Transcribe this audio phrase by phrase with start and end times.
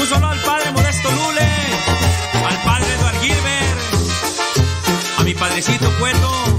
[0.00, 1.46] Un solo al padre Modesto Lule,
[2.48, 3.80] al padre Eduard Gilbert,
[5.18, 6.58] a mi padrecito Cueto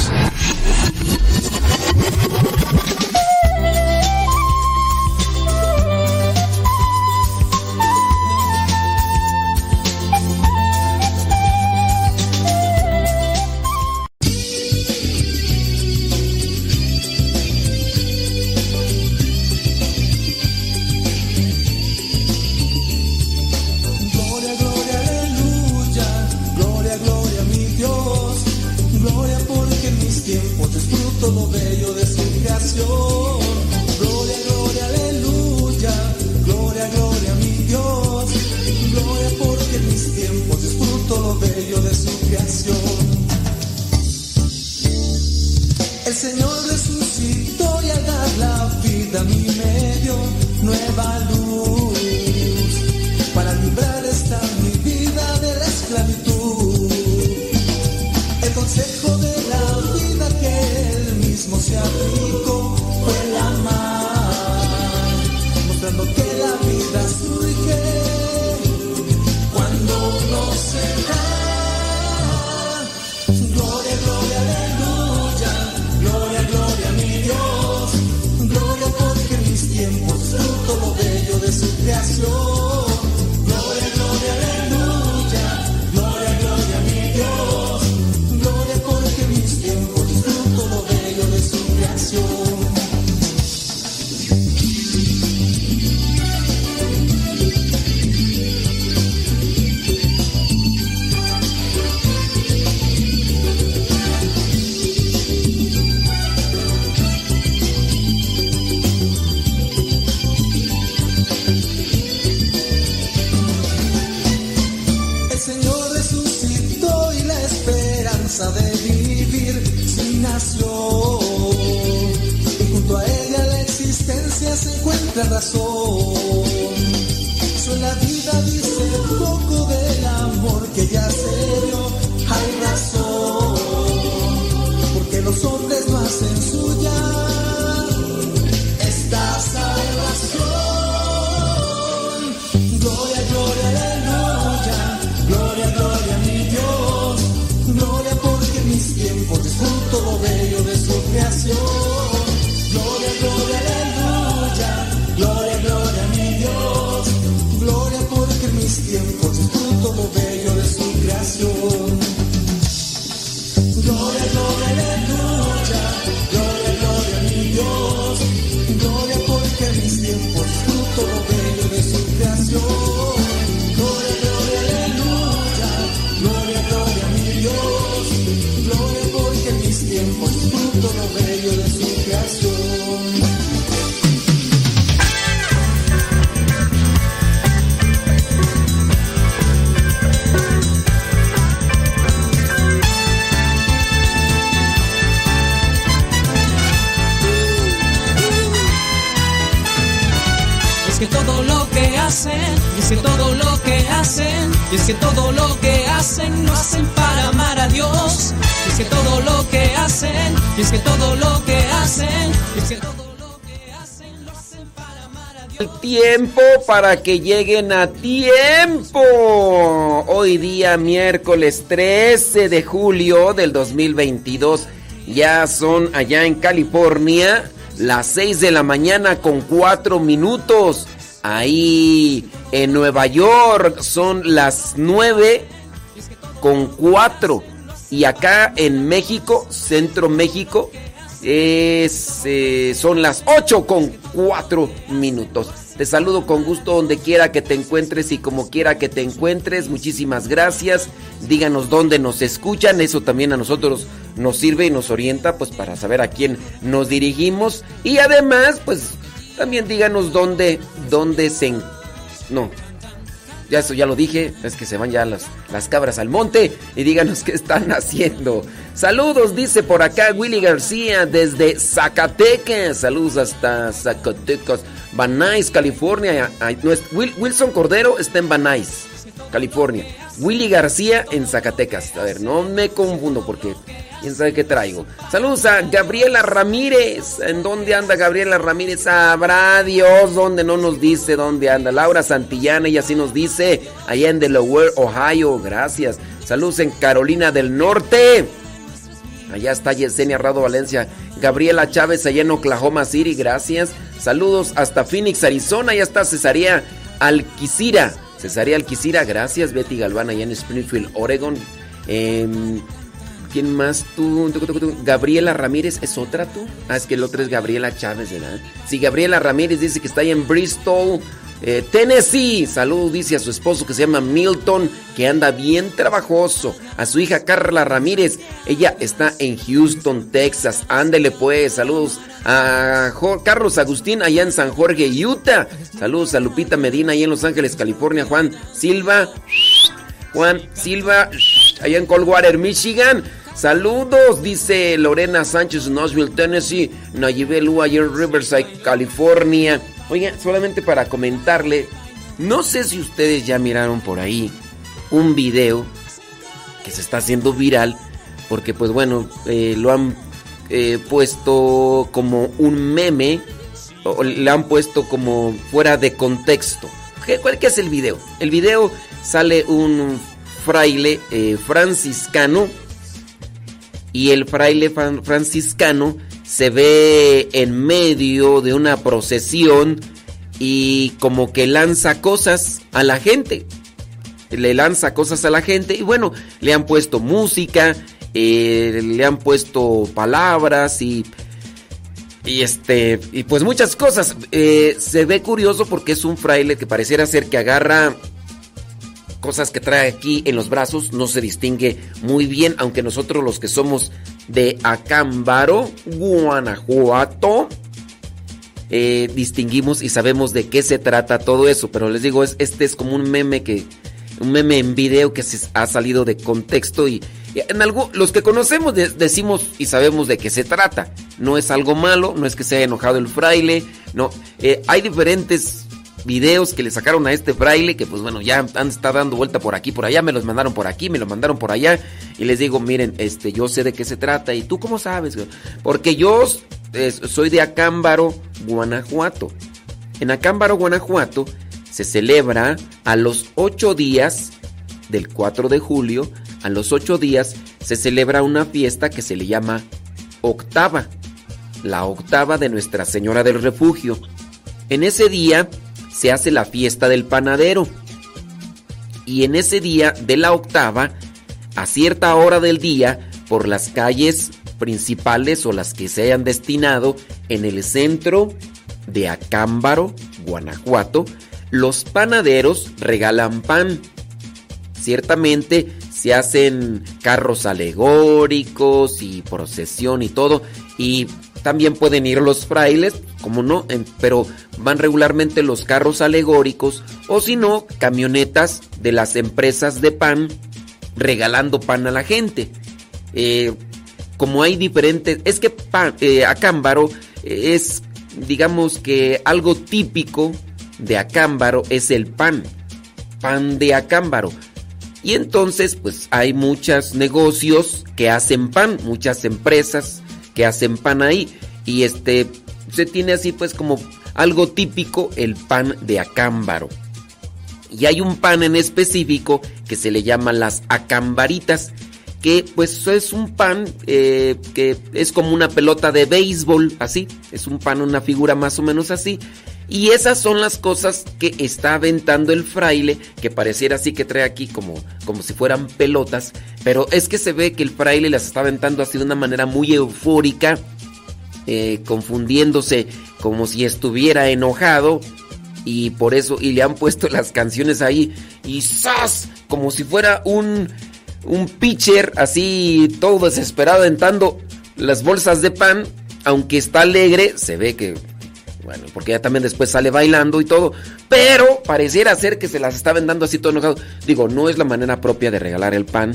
[216.67, 218.99] Para que lleguen a tiempo.
[220.07, 224.67] Hoy día miércoles 13 de julio del 2022.
[225.07, 230.87] Ya son allá en California las 6 de la mañana con 4 minutos.
[231.23, 235.45] Ahí en Nueva York son las 9
[236.39, 237.43] con 4.
[237.89, 240.71] Y acá en México, Centro México,
[241.21, 245.60] es, eh, son las 8 con 4 minutos.
[245.77, 249.69] Te saludo con gusto donde quiera que te encuentres y como quiera que te encuentres.
[249.69, 250.89] Muchísimas gracias.
[251.27, 252.81] Díganos dónde nos escuchan.
[252.81, 256.89] Eso también a nosotros nos sirve y nos orienta pues para saber a quién nos
[256.89, 257.63] dirigimos.
[257.83, 258.91] Y además pues
[259.37, 260.59] también díganos dónde,
[260.89, 261.53] dónde se...
[262.29, 262.49] No,
[263.51, 266.57] ya eso ya lo dije, es que se van ya las, las cabras al monte
[266.75, 268.43] y díganos qué están haciendo.
[268.73, 272.77] Saludos, dice por acá Willy García desde Zacatecas.
[272.77, 274.61] Saludos hasta Zacatecas.
[274.93, 276.31] Nuys, California.
[277.17, 278.87] Wilson Cordero está en Nuys,
[279.31, 279.85] California.
[280.19, 281.95] Willy García en Zacatecas.
[281.97, 283.55] A ver, no me confundo porque
[284.01, 284.87] ¿Quién sabe qué traigo?
[285.11, 287.19] Saludos a Gabriela Ramírez.
[287.19, 288.81] ¿En dónde anda Gabriela Ramírez?
[288.81, 291.71] Sabrá Dios dónde no nos dice dónde anda.
[291.71, 295.37] Laura Santillana, ella sí nos dice, allá en Delaware, Ohio.
[295.37, 295.99] Gracias.
[296.25, 298.27] Saludos en Carolina del Norte.
[299.33, 300.87] Allá está Yesenia Rado Valencia.
[301.21, 303.71] Gabriela Chávez allá en Oklahoma City, gracias.
[303.99, 305.71] Saludos hasta Phoenix, Arizona.
[305.71, 306.63] Allá está Cesaría
[306.99, 307.93] Alquicira.
[308.19, 309.53] Cesaría Alquicira, gracias.
[309.53, 311.35] Betty Galván allá en Springfield, Oregon.
[311.87, 312.61] Em,
[313.31, 314.31] ¿Quién más tú?
[314.83, 316.45] Gabriela Ramírez, ¿es otra tú?
[316.67, 318.39] Ah, es que el otro es Gabriela Chávez, ¿verdad?
[318.67, 320.99] Sí, Gabriela Ramírez dice que está ahí en Bristol,
[321.41, 322.45] eh, Tennessee.
[322.45, 326.55] Saludos, dice a su esposo que se llama Milton, que anda bien trabajoso.
[326.77, 330.63] A su hija Carla Ramírez, ella está en Houston, Texas.
[330.67, 332.91] Ándele pues, saludos a
[333.23, 335.47] Carlos Agustín allá en San Jorge, Utah.
[335.77, 338.05] Saludos a Lupita Medina allá en Los Ángeles, California.
[338.05, 339.09] Juan Silva,
[340.13, 341.09] Juan Silva,
[341.61, 343.03] allá en Coldwater, Michigan.
[343.33, 346.69] Saludos, dice Lorena Sánchez, Nashville, Tennessee.
[346.93, 349.61] Nayibel allá en Riverside, California.
[349.91, 351.67] Oiga, solamente para comentarle,
[352.17, 354.31] no sé si ustedes ya miraron por ahí
[354.89, 355.65] un video
[356.63, 357.75] que se está haciendo viral,
[358.29, 359.93] porque pues bueno, eh, lo han
[360.49, 363.19] eh, puesto como un meme,
[363.83, 366.69] o le han puesto como fuera de contexto.
[367.05, 367.99] ¿Qué, ¿Cuál que es el video?
[368.21, 368.71] El video
[369.03, 369.99] sale un
[370.45, 372.47] fraile eh, franciscano
[373.91, 375.97] y el fraile franciscano
[376.31, 379.81] se ve en medio de una procesión
[380.39, 383.45] y como que lanza cosas a la gente.
[384.29, 387.75] Le lanza cosas a la gente y bueno, le han puesto música,
[388.13, 391.05] eh, le han puesto palabras y,
[392.23, 394.15] y este, y pues muchas cosas.
[394.31, 397.93] Eh, se ve curioso porque es un fraile que pareciera ser que agarra
[399.19, 403.37] cosas que trae aquí en los brazos, no se distingue muy bien, aunque nosotros los
[403.39, 403.91] que somos
[404.27, 407.49] de Acámbaro, Guanajuato.
[408.69, 412.63] Eh, distinguimos y sabemos de qué se trata todo eso, pero les digo, es, este
[412.63, 413.65] es como un meme que,
[414.21, 417.01] un meme en video que se ha salido de contexto y,
[417.35, 420.93] en algo, los que conocemos decimos y sabemos de qué se trata.
[421.17, 423.63] No es algo malo, no es que se haya enojado el fraile,
[423.93, 424.09] no,
[424.39, 425.65] eh, hay diferentes
[426.05, 429.39] videos que le sacaron a este fraile que pues bueno ya han estado dando vuelta
[429.39, 431.79] por aquí por allá me los mandaron por aquí me los mandaron por allá
[432.17, 435.17] y les digo miren este yo sé de qué se trata y tú cómo sabes
[435.63, 436.25] porque yo
[437.07, 438.15] soy de Acámbaro
[438.47, 439.29] Guanajuato.
[439.99, 441.25] En Acámbaro Guanajuato
[441.69, 442.55] se celebra
[442.85, 444.31] a los ocho días
[444.89, 446.09] del 4 de julio
[446.43, 449.61] a los ocho días se celebra una fiesta que se le llama
[450.21, 450.87] octava
[451.63, 453.99] la octava de Nuestra Señora del Refugio.
[454.69, 455.47] En ese día
[455.93, 457.67] se hace la fiesta del panadero.
[459.05, 460.91] Y en ese día de la octava,
[461.55, 466.95] a cierta hora del día, por las calles principales o las que se hayan destinado
[467.29, 468.33] en el centro
[468.87, 469.95] de Acámbaro,
[470.25, 471.05] Guanajuato,
[471.49, 473.81] los panaderos regalan pan.
[474.79, 480.41] Ciertamente se hacen carros alegóricos y procesión y todo,
[480.77, 481.07] y
[481.43, 483.65] también pueden ir los frailes, como no,
[483.99, 484.25] pero
[484.59, 490.27] van regularmente los carros alegóricos o si no, camionetas de las empresas de pan
[490.95, 492.49] regalando pan a la gente.
[493.13, 493.53] Eh,
[494.17, 496.89] como hay diferentes, es que pan, eh, Acámbaro
[497.23, 497.81] es,
[498.27, 500.31] digamos que algo típico
[500.77, 502.43] de Acámbaro es el pan,
[503.19, 504.31] pan de Acámbaro.
[505.03, 510.03] Y entonces, pues hay muchos negocios que hacen pan, muchas empresas
[510.45, 511.29] hacen pan ahí.
[511.65, 512.27] Y este
[512.71, 513.79] se tiene así pues como
[514.13, 516.69] algo típico el pan de acámbaro.
[517.69, 521.71] Y hay un pan en específico que se le llama las acambaritas,
[522.21, 527.47] que pues es un pan eh, que es como una pelota de béisbol, así, es
[527.47, 529.19] un pan, una figura más o menos así.
[529.71, 534.23] Y esas son las cosas que está aventando el fraile, que pareciera así que trae
[534.23, 534.73] aquí como,
[535.05, 536.33] como si fueran pelotas,
[536.65, 539.45] pero es que se ve que el fraile las está aventando así de una manera
[539.45, 540.59] muy eufórica,
[541.47, 542.87] eh, confundiéndose
[543.21, 544.99] como si estuviera enojado
[545.63, 548.13] y por eso y le han puesto las canciones ahí
[548.45, 549.29] y ¡zas!
[549.47, 550.67] como si fuera un
[551.23, 554.37] un pitcher así todo desesperado aventando
[554.75, 555.83] las bolsas de pan,
[556.25, 557.95] aunque está alegre, se ve que
[558.71, 560.71] bueno, porque ya también después sale bailando y todo.
[561.09, 563.75] Pero pareciera ser que se las está vendando así todo enojado.
[564.05, 566.13] Digo, no es la manera propia de regalar el pan.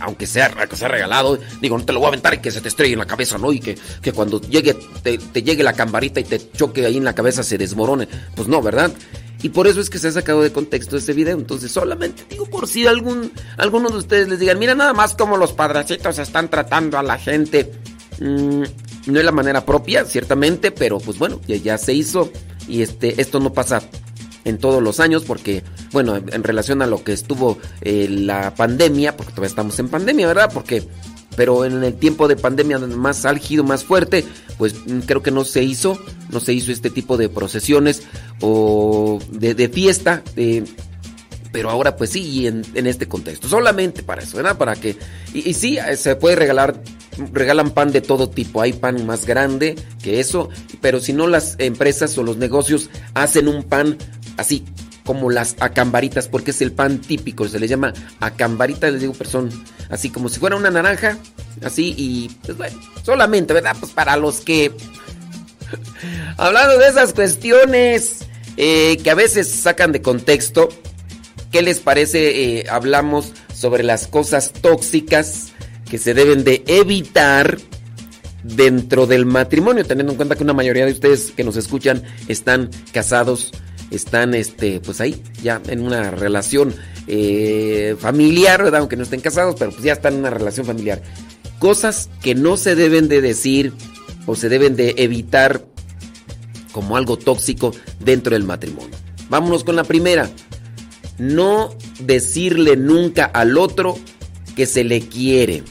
[0.00, 2.60] Aunque sea, que sea regalado, digo, no te lo voy a aventar y que se
[2.60, 3.52] te estrelle en la cabeza, ¿no?
[3.52, 4.74] Y que, que cuando llegue,
[5.04, 8.08] te, llegue la cambarita y te choque ahí en la cabeza se desmorone.
[8.34, 8.90] Pues no, ¿verdad?
[9.42, 11.38] Y por eso es que se ha sacado de contexto ese video.
[11.38, 15.36] Entonces, solamente digo por si algún, alguno de ustedes les digan, mira nada más cómo
[15.36, 17.70] los padracitos están tratando a la gente.
[18.18, 18.64] Mm,
[19.06, 22.30] no es la manera propia, ciertamente, pero pues bueno, ya, se hizo.
[22.68, 23.82] Y este, esto no pasa
[24.44, 29.16] en todos los años porque, bueno, en, relación a lo que estuvo eh, la pandemia,
[29.16, 30.50] porque todavía estamos en pandemia, ¿verdad?
[30.52, 30.86] Porque,
[31.36, 34.24] pero en el tiempo de pandemia más álgido, más fuerte,
[34.58, 35.98] pues mm, creo que no se hizo,
[36.30, 38.02] no se hizo este tipo de procesiones
[38.40, 40.22] o de, fiesta,
[41.52, 44.56] pero ahora pues sí, en, en, este contexto, solamente para eso, ¿verdad?
[44.56, 44.96] Para que,
[45.32, 46.80] y, sí, eh, se puede regalar
[47.32, 48.60] regalan pan de todo tipo.
[48.60, 50.50] Hay pan más grande que eso,
[50.80, 53.96] pero si no las empresas o los negocios hacen un pan
[54.36, 54.64] así
[55.04, 59.50] como las acambaritas, porque es el pan típico, se le llama acambarita, les digo, persona,
[59.88, 61.16] así como si fuera una naranja,
[61.62, 63.76] así, y pues bueno, solamente, ¿verdad?
[63.78, 64.72] Pues para los que...
[66.36, 68.26] Hablando de esas cuestiones
[68.56, 70.68] eh, que a veces sacan de contexto,
[71.56, 72.58] ¿qué les parece?
[72.58, 75.54] Eh, hablamos sobre las cosas tóxicas
[75.90, 77.56] que se deben de evitar
[78.42, 82.68] dentro del matrimonio, teniendo en cuenta que una mayoría de ustedes que nos escuchan están
[82.92, 83.52] casados
[83.90, 86.74] están este pues ahí ya en una relación
[87.06, 88.80] eh, familiar, ¿verdad?
[88.80, 91.00] Aunque no estén casados, pero pues ya están en una relación familiar.
[91.58, 93.72] Cosas que no se deben de decir
[94.26, 95.64] o se deben de evitar
[96.72, 98.94] como algo tóxico dentro del matrimonio.
[99.30, 100.28] Vámonos con la primera.
[101.18, 103.96] No decirle nunca al otro
[104.54, 105.62] que se le quiere.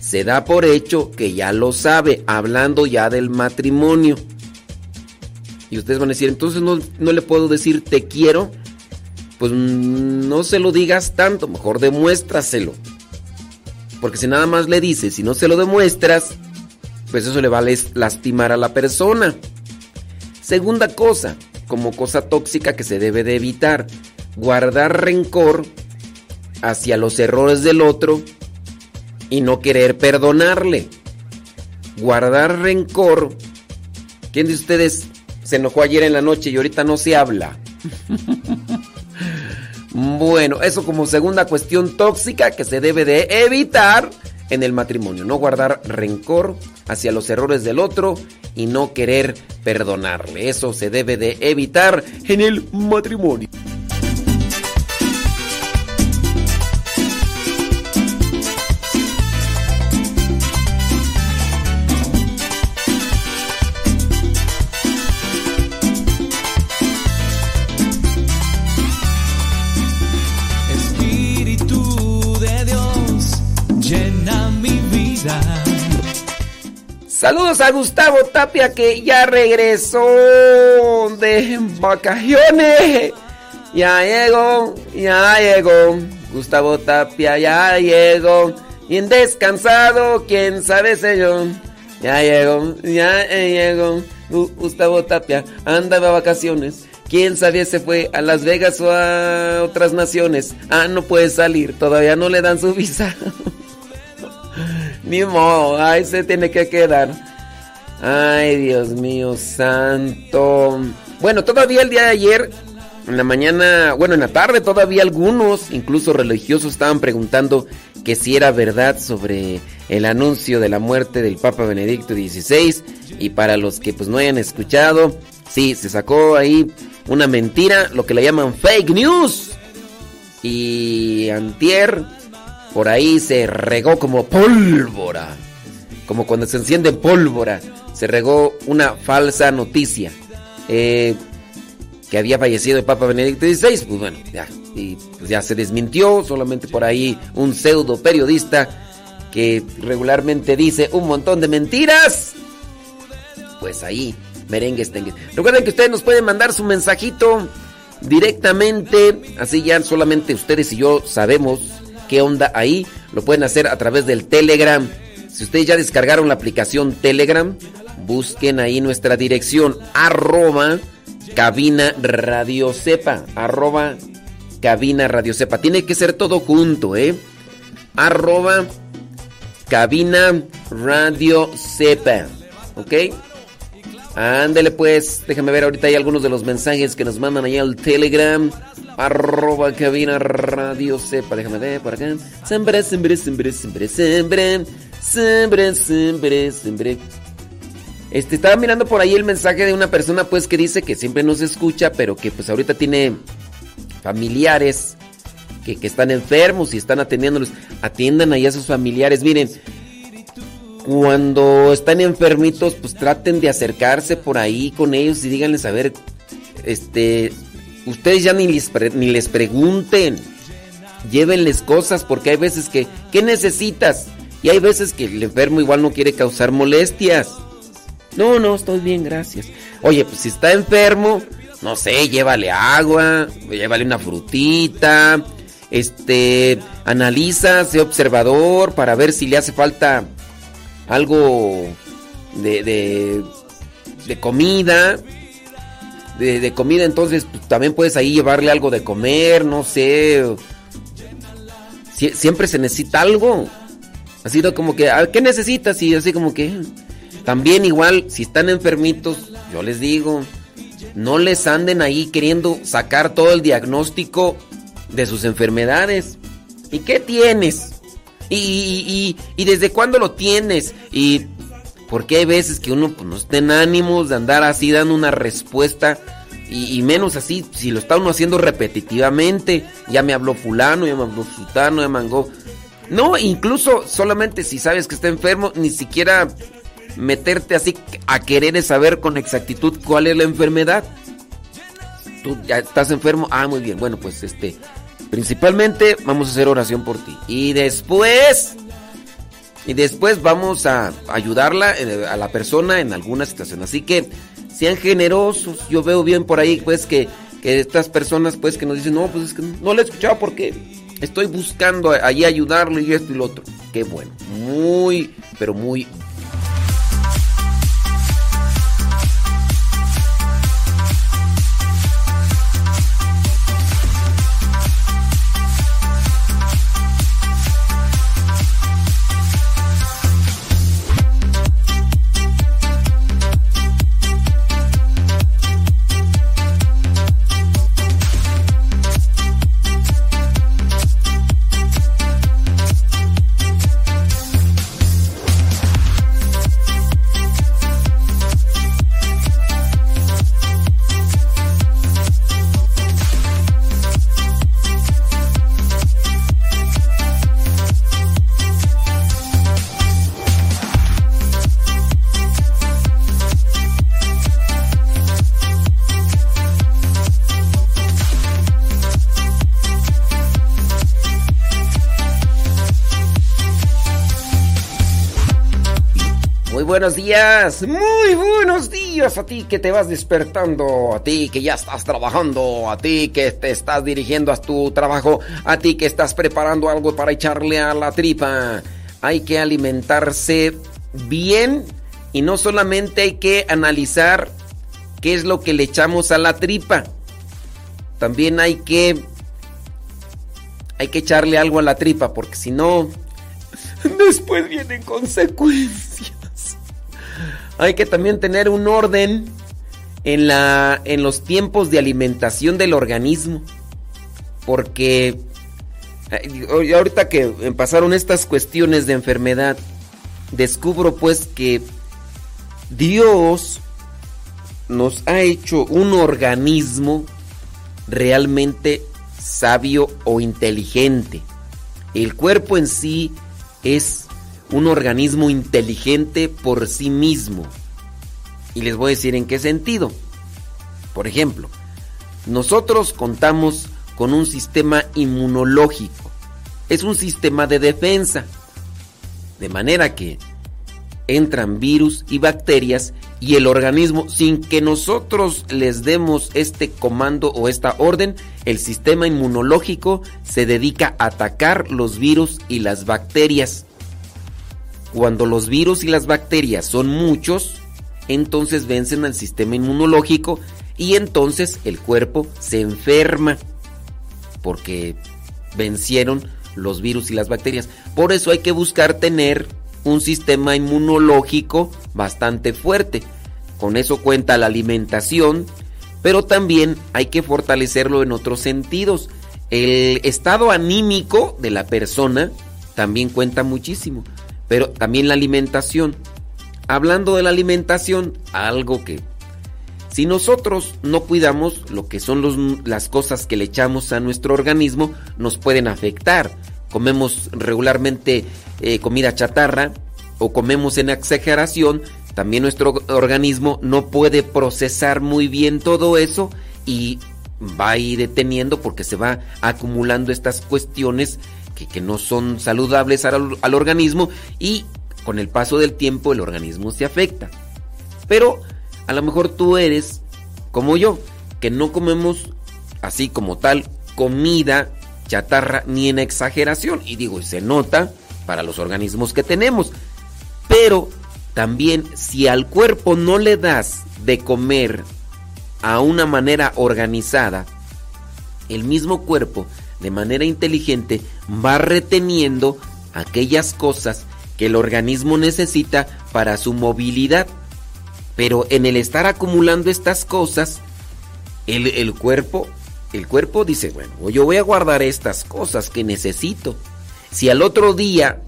[0.00, 4.16] Se da por hecho que ya lo sabe, hablando ya del matrimonio.
[5.70, 6.78] Y ustedes van a decir, entonces no,
[7.12, 8.52] le puedo decir te quiero.
[9.38, 12.72] Pues no se lo digas tanto, mejor demuéstraselo.
[14.00, 16.34] Porque si nada más le dices, si no se lo demuestras,
[17.10, 17.64] pues eso le va a
[17.94, 19.34] lastimar a la persona.
[20.40, 23.86] Segunda cosa, como cosa tóxica que se debe de evitar,
[24.36, 25.64] guardar rencor
[26.62, 28.22] hacia los errores del otro
[29.30, 30.88] y no querer perdonarle.
[31.98, 33.36] Guardar rencor.
[34.32, 35.08] ¿Quién de ustedes
[35.44, 37.56] se enojó ayer en la noche y ahorita no se habla.
[39.92, 44.10] bueno, eso como segunda cuestión tóxica que se debe de evitar
[44.50, 45.24] en el matrimonio.
[45.24, 46.56] No guardar rencor
[46.88, 48.14] hacia los errores del otro
[48.56, 50.48] y no querer perdonarle.
[50.48, 53.48] Eso se debe de evitar en el matrimonio.
[77.24, 80.04] Saludos a Gustavo Tapia que ya regresó
[81.18, 83.14] de vacaciones.
[83.72, 85.98] Ya llegó, ya llegó.
[86.34, 88.54] Gustavo Tapia ya llegó.
[88.90, 91.46] Bien descansado, quién sabe yo.
[92.02, 94.02] Ya llegó, ya llegó.
[94.28, 96.84] Gustavo Tapia anda de vacaciones.
[97.08, 100.54] Quién sabe se fue a Las Vegas o a otras naciones.
[100.68, 103.16] Ah, no puede salir, todavía no le dan su visa.
[105.06, 107.10] Ni modo, ahí se tiene que quedar.
[108.00, 110.80] Ay, Dios mío, santo.
[111.20, 112.50] Bueno, todavía el día de ayer,
[113.06, 117.66] en la mañana, bueno, en la tarde, todavía algunos, incluso religiosos, estaban preguntando
[118.04, 122.82] que si era verdad sobre el anuncio de la muerte del Papa Benedicto XVI.
[123.18, 125.16] Y para los que pues no hayan escuchado,
[125.50, 126.66] sí, se sacó ahí
[127.08, 129.50] una mentira, lo que le llaman fake news.
[130.42, 132.04] Y antier
[132.74, 135.36] por ahí se regó como pólvora,
[136.06, 137.60] como cuando se enciende pólvora,
[137.94, 140.10] se regó una falsa noticia.
[140.68, 141.14] Eh,
[142.10, 146.22] que había fallecido el Papa Benedicto XVI, pues bueno, ya, y pues ya se desmintió,
[146.24, 148.68] solamente por ahí un pseudo periodista
[149.32, 152.34] que regularmente dice un montón de mentiras.
[153.60, 154.14] Pues ahí,
[154.48, 155.14] merengues tengues.
[155.34, 157.48] Recuerden que ustedes nos pueden mandar su mensajito
[158.00, 161.60] directamente, así ya solamente ustedes y yo sabemos
[162.08, 162.86] qué onda ahí.
[163.12, 164.88] Lo pueden hacer a través del Telegram.
[165.30, 167.56] Si ustedes ya descargaron la aplicación Telegram,
[168.06, 170.78] busquen ahí nuestra dirección arroba
[171.34, 173.96] cabina radio sepa arroba
[174.60, 177.14] cabina radio sepa tiene que ser todo junto eh
[177.96, 178.66] arroba
[179.68, 182.26] cabina radio sepa
[182.76, 182.92] ok
[184.14, 187.74] ándele pues déjame ver ahorita hay algunos de los mensajes que nos mandan ahí al
[187.76, 188.50] telegram
[188.96, 191.36] Arroba cabina radio sepa.
[191.36, 192.16] Déjame ver por acá.
[192.44, 194.64] Siempre, siempre, siempre, siempre, siempre.
[195.00, 196.98] Siempre, siempre, siempre.
[198.10, 201.24] Este, estaba mirando por ahí el mensaje de una persona pues que dice que siempre
[201.24, 203.16] nos escucha, pero que pues ahorita tiene
[204.02, 204.96] familiares
[205.64, 207.50] que, que están enfermos y están atendiéndolos.
[207.82, 209.22] Atiendan ahí a sus familiares.
[209.22, 209.50] Miren,
[210.84, 215.94] cuando están enfermitos, pues traten de acercarse por ahí con ellos y díganles, a ver,
[216.62, 217.32] este,
[217.86, 220.16] ustedes ya ni les, ni les pregunten,
[221.10, 224.06] llévenles cosas porque hay veces que, ¿qué necesitas?
[224.42, 227.30] Y hay veces que el enfermo igual no quiere causar molestias.
[228.16, 229.46] No, no, estoy bien, gracias.
[229.82, 231.22] Oye, pues si está enfermo,
[231.62, 235.24] no sé, llévale agua, llévale una frutita,
[235.70, 240.04] este, analiza, sé observador para ver si le hace falta
[240.88, 241.66] algo
[242.36, 243.24] de, de,
[244.06, 244.98] de comida.
[246.18, 250.24] De, de, comida, entonces pues, también puedes ahí llevarle algo de comer, no sé.
[252.14, 253.48] siempre se necesita algo.
[254.22, 255.82] Así como que, ¿qué necesitas?
[255.82, 256.62] Y así como que...
[257.24, 260.22] También igual, si están enfermitos, yo les digo,
[260.94, 264.36] no les anden ahí queriendo sacar todo el diagnóstico
[264.90, 266.18] de sus enfermedades.
[266.70, 267.80] ¿Y qué tienes?
[268.28, 270.74] ¿Y, desde cuándo lo tienes?
[270.92, 271.26] Y
[271.88, 275.10] porque hay veces que uno pues, no está en ánimos de andar así dando una
[275.10, 275.98] respuesta.
[276.46, 279.66] Y, menos así, si lo está uno haciendo repetitivamente.
[279.88, 282.00] Ya me habló fulano, ya me habló sultano, ya me
[282.90, 286.28] No, incluso solamente si sabes que está enfermo, ni siquiera
[286.96, 290.84] meterte así a querer saber con exactitud cuál es la enfermedad.
[292.22, 294.56] Tú ya estás enfermo, ah, muy bien, bueno, pues este,
[295.14, 297.16] Principalmente vamos a hacer oración por ti.
[297.28, 298.56] Y después,
[299.66, 303.62] y después vamos a ayudarla eh, a la persona en alguna situación.
[303.62, 304.08] Así que
[304.54, 305.68] sean generosos.
[305.68, 307.08] Yo veo bien por ahí, pues, que,
[307.42, 310.18] que estas personas, pues, que nos dicen, no, pues es que no le he escuchado
[310.18, 310.54] porque
[311.00, 313.44] estoy buscando allí ayudarlo y esto y lo otro.
[313.72, 314.10] Qué bueno.
[314.38, 315.86] Muy, pero muy
[376.74, 377.62] buenos días.
[377.62, 382.68] Muy buenos días a ti que te vas despertando, a ti que ya estás trabajando,
[382.68, 386.96] a ti que te estás dirigiendo a tu trabajo, a ti que estás preparando algo
[386.96, 388.60] para echarle a la tripa.
[389.02, 390.56] Hay que alimentarse
[390.94, 391.64] bien
[392.12, 394.28] y no solamente hay que analizar
[395.00, 396.82] qué es lo que le echamos a la tripa.
[398.00, 399.00] También hay que
[400.78, 402.88] hay que echarle algo a la tripa porque si no
[403.96, 406.23] después vienen consecuencias
[407.58, 409.26] hay que también tener un orden
[410.04, 413.42] en, la, en los tiempos de alimentación del organismo.
[414.46, 415.18] Porque
[416.72, 419.56] ahorita que pasaron estas cuestiones de enfermedad,
[420.32, 421.62] descubro pues que
[422.70, 423.60] Dios
[424.68, 427.04] nos ha hecho un organismo
[427.86, 428.82] realmente
[429.20, 431.22] sabio o inteligente.
[431.94, 433.12] El cuerpo en sí
[433.62, 434.03] es
[434.54, 437.44] un organismo inteligente por sí mismo.
[438.54, 439.90] Y les voy a decir en qué sentido.
[440.94, 441.50] Por ejemplo,
[442.26, 446.08] nosotros contamos con un sistema inmunológico.
[446.68, 448.26] Es un sistema de defensa.
[449.40, 450.18] De manera que
[451.08, 457.48] entran virus y bacterias y el organismo, sin que nosotros les demos este comando o
[457.48, 458.14] esta orden,
[458.44, 463.66] el sistema inmunológico se dedica a atacar los virus y las bacterias.
[464.94, 467.56] Cuando los virus y las bacterias son muchos,
[468.06, 470.38] entonces vencen al sistema inmunológico
[470.76, 473.38] y entonces el cuerpo se enferma
[474.40, 474.94] porque
[475.56, 476.22] vencieron
[476.54, 477.68] los virus y las bacterias.
[477.96, 479.48] Por eso hay que buscar tener
[479.82, 483.02] un sistema inmunológico bastante fuerte.
[483.58, 485.46] Con eso cuenta la alimentación,
[486.02, 489.10] pero también hay que fortalecerlo en otros sentidos.
[489.50, 492.30] El estado anímico de la persona
[492.76, 494.04] también cuenta muchísimo
[494.54, 495.96] pero también la alimentación.
[496.68, 499.00] hablando de la alimentación, algo que
[499.90, 504.94] si nosotros no cuidamos lo que son las cosas que le echamos a nuestro organismo,
[505.18, 506.30] nos pueden afectar.
[506.70, 508.26] Comemos regularmente
[508.60, 509.72] eh, comida chatarra
[510.18, 511.82] o comemos en exageración,
[512.14, 516.30] también nuestro organismo no puede procesar muy bien todo eso
[516.64, 517.00] y
[517.60, 521.18] va a ir deteniendo porque se va acumulando estas cuestiones
[521.54, 524.64] que, no son saludables al, al organismo y
[525.04, 527.30] con el paso del tiempo el organismo se afecta.
[528.08, 528.40] Pero
[528.86, 530.00] a lo mejor tú eres
[530.50, 530.98] como yo,
[531.40, 532.30] que no comemos
[532.80, 534.70] así como tal comida
[535.08, 536.80] chatarra ni en exageración.
[536.84, 537.92] Y digo, se nota
[538.26, 539.72] para los organismos que tenemos.
[540.48, 540.88] Pero
[541.34, 544.84] también si al cuerpo no le das de comer
[545.62, 547.46] a una manera organizada,
[548.48, 549.46] el mismo cuerpo
[549.84, 551.02] de manera inteligente
[551.44, 552.56] va reteniendo
[552.94, 554.06] aquellas cosas
[554.38, 557.26] que el organismo necesita para su movilidad.
[558.16, 560.60] Pero en el estar acumulando estas cosas,
[561.46, 562.46] el, cuerpo,
[562.94, 566.56] el cuerpo dice, bueno, yo voy a guardar estas cosas que necesito.
[567.10, 568.22] Si al otro día,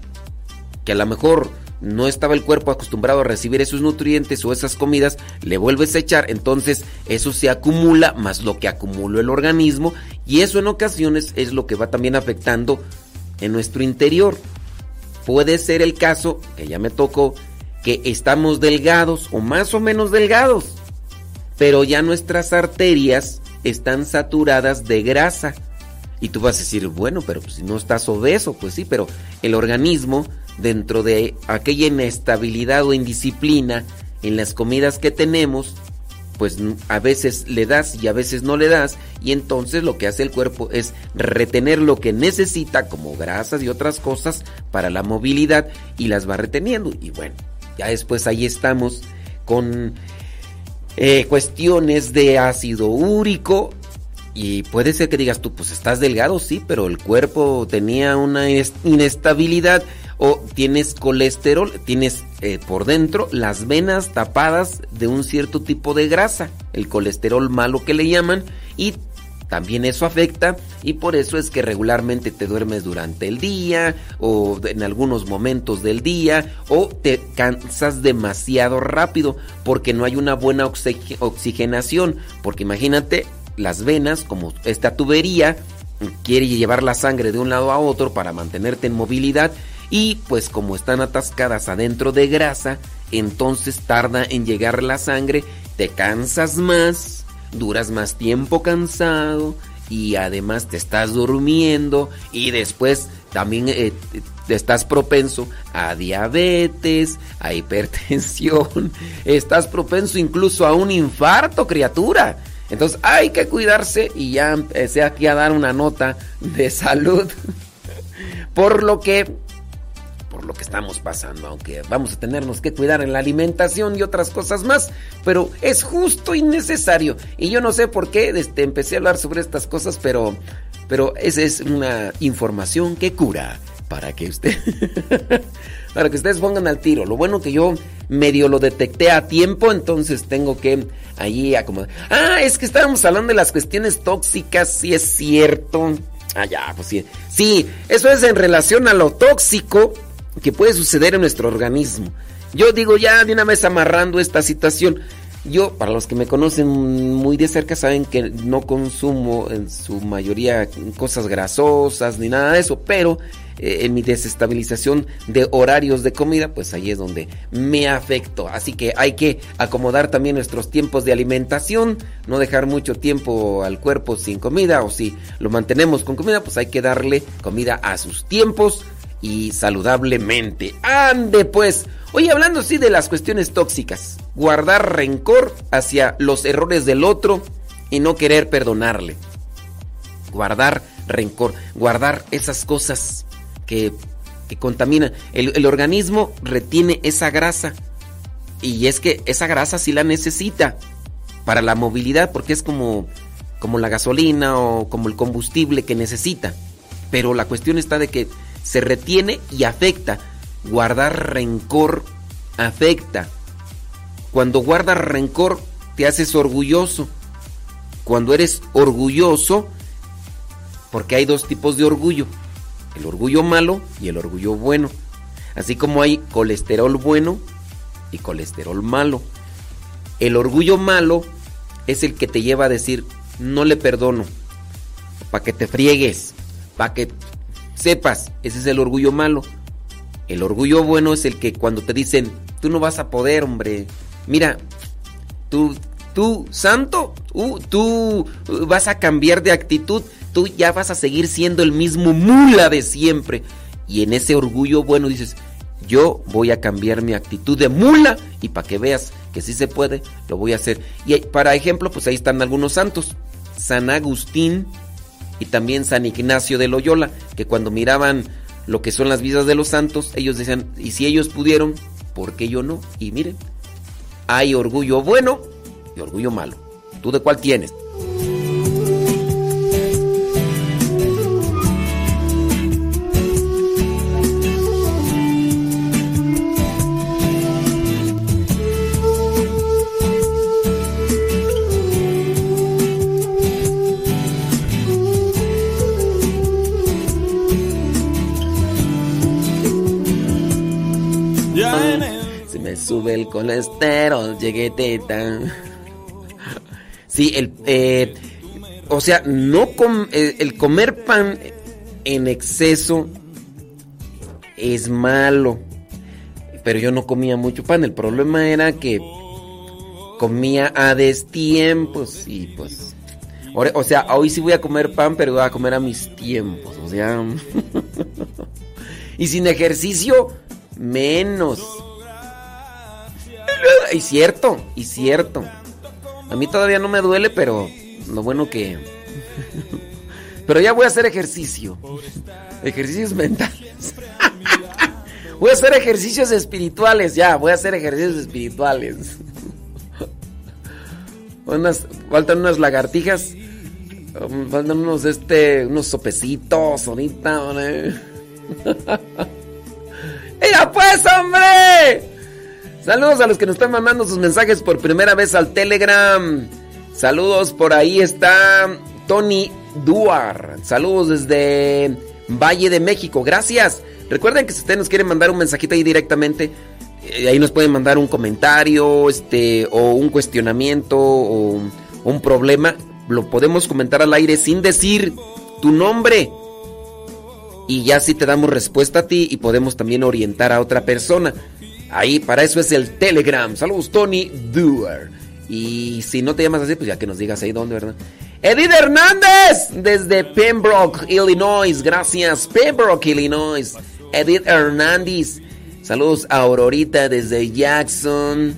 [0.85, 1.49] que a lo mejor
[1.81, 5.99] no estaba el cuerpo acostumbrado a recibir esos nutrientes o esas comidas, le vuelves a
[5.99, 9.93] echar, entonces eso se acumula más lo que acumuló el organismo
[10.25, 12.81] y eso en ocasiones es lo que va también afectando
[13.41, 14.37] en nuestro interior.
[15.25, 17.35] Puede ser el caso, que ya me tocó,
[17.83, 20.75] que estamos delgados o más o menos delgados,
[21.57, 25.53] pero ya nuestras arterias están saturadas de grasa.
[26.19, 29.07] Y tú vas a decir, bueno, pero si no estás obeso, pues sí, pero
[29.43, 30.25] el organismo
[30.57, 33.83] dentro de aquella inestabilidad o indisciplina
[34.23, 35.75] en las comidas que tenemos,
[36.37, 40.07] pues a veces le das y a veces no le das y entonces lo que
[40.07, 45.03] hace el cuerpo es retener lo que necesita como grasas y otras cosas para la
[45.03, 45.67] movilidad
[45.97, 46.91] y las va reteniendo.
[47.01, 47.35] Y bueno,
[47.77, 49.01] ya después ahí estamos
[49.45, 49.93] con
[50.97, 53.71] eh, cuestiones de ácido úrico
[54.33, 58.47] y puede ser que digas tú, pues estás delgado, sí, pero el cuerpo tenía una
[58.83, 59.81] inestabilidad
[60.17, 66.07] o tienes colesterol, tienes eh, por dentro las venas tapadas de un cierto tipo de
[66.07, 68.43] grasa, el colesterol malo que le llaman,
[68.77, 68.95] y
[69.47, 74.59] también eso afecta y por eso es que regularmente te duermes durante el día o
[74.65, 80.65] en algunos momentos del día o te cansas demasiado rápido porque no hay una buena
[80.65, 83.25] oxigenación, porque imagínate
[83.55, 85.55] las venas como esta tubería
[86.23, 89.51] quiere llevar la sangre de un lado a otro para mantenerte en movilidad
[89.89, 92.77] y pues como están atascadas adentro de grasa,
[93.11, 95.43] entonces tarda en llegar la sangre,
[95.77, 99.55] te cansas más, duras más tiempo cansado
[99.89, 103.93] y además te estás durmiendo y después también eh,
[104.49, 108.91] estás propenso a diabetes, a hipertensión,
[109.25, 112.37] estás propenso incluso a un infarto, criatura.
[112.69, 117.31] Entonces hay que cuidarse y ya empecé aquí a dar una nota de salud.
[118.53, 119.31] Por lo que
[120.37, 124.03] por lo que estamos pasando, aunque vamos a tenernos que cuidar en la alimentación y
[124.03, 124.91] otras cosas más,
[125.25, 127.17] pero es justo y necesario.
[127.39, 130.37] Y yo no sé por qué este, empecé a hablar sobre estas cosas, pero,
[130.87, 134.55] pero esa es una información que cura para que usted
[135.95, 137.03] para que ustedes pongan al tiro.
[137.03, 137.73] Lo bueno que yo
[138.07, 140.85] medio lo detecté a tiempo, entonces tengo que
[141.17, 141.89] allí acomodar.
[142.11, 145.97] Ah, es que estábamos hablando de las cuestiones tóxicas, sí es cierto.
[146.35, 147.03] Ah, ya, pues sí.
[147.27, 149.95] Sí, eso es en relación a lo tóxico
[150.41, 152.11] que puede suceder en nuestro organismo.
[152.53, 155.01] Yo digo ya de una vez amarrando esta situación.
[155.45, 160.01] Yo, para los que me conocen muy de cerca, saben que no consumo en su
[160.01, 163.17] mayoría cosas grasosas ni nada de eso, pero
[163.59, 168.49] eh, en mi desestabilización de horarios de comida, pues ahí es donde me afecto.
[168.49, 171.97] Así que hay que acomodar también nuestros tiempos de alimentación,
[172.27, 176.57] no dejar mucho tiempo al cuerpo sin comida, o si lo mantenemos con comida, pues
[176.57, 178.83] hay que darle comida a sus tiempos
[179.21, 180.75] y saludablemente.
[180.81, 181.85] Ande pues.
[182.13, 187.43] Oye, hablando así de las cuestiones tóxicas, guardar rencor hacia los errores del otro
[187.89, 189.15] y no querer perdonarle.
[190.31, 193.25] Guardar rencor, guardar esas cosas
[193.65, 193.91] que,
[194.47, 195.13] que contaminan.
[195.33, 197.73] El, el, organismo retiene esa grasa
[198.61, 200.77] y es que esa grasa sí la necesita
[201.45, 203.07] para la movilidad porque es como,
[203.59, 206.53] como la gasolina o como el combustible que necesita.
[207.11, 208.27] Pero la cuestión está de que
[208.67, 210.19] se retiene y afecta.
[210.65, 212.03] Guardar rencor
[212.57, 213.29] afecta.
[214.31, 215.59] Cuando guardas rencor
[215.95, 217.07] te haces orgulloso.
[218.03, 219.67] Cuando eres orgulloso,
[220.91, 222.25] porque hay dos tipos de orgullo,
[222.95, 224.89] el orgullo malo y el orgullo bueno.
[225.55, 227.37] Así como hay colesterol bueno
[228.11, 229.21] y colesterol malo.
[230.19, 231.23] El orgullo malo
[231.85, 233.05] es el que te lleva a decir,
[233.39, 234.25] no le perdono,
[235.31, 236.33] para que te friegues,
[236.75, 237.09] para que
[237.77, 239.43] sepas, ese es el orgullo malo.
[240.27, 243.87] El orgullo bueno es el que cuando te dicen, tú no vas a poder, hombre,
[244.25, 244.57] mira,
[245.49, 245.75] tú,
[246.13, 247.13] tú, santo,
[247.69, 248.25] tú
[248.67, 252.81] vas a cambiar de actitud, tú ya vas a seguir siendo el mismo mula de
[252.81, 253.43] siempre.
[253.87, 255.37] Y en ese orgullo bueno dices,
[255.87, 259.67] yo voy a cambiar mi actitud de mula y para que veas que sí se
[259.67, 260.81] puede, lo voy a hacer.
[261.05, 263.15] Y para ejemplo, pues ahí están algunos santos.
[263.57, 264.67] San Agustín
[265.39, 268.23] y también San Ignacio de Loyola, que cuando miraban
[268.65, 271.75] lo que son las vidas de los santos, ellos decían, y si ellos pudieron,
[272.13, 272.81] ¿por qué yo no?
[272.99, 273.37] Y miren,
[274.27, 275.41] hay orgullo bueno
[275.95, 276.55] y orgullo malo.
[277.01, 277.73] ¿Tú de cuál tienes?
[303.27, 305.39] El colesterol, llegué teta.
[307.07, 308.13] Sí, el, eh,
[308.89, 309.69] o sea, no
[310.11, 311.39] eh, el comer pan
[312.03, 313.07] en exceso
[314.55, 315.59] es malo.
[316.63, 317.83] Pero yo no comía mucho pan.
[317.83, 318.99] El problema era que
[320.19, 322.93] comía a destiempos y pues...
[323.73, 326.77] O sea, hoy sí voy a comer pan, pero voy a comer a mis tiempos.
[326.83, 327.25] O sea...
[329.17, 330.27] y sin ejercicio,
[330.77, 331.63] menos.
[333.91, 335.43] Y cierto, y cierto.
[336.29, 337.69] A mí todavía no me duele, pero
[338.11, 338.77] lo bueno que...
[340.47, 341.77] Pero ya voy a hacer ejercicio.
[342.63, 343.93] Ejercicios mentales.
[345.39, 349.17] Voy a hacer ejercicios espirituales, ya, voy a hacer ejercicios espirituales.
[352.09, 353.35] Faltan unas lagartijas.
[354.49, 355.67] Faltan unos este.
[355.67, 357.53] unos sopecitos ahorita,
[360.41, 362.16] ¡Ella pues, hombre!
[362.87, 366.47] Saludos a los que nos están mandando sus mensajes por primera vez al Telegram.
[366.95, 369.51] Saludos, por ahí está Tony
[369.83, 370.55] Duar.
[370.63, 371.97] Saludos desde
[372.29, 373.25] Valle de México.
[373.25, 373.83] Gracias.
[374.09, 376.49] Recuerden que si ustedes nos quieren mandar un mensajito ahí directamente,
[377.03, 381.59] eh, ahí nos pueden mandar un comentario, este, o un cuestionamiento, o
[382.05, 382.73] un problema.
[383.09, 385.13] Lo podemos comentar al aire sin decir
[385.61, 386.31] tu nombre.
[387.67, 391.33] Y ya si te damos respuesta a ti y podemos también orientar a otra persona.
[391.89, 393.55] Ahí, para eso es el Telegram.
[393.55, 395.09] Saludos, Tony Doer.
[395.49, 397.95] Y si no te llamas así, pues ya que nos digas ahí dónde, ¿verdad?
[398.41, 401.81] Edith Hernández, desde Pembroke, Illinois.
[401.81, 403.73] Gracias, Pembroke, Illinois.
[404.11, 405.39] Edith Hernández.
[405.81, 408.57] Saludos a Aurorita desde Jackson,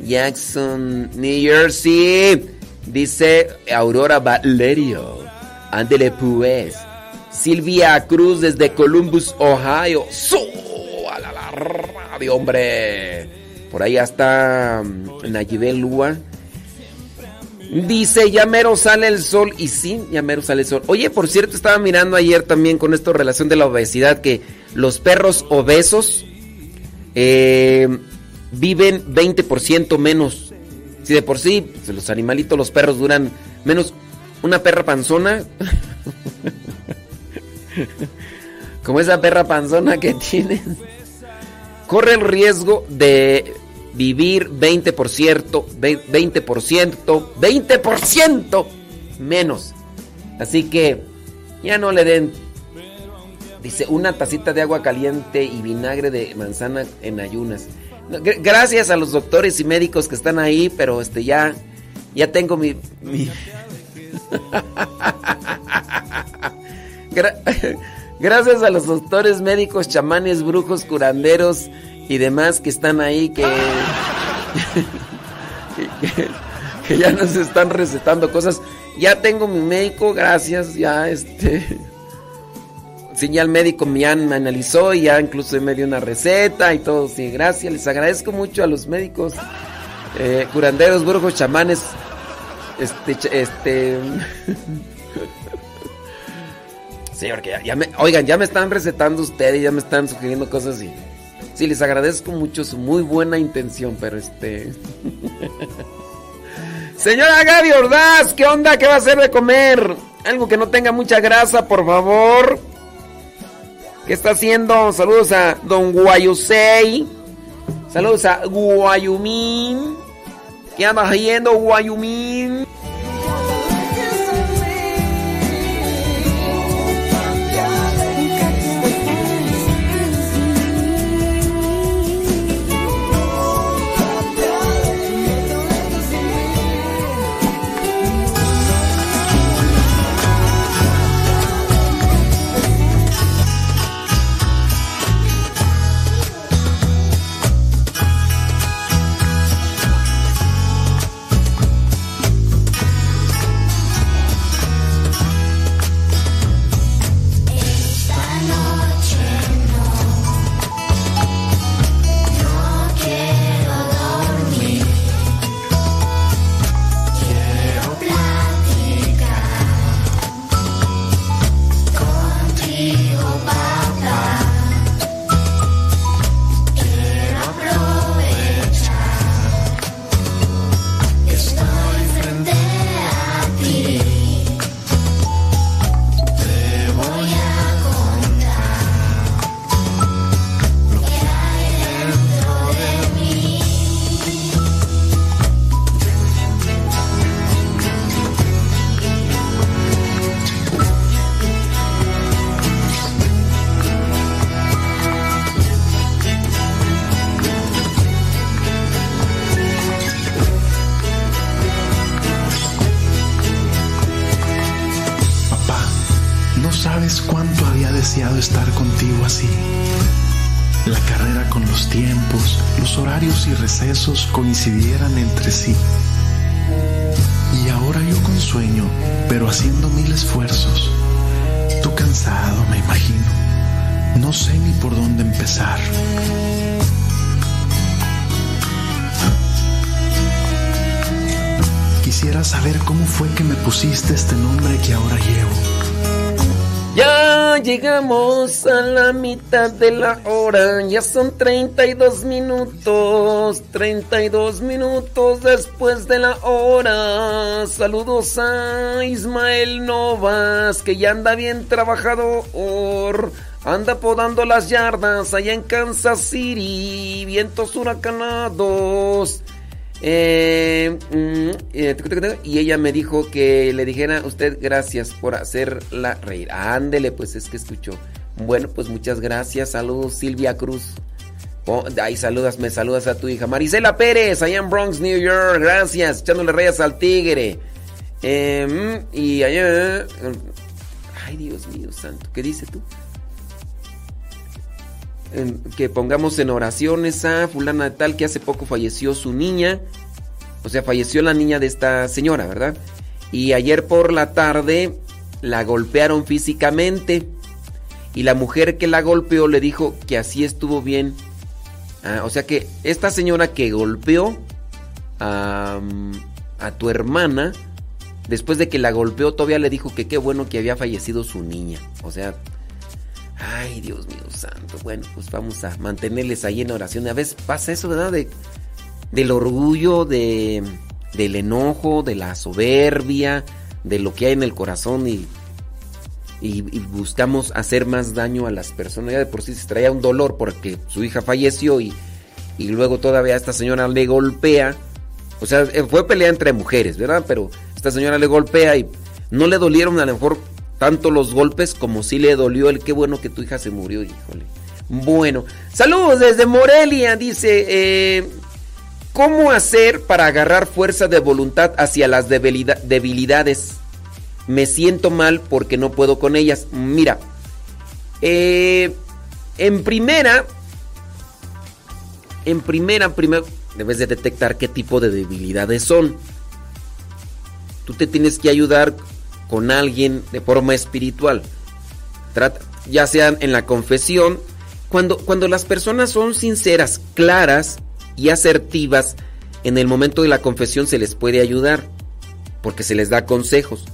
[0.00, 2.46] Jackson, New Jersey.
[2.86, 5.18] Dice Aurora Valerio.
[5.72, 6.76] Ándele pues.
[7.30, 10.06] Silvia Cruz desde Columbus, Ohio.
[10.10, 10.38] ¡So!
[11.10, 11.50] A la, la
[12.18, 13.28] de hombre.
[13.70, 16.16] Por ahí está mm, Nayibel Lua.
[17.70, 19.52] Dice, ya mero sale el sol.
[19.58, 20.82] Y sí, ya mero sale el sol.
[20.86, 24.40] Oye, por cierto, estaba mirando ayer también con esto relación de la obesidad que
[24.74, 26.24] los perros obesos
[27.14, 27.88] eh,
[28.52, 30.52] viven 20% menos.
[31.02, 33.30] Si de por sí, pues, los animalitos, los perros duran
[33.64, 33.92] menos.
[34.42, 35.44] Una perra panzona.
[38.82, 40.78] Como esa perra panzona que tienen
[41.88, 43.54] corre el riesgo de
[43.94, 48.66] vivir 20%, 20%, 20%
[49.18, 49.74] menos.
[50.38, 51.02] Así que
[51.64, 52.32] ya no le den,
[53.60, 57.66] dice, una tacita de agua caliente y vinagre de manzana en ayunas.
[58.08, 61.56] Gracias a los doctores y médicos que están ahí, pero este ya,
[62.14, 62.76] ya tengo mi...
[68.20, 71.70] Gracias a los doctores, médicos, chamanes, brujos, curanderos
[72.08, 73.44] y demás que están ahí que,
[76.88, 78.60] que, ya nos están recetando cosas.
[78.98, 81.64] Ya tengo mi médico, gracias, ya este...
[83.14, 87.08] Sí, ya el médico me, analizó y ya incluso me dio una receta y todo.
[87.08, 87.72] Sí, gracias.
[87.72, 89.34] Les agradezco mucho a los médicos,
[90.20, 91.82] eh, curanderos, brujos, chamanes.
[92.78, 93.98] Este, este.
[97.18, 100.80] Sí, porque ya, me, oigan, ya me están recetando ustedes, ya me están sugiriendo cosas
[100.80, 100.92] y
[101.54, 104.72] sí, les agradezco mucho su muy buena intención, pero este...
[106.96, 108.76] Señora Gaby Ordaz, ¿qué onda?
[108.76, 109.96] ¿Qué va a hacer de comer?
[110.24, 112.60] Algo que no tenga mucha grasa, por favor.
[114.06, 114.92] ¿Qué está haciendo?
[114.92, 117.04] Saludos a Don Guayosei.
[117.92, 119.96] Saludos a Guayumín.
[120.76, 122.64] ¿Qué andas yendo, Guayumín?
[224.32, 225.76] Coincidieran entre sí.
[227.62, 228.84] Y ahora yo con sueño,
[229.28, 230.90] pero haciendo mil esfuerzos.
[231.82, 233.26] Tú cansado, me imagino.
[234.18, 235.78] No sé ni por dónde empezar.
[242.02, 245.67] Quisiera saber cómo fue que me pusiste este nombre que ahora llevo
[247.62, 256.18] llegamos a la mitad de la hora, ya son 32 minutos, 32 minutos después de
[256.20, 257.66] la hora.
[257.66, 263.32] Saludos a Ismael Novas, que ya anda bien trabajador.
[263.64, 269.42] Anda podando las yardas allá en Kansas City, vientos huracanados.
[270.00, 271.96] Eh, mm, eh,
[272.44, 276.50] y ella me dijo que le dijera usted gracias por hacerla reír.
[276.52, 277.92] Ándele, pues es que escuchó.
[278.36, 279.70] Bueno, pues muchas gracias.
[279.70, 280.94] Saludos, Silvia Cruz.
[281.66, 283.46] Oh, ay, saludas, me saludas a tu hija.
[283.46, 285.60] Marisela Pérez, allá en Bronx, New York.
[285.60, 287.58] Gracias, echándole rayas al tigre.
[288.22, 290.06] Em, y allá.
[291.26, 292.80] Ay, Dios mío santo, ¿qué dice tú?
[295.76, 299.80] Que pongamos en oraciones a fulana de tal que hace poco falleció su niña.
[300.64, 302.76] O sea, falleció la niña de esta señora, ¿verdad?
[303.30, 304.94] Y ayer por la tarde
[305.42, 307.28] la golpearon físicamente.
[308.14, 311.14] Y la mujer que la golpeó le dijo que así estuvo bien.
[312.02, 314.36] Ah, o sea que esta señora que golpeó
[315.20, 315.80] a,
[316.58, 317.52] a tu hermana,
[318.28, 321.42] después de que la golpeó, todavía le dijo que qué bueno que había fallecido su
[321.42, 321.78] niña.
[322.02, 322.34] O sea,
[323.38, 324.78] Ay, Dios mío santo.
[324.82, 327.06] Bueno, pues vamos a mantenerles ahí en oración.
[327.08, 328.12] A veces pasa eso, ¿verdad?
[328.12, 328.28] De,
[329.12, 330.62] del orgullo, de,
[331.14, 333.44] del enojo, de la soberbia,
[333.84, 335.26] de lo que hay en el corazón y,
[336.40, 339.12] y, buscamos hacer más daño a las personas.
[339.12, 341.92] Ya de por sí se traía un dolor porque su hija falleció y,
[342.58, 344.74] y luego todavía esta señora le golpea.
[345.40, 347.24] O sea, fue pelea entre mujeres, ¿verdad?
[347.26, 348.88] Pero esta señora le golpea y
[349.30, 350.38] no le dolieron a lo mejor
[350.78, 354.02] tanto los golpes como si le dolió el qué bueno que tu hija se murió,
[354.02, 354.44] híjole.
[354.88, 358.28] Bueno, saludos desde Morelia, dice, eh,
[359.12, 363.72] ¿cómo hacer para agarrar fuerza de voluntad hacia las debilidades?
[364.46, 366.68] Me siento mal porque no puedo con ellas.
[366.72, 367.18] Mira,
[368.22, 368.94] eh,
[369.58, 370.46] en primera,
[372.46, 373.44] en primera, primero,
[373.76, 376.16] debes de detectar qué tipo de debilidades son.
[377.84, 378.94] Tú te tienes que ayudar
[379.48, 381.42] con alguien de forma espiritual.
[382.34, 384.38] Trata, ya sean en la confesión,
[384.88, 387.78] cuando, cuando las personas son sinceras, claras
[388.16, 389.16] y asertivas,
[389.64, 391.84] en el momento de la confesión se les puede ayudar,
[392.62, 393.84] porque se les da consejos.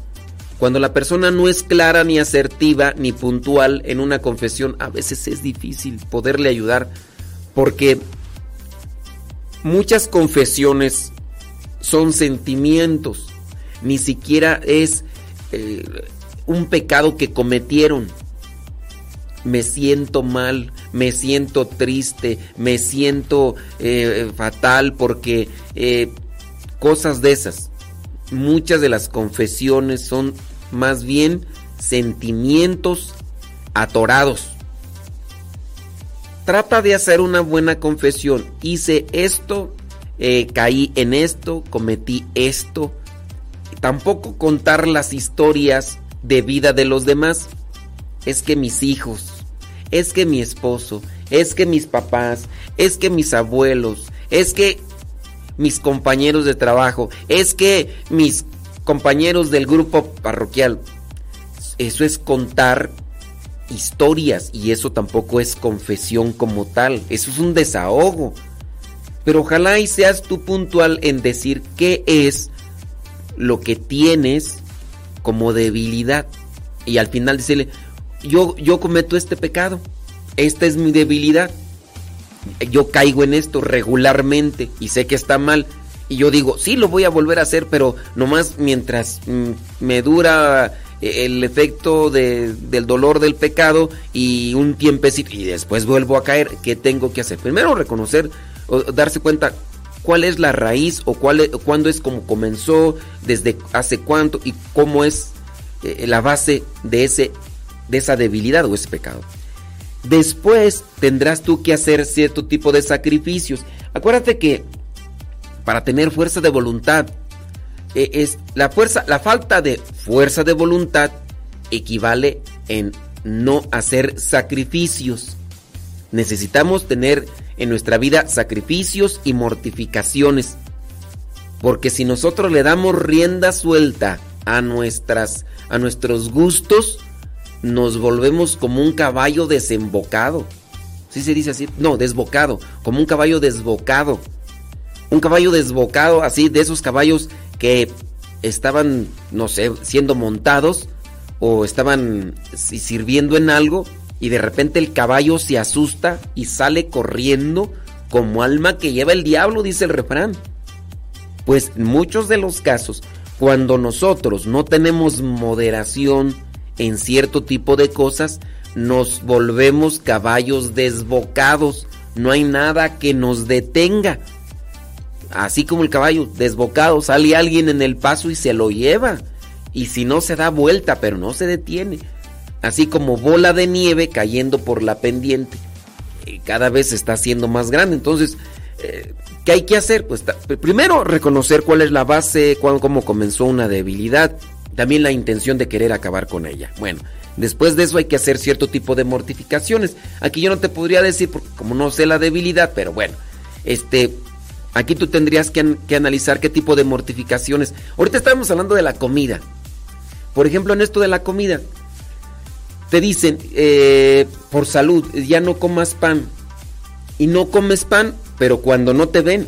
[0.59, 5.27] Cuando la persona no es clara ni asertiva ni puntual en una confesión, a veces
[5.27, 6.89] es difícil poderle ayudar,
[7.55, 7.99] porque
[9.63, 11.13] muchas confesiones
[11.81, 13.27] son sentimientos,
[13.83, 15.05] ni siquiera es
[15.55, 15.85] eh,
[16.47, 18.09] un pecado que cometieron.
[19.45, 26.11] me siento mal, me siento triste, me siento eh, fatal porque eh,
[26.79, 27.71] cosas de esas.
[28.31, 30.33] Muchas de las confesiones son
[30.71, 31.45] más bien
[31.79, 33.13] sentimientos
[33.75, 34.49] atorados.
[36.47, 38.47] Trata de hacer una buena confesión.
[38.63, 39.75] Hice esto,
[40.55, 42.93] caí en esto, cometí esto.
[43.85, 47.49] Tampoco contar las historias de vida de los demás.
[48.25, 49.45] Es que mis hijos,
[49.91, 54.81] es que mi esposo, es que mis papás, es que mis abuelos, es que
[55.59, 58.47] mis compañeros de trabajo, es que mis
[58.85, 60.81] compañeros del grupo parroquial.
[61.77, 62.91] Eso es contar
[63.69, 68.33] historias y eso tampoco es confesión como tal, eso es un desahogo.
[69.27, 72.51] Pero ojalá y seas tú puntual en decir qué es
[73.37, 74.59] lo que tienes
[75.23, 76.27] como debilidad
[76.87, 77.69] y al final decirle,
[78.23, 79.81] yo, yo cometo este pecado,
[80.37, 81.51] esta es mi debilidad,
[82.71, 85.67] yo caigo en esto regularmente y sé que está mal.
[86.09, 90.03] Y yo digo, sí, lo voy a volver a hacer, pero nomás mientras mm, me
[90.03, 96.51] dura el efecto del dolor del pecado y un tiempecito y después vuelvo a caer,
[96.63, 97.39] ¿qué tengo que hacer?
[97.39, 98.31] Primero reconocer
[98.67, 99.53] o darse cuenta
[100.05, 102.97] cuál es la raíz o cuál es, cuándo es como comenzó,
[103.27, 105.31] desde hace cuánto y cómo es
[105.83, 107.33] eh, la base de ese
[107.89, 109.21] de esa debilidad o ese pecado.
[110.05, 113.61] Después tendrás tú que hacer cierto tipo de sacrificios.
[113.93, 114.65] Acuérdate que
[115.65, 117.07] para tener fuerza de voluntad
[117.95, 121.11] e, es la fuerza, la falta de fuerza de voluntad
[121.71, 122.93] equivale en
[123.25, 125.37] no hacer sacrificios.
[126.13, 127.27] Necesitamos tener
[127.57, 130.57] en nuestra vida sacrificios y mortificaciones.
[131.61, 136.99] Porque si nosotros le damos rienda suelta a nuestras a nuestros gustos,
[137.63, 140.47] nos volvemos como un caballo desembocado.
[141.09, 141.69] ¿Sí se dice así?
[141.79, 144.21] No, desbocado, como un caballo desbocado.
[145.11, 147.29] Un caballo desbocado, así de esos caballos
[147.59, 147.91] que
[148.43, 150.89] estaban, no sé, siendo montados
[151.39, 153.87] o estaban sirviendo en algo
[154.25, 157.71] y de repente el caballo se asusta y sale corriendo
[158.09, 160.35] como alma que lleva el diablo, dice el refrán.
[161.45, 163.03] Pues en muchos de los casos,
[163.39, 166.35] cuando nosotros no tenemos moderación
[166.79, 168.41] en cierto tipo de cosas,
[168.75, 171.87] nos volvemos caballos desbocados.
[172.15, 174.21] No hay nada que nos detenga
[175.33, 179.19] así como el caballo desbocado, sale alguien en el paso y se lo lleva.
[179.75, 181.99] Y si no se da vuelta, pero no se detiene.
[182.65, 185.59] Así como bola de nieve cayendo por la pendiente.
[186.45, 187.97] Cada vez se está haciendo más grande.
[187.97, 188.37] Entonces,
[188.83, 189.13] eh,
[189.45, 190.07] ¿qué hay que hacer?
[190.07, 190.25] Pues
[190.61, 194.37] primero reconocer cuál es la base, cómo comenzó una debilidad.
[194.75, 196.73] También la intención de querer acabar con ella.
[196.79, 197.01] Bueno,
[197.37, 199.97] después de eso hay que hacer cierto tipo de mortificaciones.
[200.21, 203.15] Aquí yo no te podría decir, porque como no sé la debilidad, pero bueno,
[203.65, 204.11] este,
[204.75, 207.75] Aquí tú tendrías que, analizar qué tipo de mortificaciones.
[207.97, 209.41] Ahorita estábamos hablando de la comida.
[210.35, 211.61] Por ejemplo, en esto de la comida,
[212.91, 216.29] te dicen, eh, por salud, ya no comas pan.
[217.19, 219.47] Y no comes pan, pero cuando no te ven.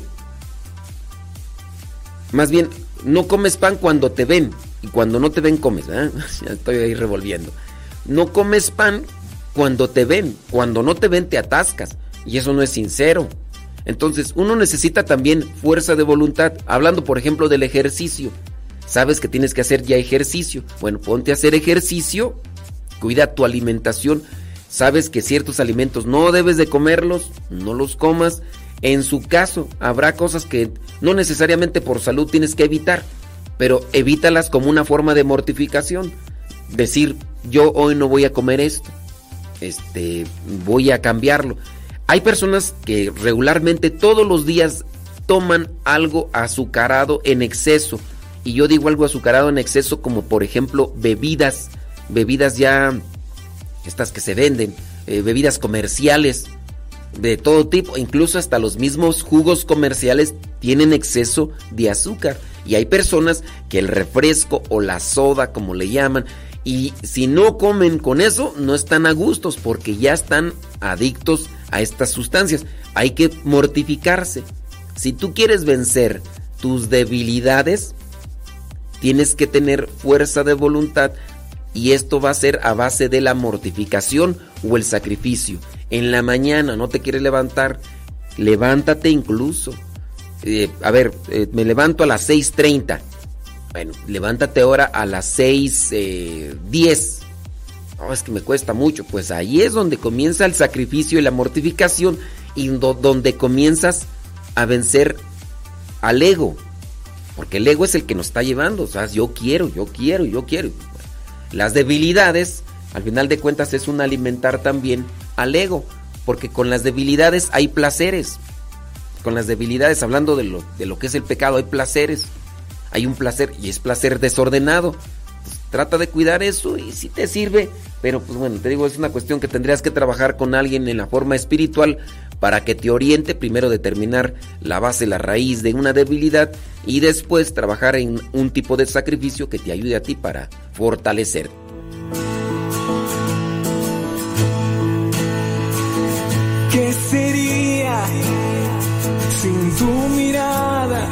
[2.32, 2.68] Más bien,
[3.05, 4.53] no comes pan cuando te ven.
[4.82, 5.87] Y cuando no te ven, comes.
[5.87, 7.53] ya estoy ahí revolviendo.
[8.05, 9.05] No comes pan
[9.53, 10.37] cuando te ven.
[10.51, 11.97] Cuando no te ven, te atascas.
[12.24, 13.28] Y eso no es sincero.
[13.84, 16.53] Entonces, uno necesita también fuerza de voluntad.
[16.66, 18.30] Hablando, por ejemplo, del ejercicio.
[18.87, 20.62] Sabes que tienes que hacer ya ejercicio.
[20.80, 22.41] Bueno, ponte a hacer ejercicio.
[23.01, 24.22] Cuida tu alimentación.
[24.68, 28.42] Sabes que ciertos alimentos no debes de comerlos, no los comas.
[28.82, 30.70] En su caso, habrá cosas que
[31.01, 33.03] no necesariamente por salud tienes que evitar,
[33.59, 36.12] pero evítalas como una forma de mortificación.
[36.70, 37.16] Decir,
[37.49, 38.90] yo hoy no voy a comer esto.
[39.61, 40.26] Este,
[40.64, 41.57] voy a cambiarlo.
[42.07, 44.84] Hay personas que regularmente todos los días
[45.26, 47.99] toman algo azucarado en exceso.
[48.44, 51.70] Y yo digo algo azucarado en exceso como por ejemplo bebidas,
[52.09, 52.98] bebidas ya,
[53.86, 54.74] estas que se venden,
[55.07, 56.46] eh, bebidas comerciales
[57.18, 62.38] de todo tipo, incluso hasta los mismos jugos comerciales tienen exceso de azúcar.
[62.66, 66.26] Y hay personas que el refresco o la soda, como le llaman,
[66.64, 71.80] y si no comen con eso, no están a gustos porque ya están adictos a
[71.80, 72.66] estas sustancias.
[72.94, 74.42] Hay que mortificarse.
[74.96, 76.22] Si tú quieres vencer
[76.61, 77.94] tus debilidades,
[79.00, 81.12] tienes que tener fuerza de voluntad
[81.76, 85.58] y esto va a ser a base de la mortificación o el sacrificio.
[85.90, 87.80] En la mañana no te quieres levantar,
[88.38, 89.74] levántate incluso.
[90.42, 93.00] Eh, a ver, eh, me levanto a las 6.30.
[93.72, 95.92] Bueno, levántate ahora a las 6.10.
[95.92, 97.26] Eh,
[97.98, 99.04] Oh, es que me cuesta mucho.
[99.04, 102.18] Pues ahí es donde comienza el sacrificio y la mortificación
[102.54, 104.06] y donde comienzas
[104.54, 105.16] a vencer
[106.02, 106.56] al ego.
[107.36, 108.82] Porque el ego es el que nos está llevando.
[108.82, 110.70] O sea, yo quiero, yo quiero, yo quiero.
[111.53, 112.62] Las debilidades,
[112.94, 115.05] al final de cuentas, es un alimentar también
[115.36, 115.84] al ego.
[116.24, 118.38] Porque con las debilidades hay placeres.
[119.22, 122.26] Con las debilidades, hablando de lo, de lo que es el pecado, hay placeres.
[122.90, 124.92] Hay un placer y es placer desordenado.
[124.92, 127.70] Pues, trata de cuidar eso y si te sirve.
[128.03, 130.97] Pero pues bueno, te digo, es una cuestión que tendrías que trabajar con alguien en
[130.97, 131.99] la forma espiritual
[132.41, 136.51] para que te oriente, primero determinar la base, la raíz de una debilidad
[136.87, 141.51] y después trabajar en un tipo de sacrificio que te ayude a ti para fortalecer.
[146.72, 148.05] ¿Qué sería
[149.41, 151.07] sin tu mirada?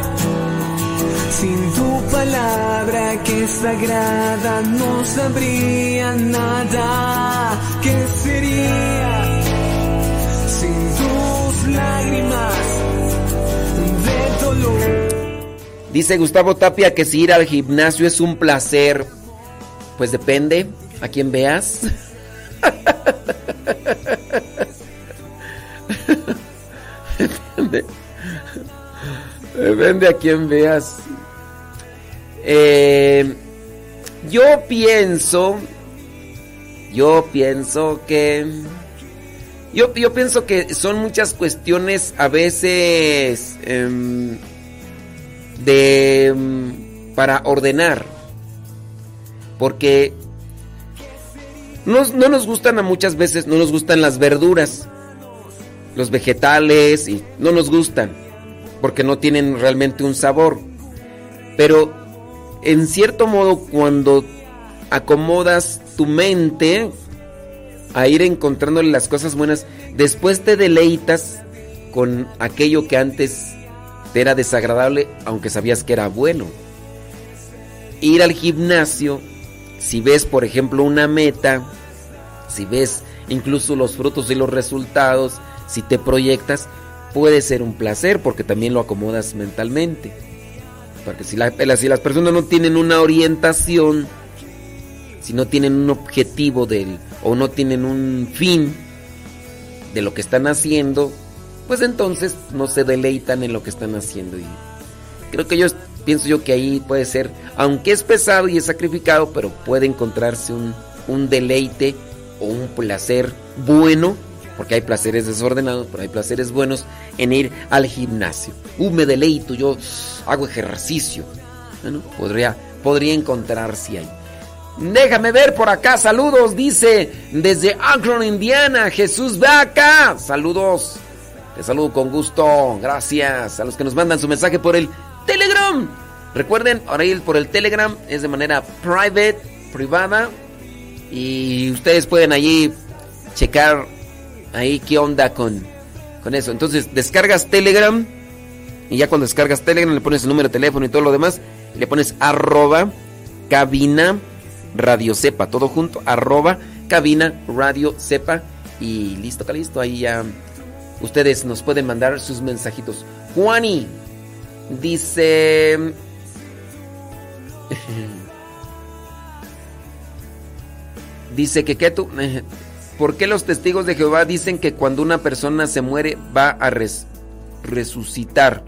[1.30, 7.60] Sin tu palabra que es sagrada no sabría nada.
[7.82, 9.33] ¿Qué sería?
[11.74, 12.54] Lágrimas
[14.04, 14.80] de dolor.
[15.92, 19.06] Dice Gustavo Tapia que si ir al gimnasio es un placer.
[19.98, 20.66] Pues depende
[21.00, 21.82] a quién veas.
[27.18, 27.84] depende.
[29.54, 30.96] Depende a quién veas.
[32.42, 33.34] Eh,
[34.30, 35.58] yo pienso.
[36.92, 38.46] Yo pienso que.
[39.74, 44.38] Yo, pienso que son muchas cuestiones a veces em,
[45.64, 48.04] de em, para ordenar.
[49.58, 50.12] Porque
[51.84, 54.88] no, no, nos gustan a muchas veces, no nos gustan las verduras,
[55.96, 58.12] los vegetales, y no nos gustan,
[58.80, 60.60] porque no tienen realmente un sabor.
[61.56, 61.92] Pero
[62.62, 64.24] en cierto modo, cuando
[64.90, 66.90] acomodas tu mente,
[67.94, 69.66] a ir encontrándole las cosas buenas,
[69.96, 71.40] después te deleitas
[71.92, 73.54] con aquello que antes
[74.12, 76.46] te era desagradable, aunque sabías que era bueno.
[78.00, 79.20] Ir al gimnasio,
[79.78, 81.62] si ves por ejemplo una meta,
[82.48, 85.34] si ves incluso los frutos y los resultados,
[85.68, 86.68] si te proyectas,
[87.12, 90.12] puede ser un placer porque también lo acomodas mentalmente.
[91.04, 91.36] Porque si,
[91.76, 94.08] si las personas no tienen una orientación,
[95.24, 98.74] si no tienen un objetivo del o no tienen un fin
[99.94, 101.10] de lo que están haciendo,
[101.66, 104.38] pues entonces no se deleitan en lo que están haciendo.
[104.38, 104.44] Y
[105.30, 105.66] creo que yo
[106.04, 110.52] pienso yo que ahí puede ser, aunque es pesado y es sacrificado, pero puede encontrarse
[110.52, 110.74] un,
[111.08, 111.94] un deleite
[112.38, 113.32] o un placer
[113.66, 114.16] bueno,
[114.58, 116.84] porque hay placeres desordenados, pero hay placeres buenos
[117.16, 118.52] en ir al gimnasio.
[118.76, 119.78] Uh, me deleito, yo
[120.26, 121.24] hago ejercicio.
[121.80, 124.10] Bueno, podría, podría encontrarse ahí.
[124.76, 130.96] Déjame ver por acá, saludos, dice desde Akron, Indiana, Jesús acá saludos,
[131.54, 134.88] te saludo con gusto, gracias a los que nos mandan su mensaje por el
[135.26, 135.88] Telegram.
[136.34, 139.38] Recuerden, ahora ir por el Telegram es de manera private,
[139.72, 140.28] privada,
[141.12, 142.72] y ustedes pueden allí
[143.36, 143.86] checar
[144.52, 145.64] ahí qué onda con,
[146.24, 146.50] con eso.
[146.50, 148.04] Entonces, descargas Telegram,
[148.90, 151.40] y ya cuando descargas Telegram le pones el número de teléfono y todo lo demás,
[151.76, 152.90] le pones arroba
[153.48, 154.18] cabina
[154.74, 156.58] Radio Cepa, todo junto, arroba
[156.88, 158.42] cabina Radio Cepa.
[158.80, 160.24] Y listo, listo, ahí ya
[161.00, 163.04] ustedes nos pueden mandar sus mensajitos.
[163.34, 163.86] Juani
[164.80, 165.94] dice...
[171.36, 172.08] dice que, ¿qué tú?
[172.98, 176.70] ¿Por qué los testigos de Jehová dicen que cuando una persona se muere va a
[177.64, 178.64] resucitar?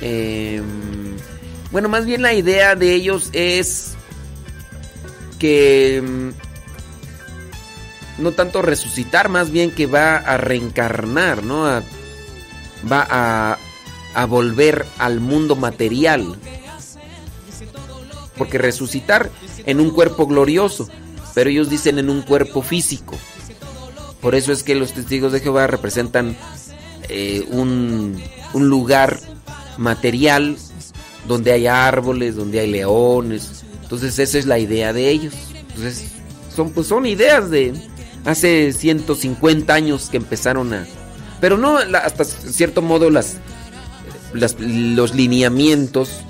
[0.00, 1.16] Em,
[1.70, 3.94] bueno, más bien la idea de ellos es
[5.42, 6.30] que mm,
[8.22, 11.64] no tanto resucitar, más bien que va a reencarnar, ¿no?
[11.64, 13.58] va a,
[14.14, 16.36] a volver al mundo material.
[18.38, 19.30] Porque resucitar
[19.66, 20.88] en un cuerpo glorioso,
[21.34, 23.16] pero ellos dicen en un cuerpo físico.
[24.20, 26.36] Por eso es que los testigos de Jehová representan
[27.08, 28.22] eh, un
[28.52, 29.18] lugar
[29.76, 30.56] material
[31.26, 33.61] donde hay árboles, donde hay leones,
[33.92, 35.34] entonces esa es la idea de ellos.
[35.54, 36.04] Entonces
[36.56, 37.74] son, pues son ideas de
[38.24, 40.86] hace 150 años que empezaron a...
[41.42, 43.36] Pero no hasta cierto modo las,
[44.32, 46.22] los lineamientos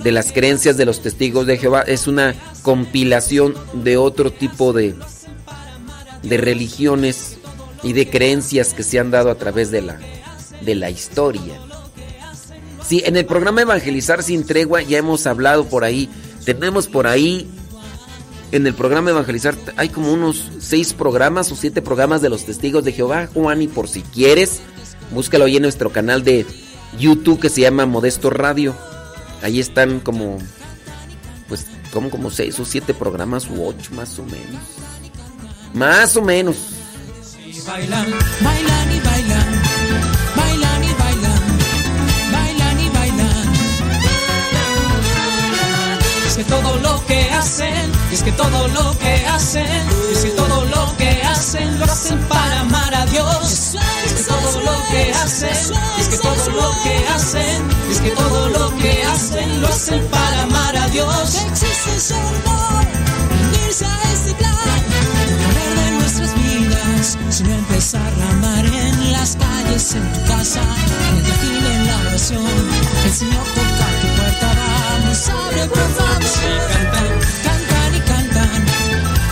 [0.00, 4.94] de las creencias de los testigos de Jehová es una compilación de otro tipo de,
[6.22, 7.36] de religiones
[7.82, 9.98] y de creencias que se han dado a través de la,
[10.60, 11.58] de la historia.
[12.86, 16.08] Sí, en el programa Evangelizar sin tregua ya hemos hablado por ahí
[16.44, 17.48] tenemos por ahí
[18.52, 22.84] en el programa Evangelizar hay como unos seis programas o siete programas de los testigos
[22.84, 24.60] de Jehová, Juan, y por si quieres,
[25.10, 26.46] búscalo ahí en nuestro canal de
[26.98, 28.74] YouTube que se llama Modesto Radio.
[29.42, 30.38] Ahí están como,
[31.48, 34.62] pues, como, como seis o siete programas u ocho más o menos.
[35.74, 36.56] Más o menos.
[37.66, 38.06] bailan,
[38.40, 38.83] bailan bailan,
[46.48, 49.66] Todo lo que hacen, es que todo lo que hacen,
[50.12, 53.74] es que todo lo que hacen lo hacen para amar a Dios.
[54.04, 58.48] Es que todo lo que hacen, es que todo lo que hacen, es que todo
[58.48, 61.34] lo que hacen lo hacen para amar a Dios.
[67.34, 70.60] Vidas, sino empezar a amar en las calles, en tu casa,
[71.10, 72.46] en el jardín, en la oración.
[73.04, 76.20] El Señor toca tu puerta, vamos, abre por favor.
[76.72, 78.64] Cantan, Cantan y cantan,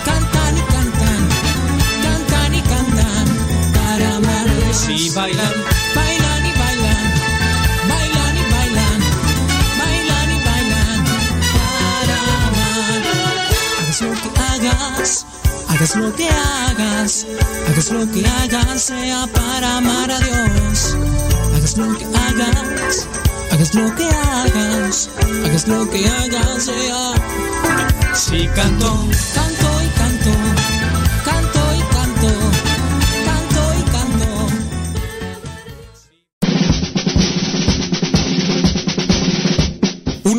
[0.04, 1.28] cantan y cantan,
[2.02, 3.26] cantan y cantan
[3.74, 4.76] para amar Dios.
[4.76, 5.52] sí bailan,
[5.94, 6.11] Bailan
[15.82, 17.26] hagas lo que hagas,
[17.68, 20.96] hagas lo que hagas, sea para amar a Dios.
[21.56, 23.08] Hagas lo que hagas,
[23.50, 25.10] hagas lo que hagas,
[25.44, 27.12] hagas lo que hagas, sea.
[28.14, 29.08] sí canto.
[29.34, 29.61] Canto,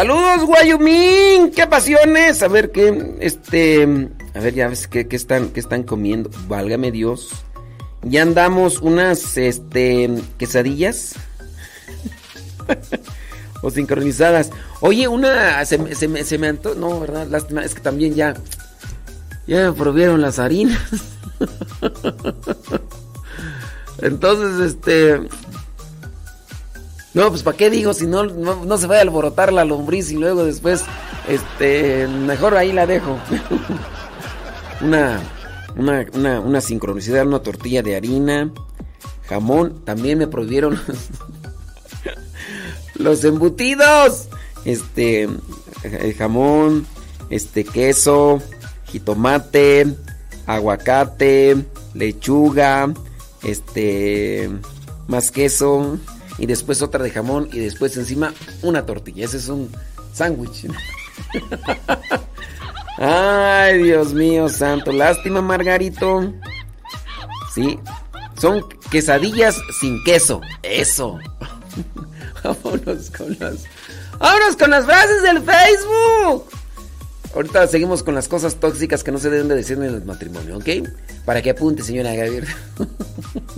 [0.00, 1.50] Saludos, Guayumín.
[1.50, 2.42] ¡Qué pasiones!
[2.42, 6.30] A ver qué, este, a ver, ya ves qué, están, qué están comiendo.
[6.48, 7.28] Válgame Dios.
[8.00, 11.16] Ya andamos unas, este, quesadillas.
[13.62, 14.48] o sincronizadas.
[14.80, 17.26] Oye, una, se, me- se, me- se me anto- no, ¿verdad?
[17.28, 18.32] Lástima, es que también ya,
[19.46, 20.80] ya me prohibieron las harinas.
[24.00, 25.20] Entonces, este,
[27.12, 27.92] no, pues ¿para qué digo?
[27.92, 30.84] Si no, no, se vaya a alborotar la lombriz y luego después,
[31.28, 33.18] este, mejor ahí la dejo.
[34.80, 35.20] una,
[35.76, 38.52] una, una, una sincronicidad, una tortilla de harina,
[39.28, 40.80] jamón, también me prohibieron
[42.94, 44.28] los embutidos.
[44.64, 45.28] Este,
[45.82, 46.86] eh, jamón,
[47.28, 48.40] este, queso,
[48.84, 49.96] jitomate,
[50.46, 51.56] aguacate,
[51.94, 52.92] lechuga,
[53.42, 54.48] este,
[55.08, 55.98] más queso
[56.38, 59.24] y después otra de jamón y después encima una tortilla.
[59.24, 59.70] Ese es un
[60.12, 60.66] sándwich.
[62.98, 64.92] Ay, Dios mío, santo.
[64.92, 66.32] Lástima, Margarito.
[67.54, 67.78] Sí,
[68.38, 70.40] son quesadillas sin queso.
[70.62, 71.18] Eso.
[72.44, 73.64] Vámonos con las.
[74.18, 76.44] Vámonos con las frases del Facebook.
[77.34, 80.58] Ahorita seguimos con las cosas tóxicas que no se deben de decir en el matrimonio,
[80.58, 80.88] ¿ok?
[81.24, 82.46] Para que apunte, señora Gabriel.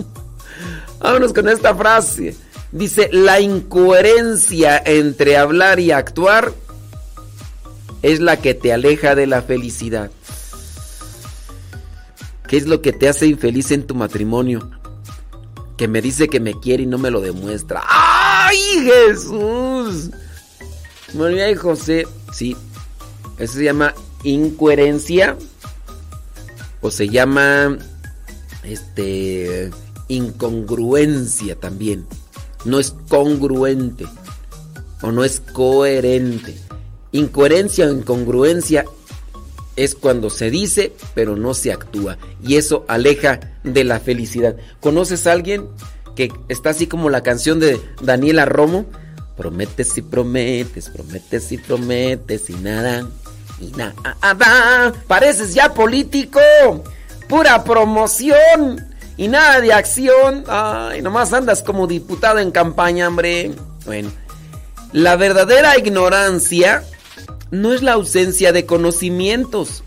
[0.99, 2.35] Vámonos con esta frase.
[2.73, 6.51] Dice, la incoherencia entre hablar y actuar
[8.01, 10.09] es la que te aleja de la felicidad.
[12.47, 14.71] ¿Qué es lo que te hace infeliz en tu matrimonio?
[15.77, 17.83] Que me dice que me quiere y no me lo demuestra.
[17.87, 20.09] ¡Ay, Jesús!
[21.13, 22.57] María y José, sí.
[23.37, 23.93] Eso se llama
[24.23, 25.37] incoherencia.
[26.81, 27.77] O se llama.
[28.63, 29.69] Este.
[30.07, 32.07] Incongruencia también.
[32.65, 34.05] No es congruente.
[35.01, 36.55] O no es coherente.
[37.11, 38.85] Incoherencia o incongruencia
[39.75, 44.55] es cuando se dice pero no se actúa y eso aleja de la felicidad.
[44.79, 45.67] ¿Conoces a alguien
[46.15, 48.85] que está así como la canción de Daniela Romo?
[49.37, 53.07] Prometes y prometes, prometes y prometes y nada
[53.59, 54.93] y nada.
[55.07, 56.39] Pareces ya político,
[57.27, 60.43] pura promoción y nada de acción.
[60.47, 63.51] Ay, nomás andas como diputado en campaña, hombre.
[63.85, 64.11] Bueno,
[64.91, 66.83] la verdadera ignorancia
[67.51, 69.83] no es la ausencia de conocimientos,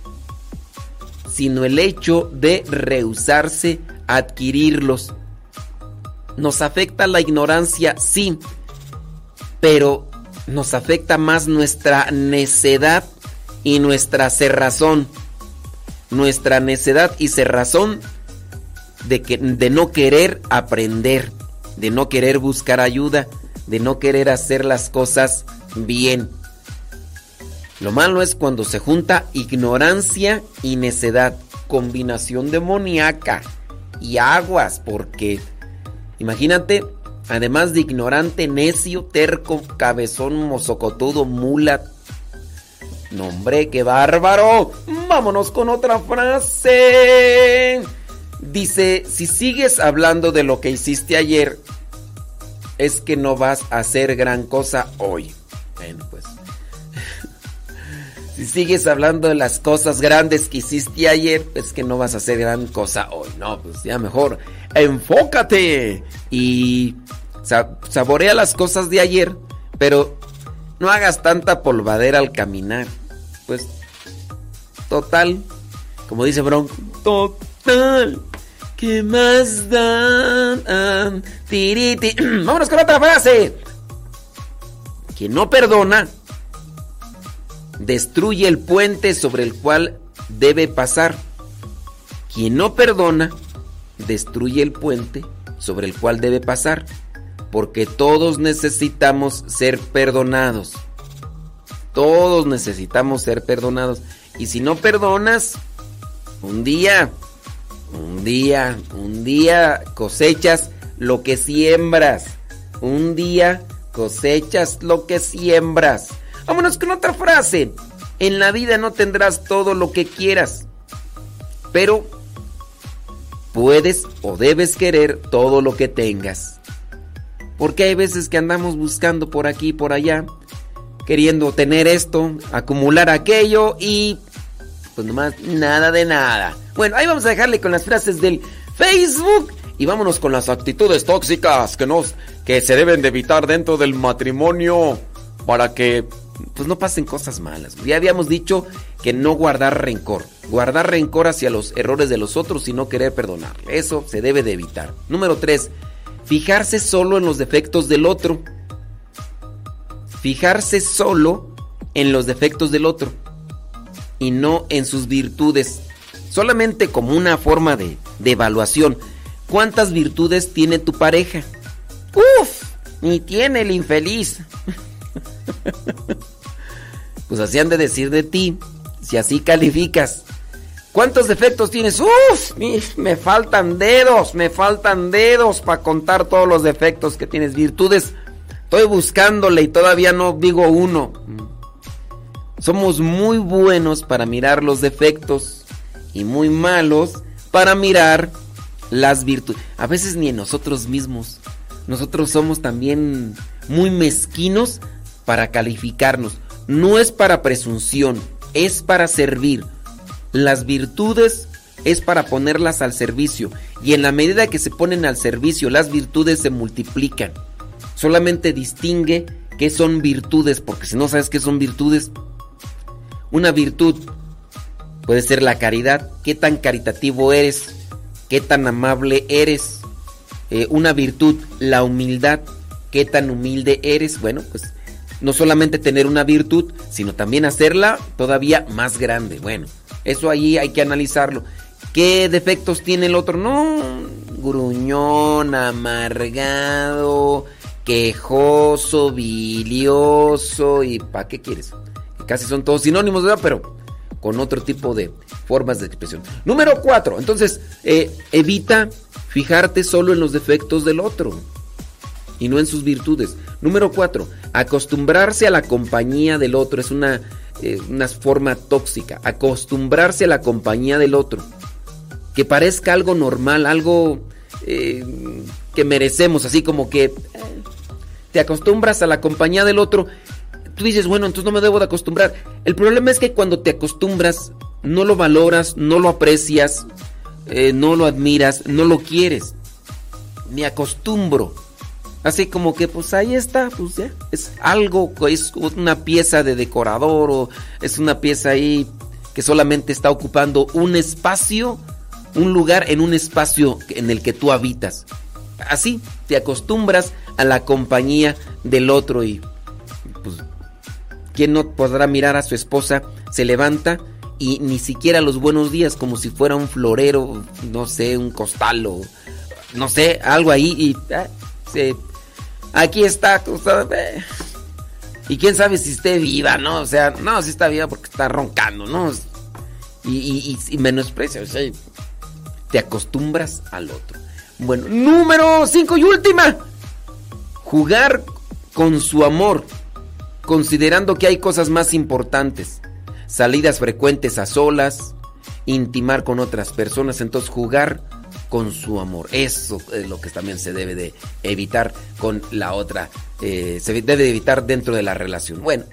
[1.33, 5.13] sino el hecho de rehusarse a adquirirlos.
[6.37, 8.39] Nos afecta la ignorancia, sí,
[9.61, 10.07] pero
[10.47, 13.05] nos afecta más nuestra necedad
[13.65, 15.09] y nuestra cerrazón.
[16.11, 18.01] nuestra necedad y cerrazón
[19.05, 21.31] de, que, de no querer aprender,
[21.77, 23.27] de no querer buscar ayuda,
[23.67, 25.45] de no querer hacer las cosas
[25.75, 26.31] bien.
[27.81, 31.37] Lo malo es cuando se junta ignorancia y necedad,
[31.67, 33.43] combinación demoníaca
[34.01, 35.41] y aguas, porque
[36.19, 36.85] imagínate,
[37.29, 41.83] además de ignorante, necio, terco, cabezón, mozocotudo, mula.
[43.11, 44.73] No, hombre, qué bárbaro.
[45.09, 47.83] Vámonos con otra frase.
[48.41, 51.59] Dice, si sigues hablando de lo que hiciste ayer,
[52.79, 55.35] es que no vas a hacer gran cosa hoy.
[55.77, 56.25] Bueno, pues.
[58.37, 62.19] si sigues hablando de las cosas grandes que hiciste ayer, es que no vas a
[62.19, 63.29] hacer gran cosa hoy.
[63.39, 64.39] No, pues ya mejor.
[64.75, 66.95] Enfócate y
[67.89, 69.35] saborea las cosas de ayer,
[69.79, 70.19] pero
[70.79, 72.87] no hagas tanta polvadera al caminar.
[73.47, 73.67] Pues,
[74.91, 75.43] total,
[76.09, 77.47] como dice Bronco, total.
[78.77, 81.23] ¿Qué más dan?
[81.49, 82.15] Tiriti.
[82.45, 83.55] Vámonos con otra frase.
[85.17, 86.09] Quien no perdona,
[87.79, 89.99] destruye el puente sobre el cual
[90.29, 91.17] debe pasar.
[92.33, 93.31] Quien no perdona,
[94.07, 95.25] destruye el puente
[95.59, 96.85] sobre el cual debe pasar.
[97.51, 100.75] Porque todos necesitamos ser perdonados.
[101.95, 104.03] Todos necesitamos ser perdonados.
[104.39, 105.55] Y si no perdonas,
[106.43, 107.11] un día
[107.93, 112.27] un día, un día cosechas lo que siembras.
[112.81, 116.09] Un día cosechas lo que siembras.
[116.47, 117.73] Vámonos con otra frase.
[118.19, 120.67] En la vida no tendrás todo lo que quieras,
[121.73, 122.07] pero
[123.53, 126.61] puedes o debes querer todo lo que tengas.
[127.59, 130.25] Porque hay veces que andamos buscando por aquí y por allá,
[131.07, 134.19] queriendo tener esto, acumular aquello y
[134.97, 136.57] pues nomás nada de nada.
[136.75, 138.41] Bueno, ahí vamos a dejarle con las frases del
[138.75, 142.15] Facebook y vámonos con las actitudes tóxicas que nos
[142.47, 144.99] que se deben de evitar dentro del matrimonio
[145.45, 146.07] para que
[146.55, 147.77] pues no pasen cosas malas.
[147.85, 148.67] Ya habíamos dicho
[149.03, 153.15] que no guardar rencor, guardar rencor hacia los errores de los otros y no querer
[153.15, 153.55] perdonar.
[153.69, 154.95] Eso se debe de evitar.
[155.11, 155.71] Número 3.
[156.25, 158.41] Fijarse solo en los defectos del otro.
[160.23, 161.55] Fijarse solo
[161.93, 163.13] en los defectos del otro
[164.19, 165.81] y no en sus virtudes
[166.37, 168.99] solamente como una forma de, evaluación.
[169.49, 171.43] ¿Cuántas virtudes tiene tu pareja?
[172.15, 172.63] Uf,
[173.01, 174.41] ni tiene el infeliz.
[177.29, 178.59] pues así han de decir de ti,
[179.01, 180.25] si así calificas.
[180.93, 182.01] ¿Cuántos defectos tienes?
[182.01, 182.53] Uf,
[182.97, 187.55] me faltan dedos, me faltan dedos para contar todos los defectos que tienes.
[187.55, 188.13] Virtudes,
[188.65, 191.15] estoy buscándole y todavía no digo uno.
[192.59, 195.65] Somos muy buenos para mirar los defectos
[196.15, 198.31] y muy malos para mirar
[198.91, 199.61] las virtudes.
[199.77, 201.39] A veces ni en nosotros mismos.
[201.87, 203.35] Nosotros somos también
[203.69, 204.81] muy mezquinos
[205.25, 206.39] para calificarnos.
[206.67, 208.21] No es para presunción,
[208.55, 209.65] es para servir.
[210.33, 211.49] Las virtudes
[211.85, 213.51] es para ponerlas al servicio.
[213.83, 217.33] Y en la medida que se ponen al servicio, las virtudes se multiplican.
[217.95, 219.27] Solamente distingue
[219.59, 222.11] qué son virtudes, porque si no sabes qué son virtudes,
[223.31, 223.97] una virtud
[225.07, 227.77] Puede ser la caridad, qué tan caritativo eres,
[228.29, 229.81] qué tan amable eres.
[230.51, 232.41] Eh, una virtud, la humildad,
[232.91, 234.21] qué tan humilde eres.
[234.21, 234.75] Bueno, pues
[235.21, 239.39] no solamente tener una virtud, sino también hacerla todavía más grande.
[239.39, 239.69] Bueno,
[240.05, 241.45] eso ahí hay que analizarlo.
[241.93, 243.39] ¿Qué defectos tiene el otro?
[243.39, 243.81] No,
[244.39, 247.45] gruñón, amargado,
[247.85, 251.73] quejoso, bilioso y ¿para qué quieres?
[252.27, 253.41] Casi son todos sinónimos, ¿verdad?
[253.43, 253.77] Pero
[254.21, 255.11] con otro tipo de
[255.47, 256.23] formas de expresión.
[256.45, 258.89] Número cuatro, entonces, eh, evita
[259.29, 261.39] fijarte solo en los defectos del otro
[262.39, 263.37] y no en sus virtudes.
[263.61, 267.21] Número cuatro, acostumbrarse a la compañía del otro es una,
[267.63, 269.21] eh, una forma tóxica.
[269.25, 271.43] Acostumbrarse a la compañía del otro.
[272.35, 274.21] Que parezca algo normal, algo
[274.67, 275.05] eh,
[275.75, 277.13] que merecemos, así como que
[278.33, 280.07] te acostumbras a la compañía del otro
[280.77, 282.35] tú dices, bueno, entonces no me debo de acostumbrar.
[282.65, 284.53] El problema es que cuando te acostumbras,
[284.83, 286.87] no lo valoras, no lo aprecias,
[287.47, 289.55] eh, no lo admiras, no lo quieres.
[290.51, 291.55] Me acostumbro.
[292.23, 294.13] Así como que pues ahí está, pues ya.
[294.33, 297.49] Es algo, es una pieza de decorador o
[297.81, 298.87] es una pieza ahí
[299.33, 301.79] que solamente está ocupando un espacio,
[302.35, 305.07] un lugar en un espacio en el que tú habitas.
[305.69, 309.41] Así te acostumbras a la compañía del otro y
[310.25, 310.37] pues
[311.37, 313.03] ¿Quién no podrá mirar a su esposa?
[313.31, 313.99] Se levanta
[314.39, 318.87] y ni siquiera los buenos días, como si fuera un florero, no sé, un costal
[318.87, 319.03] o
[319.75, 321.27] no sé, algo ahí y ah,
[322.73, 323.43] aquí está,
[325.29, 326.81] y quién sabe si esté viva, ¿no?
[326.81, 329.13] O sea, no, si está viva porque está roncando, ¿no?
[330.05, 331.69] Y, y, menosprecia, o sea,
[332.71, 334.21] te acostumbras al otro.
[334.59, 336.57] Bueno, número 5 y última.
[337.55, 338.23] Jugar
[338.73, 339.67] con su amor,
[340.47, 342.81] considerando que hay cosas más importantes.
[343.27, 345.15] Salidas frecuentes a solas,
[345.67, 348.03] intimar con otras personas, entonces jugar
[348.49, 349.29] con su amor.
[349.33, 353.11] Eso es lo que también se debe de evitar con la otra,
[353.43, 355.63] eh, se debe de evitar dentro de la relación.
[355.63, 355.85] Bueno.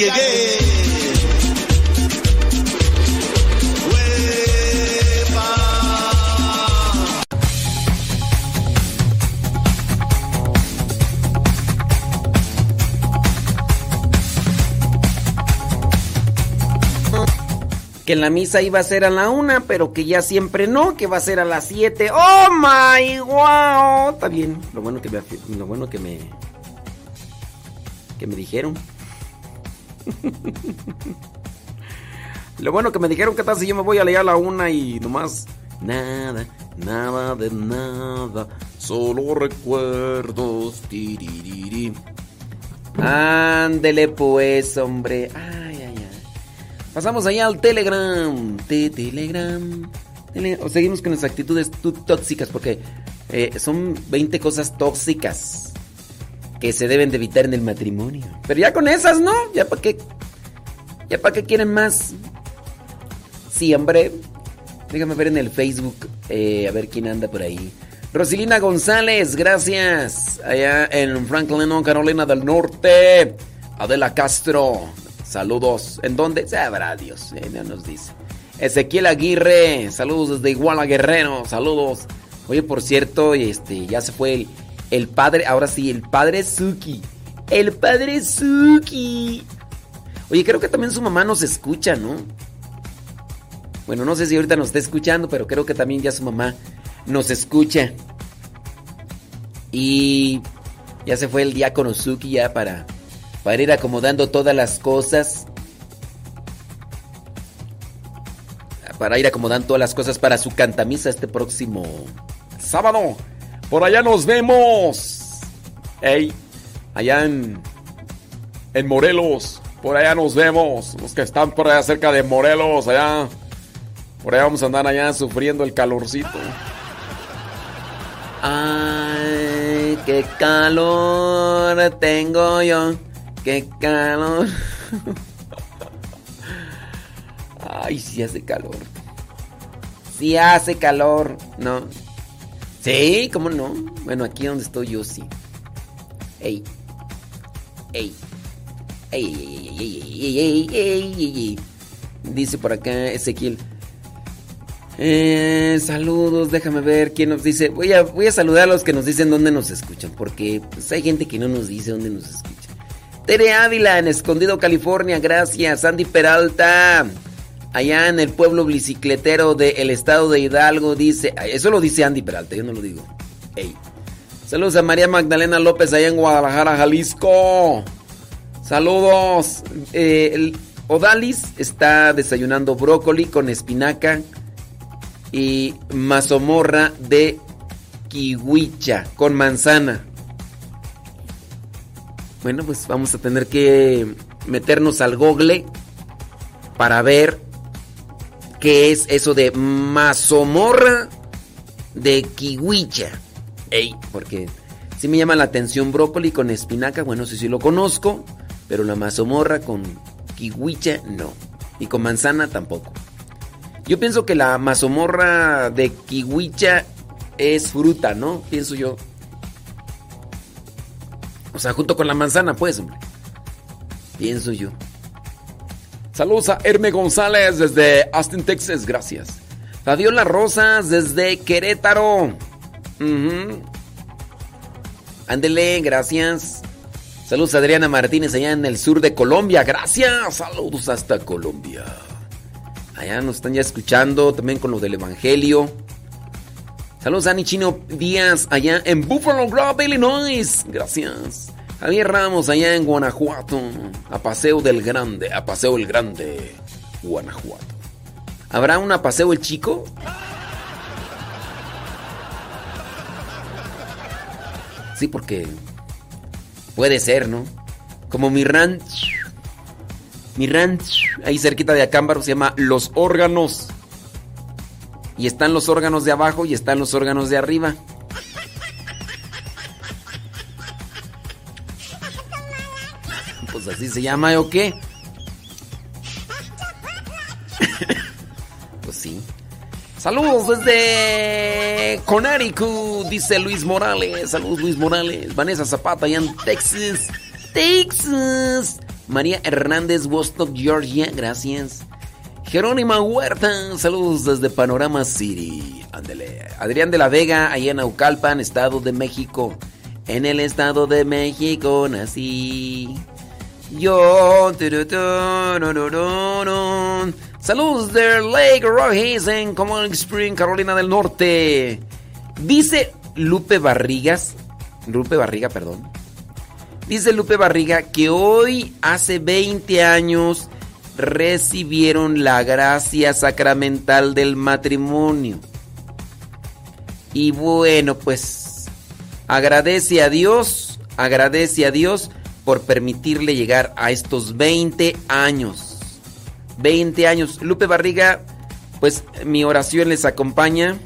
[0.00, 0.08] que
[18.16, 21.18] la misa iba a ser a la una, pero que ya siempre no, que va
[21.18, 22.10] a ser a las siete.
[22.10, 24.14] ¡Oh my wow!
[24.14, 24.58] Está bien.
[24.72, 25.20] Lo bueno que me
[25.56, 26.20] lo bueno que me
[28.18, 28.74] que me dijeron.
[32.58, 34.36] lo bueno que me dijeron que tal si yo me voy a leer a la
[34.36, 35.46] una y nomás
[35.80, 36.46] nada,
[36.76, 38.46] nada de nada,
[38.78, 40.80] solo recuerdos.
[40.88, 41.92] Tiririri.
[42.98, 45.30] Ándele pues, hombre.
[45.34, 46.22] Ay, ay, ay.
[46.92, 48.56] Pasamos allá al Telegram.
[48.68, 49.90] Te Telegram.
[50.34, 52.78] Tele- o seguimos con las actitudes tu- tóxicas porque
[53.30, 55.69] eh, son 20 cosas tóxicas
[56.60, 58.26] que se deben de evitar en el matrimonio.
[58.46, 59.32] Pero ya con esas, ¿no?
[59.54, 59.96] Ya para qué.
[61.08, 62.12] Ya para qué quieren más.
[63.50, 64.12] Sí, hombre.
[64.90, 65.96] Déjame ver en el Facebook.
[66.28, 67.72] eh, a ver quién anda por ahí.
[68.12, 70.40] Rosilina González, gracias.
[70.44, 73.36] Allá en Franklin, Carolina del Norte.
[73.78, 74.88] Adela Castro,
[75.24, 76.00] saludos.
[76.02, 76.46] ¿En dónde?
[76.46, 78.12] Sabrá Dios, eh, no nos dice.
[78.58, 82.00] Ezequiel Aguirre, saludos desde Iguala Guerrero, saludos.
[82.48, 84.48] Oye, por cierto, este, ya se fue el,
[84.90, 87.02] el padre, ahora sí, el padre Suki.
[87.50, 89.44] El padre Suki.
[90.30, 92.16] Oye, creo que también su mamá nos escucha, ¿no?
[93.86, 96.54] Bueno, no sé si ahorita nos está escuchando, pero creo que también ya su mamá
[97.06, 97.92] nos escucha.
[99.72, 100.42] Y
[101.06, 102.86] ya se fue el diácono Suki ya para,
[103.42, 105.46] para ir acomodando todas las cosas.
[108.98, 111.84] Para ir acomodando todas las cosas para su cantamisa este próximo
[112.60, 113.16] sábado.
[113.70, 115.38] Por allá nos vemos.
[116.02, 116.32] Ey,
[116.92, 117.62] allá en,
[118.74, 119.62] en Morelos.
[119.80, 120.96] Por allá nos vemos.
[121.00, 123.28] Los que están por allá cerca de Morelos, allá.
[124.24, 126.28] Por allá vamos a andar allá sufriendo el calorcito.
[128.42, 132.94] Ay, qué calor tengo yo.
[133.44, 134.48] Qué calor.
[137.70, 138.76] Ay, sí hace calor.
[140.18, 141.38] Sí hace calor.
[141.56, 141.86] No.
[142.82, 143.74] Sí, ¿cómo no?
[144.04, 145.22] Bueno, aquí donde estoy yo sí.
[146.40, 146.62] Ey.
[147.92, 148.14] Ey.
[149.12, 151.58] Ey, ey, ey, ey, ey, ey, ey, ey!
[152.22, 153.58] Dice por acá Ezequiel.
[154.98, 157.70] Eh, saludos, déjame ver quién nos dice.
[157.70, 160.92] Voy a, voy a saludar a los que nos dicen dónde nos escuchan, porque pues,
[160.92, 162.70] hay gente que no nos dice dónde nos escucha.
[163.26, 165.84] Tere Ávila en Escondido, California, gracias.
[165.84, 167.06] Andy Peralta
[167.72, 171.34] allá en el pueblo bicicletero del estado de Hidalgo, dice.
[171.46, 173.06] Eso lo dice Andy Peralta, yo no lo digo.
[173.56, 173.74] Ey.
[174.46, 177.84] Saludos a María Magdalena López, allá en Guadalajara, Jalisco.
[178.64, 179.62] Saludos.
[179.92, 180.56] Eh, el
[180.88, 184.20] Odalis está desayunando brócoli con espinaca
[185.30, 187.38] y mazomorra de
[188.08, 190.04] kiwicha con manzana.
[192.42, 194.14] Bueno, pues vamos a tener que
[194.46, 195.64] meternos al google
[196.76, 197.38] para ver
[198.60, 201.08] qué es eso de mazomorra
[201.94, 203.10] de kiwicha.
[203.70, 204.48] Ey, porque
[204.98, 208.24] si me llama la atención brócoli con espinaca, bueno, sí, sí lo conozco,
[208.68, 209.82] pero la mazomorra con
[210.36, 211.32] kiwicha no.
[211.78, 212.92] Y con manzana tampoco.
[213.86, 216.84] Yo pienso que la mazomorra de kiwicha
[217.38, 218.42] es fruta, ¿no?
[218.50, 218.96] Pienso yo.
[221.54, 222.96] O sea, junto con la manzana, pues, hombre.
[224.18, 224.70] Pienso yo.
[226.20, 228.84] Saludos a Herme González desde Austin, Texas.
[228.84, 229.38] Gracias.
[229.86, 232.36] Fabiola Rosas desde Querétaro.
[235.26, 236.60] Ándele, gracias.
[237.26, 239.64] Saludos a Adriana Martínez allá en el sur de Colombia.
[239.64, 240.34] Gracias.
[240.34, 241.86] Saludos hasta Colombia.
[242.96, 245.72] Allá nos están ya escuchando también con lo del Evangelio.
[247.02, 250.66] Saludos a Ani Chino Díaz allá en Buffalo Grove, Illinois.
[250.68, 251.49] Gracias.
[251.80, 253.58] Javier Ramos allá en Guanajuato.
[254.10, 255.32] A Paseo del Grande.
[255.32, 256.54] A Paseo el Grande.
[257.02, 257.64] Guanajuato.
[258.50, 259.84] ¿Habrá un Paseo el Chico?
[264.98, 265.46] Sí, porque
[266.74, 267.46] puede ser, ¿no?
[268.10, 269.14] Como mi ranch.
[270.36, 273.68] Mi ranch, ahí cerquita de Acámbaro, se llama Los Órganos.
[275.16, 277.74] Y están los órganos de abajo y están los órganos de arriba.
[283.80, 284.74] Así se llama, ¿o qué?
[288.82, 289.20] pues sí.
[289.96, 294.30] Saludos desde Connecticut, dice Luis Morales.
[294.30, 295.34] Saludos Luis Morales.
[295.34, 297.08] Vanessa Zapata allá en Texas.
[297.54, 298.80] Texas.
[299.08, 301.10] María Hernández, Wostock, Georgia.
[301.14, 301.80] Gracias.
[302.44, 303.78] Jerónima Huerta.
[303.78, 305.84] Saludos desde Panorama City.
[305.92, 306.48] Ándele.
[306.58, 309.56] Adrián de la Vega, allá en Naucalpan, Estado de México.
[310.06, 312.94] En el Estado de México nací.
[313.78, 314.52] Yo.
[317.40, 321.80] Saludos de Lake Rojazen, Common Spring, Carolina del Norte.
[322.40, 324.34] Dice Lupe Barrigas,
[324.86, 325.88] Lupe Barriga, perdón.
[326.88, 330.48] Dice Lupe Barriga que hoy, hace 20 años,
[330.96, 335.38] recibieron la gracia sacramental del matrimonio.
[337.12, 338.66] Y bueno, pues
[339.28, 342.10] agradece a Dios, agradece a Dios
[342.50, 345.78] por permitirle llegar a estos 20 años.
[346.58, 347.40] 20 años.
[347.42, 348.22] Lupe Barriga,
[348.80, 350.76] pues mi oración les acompaña.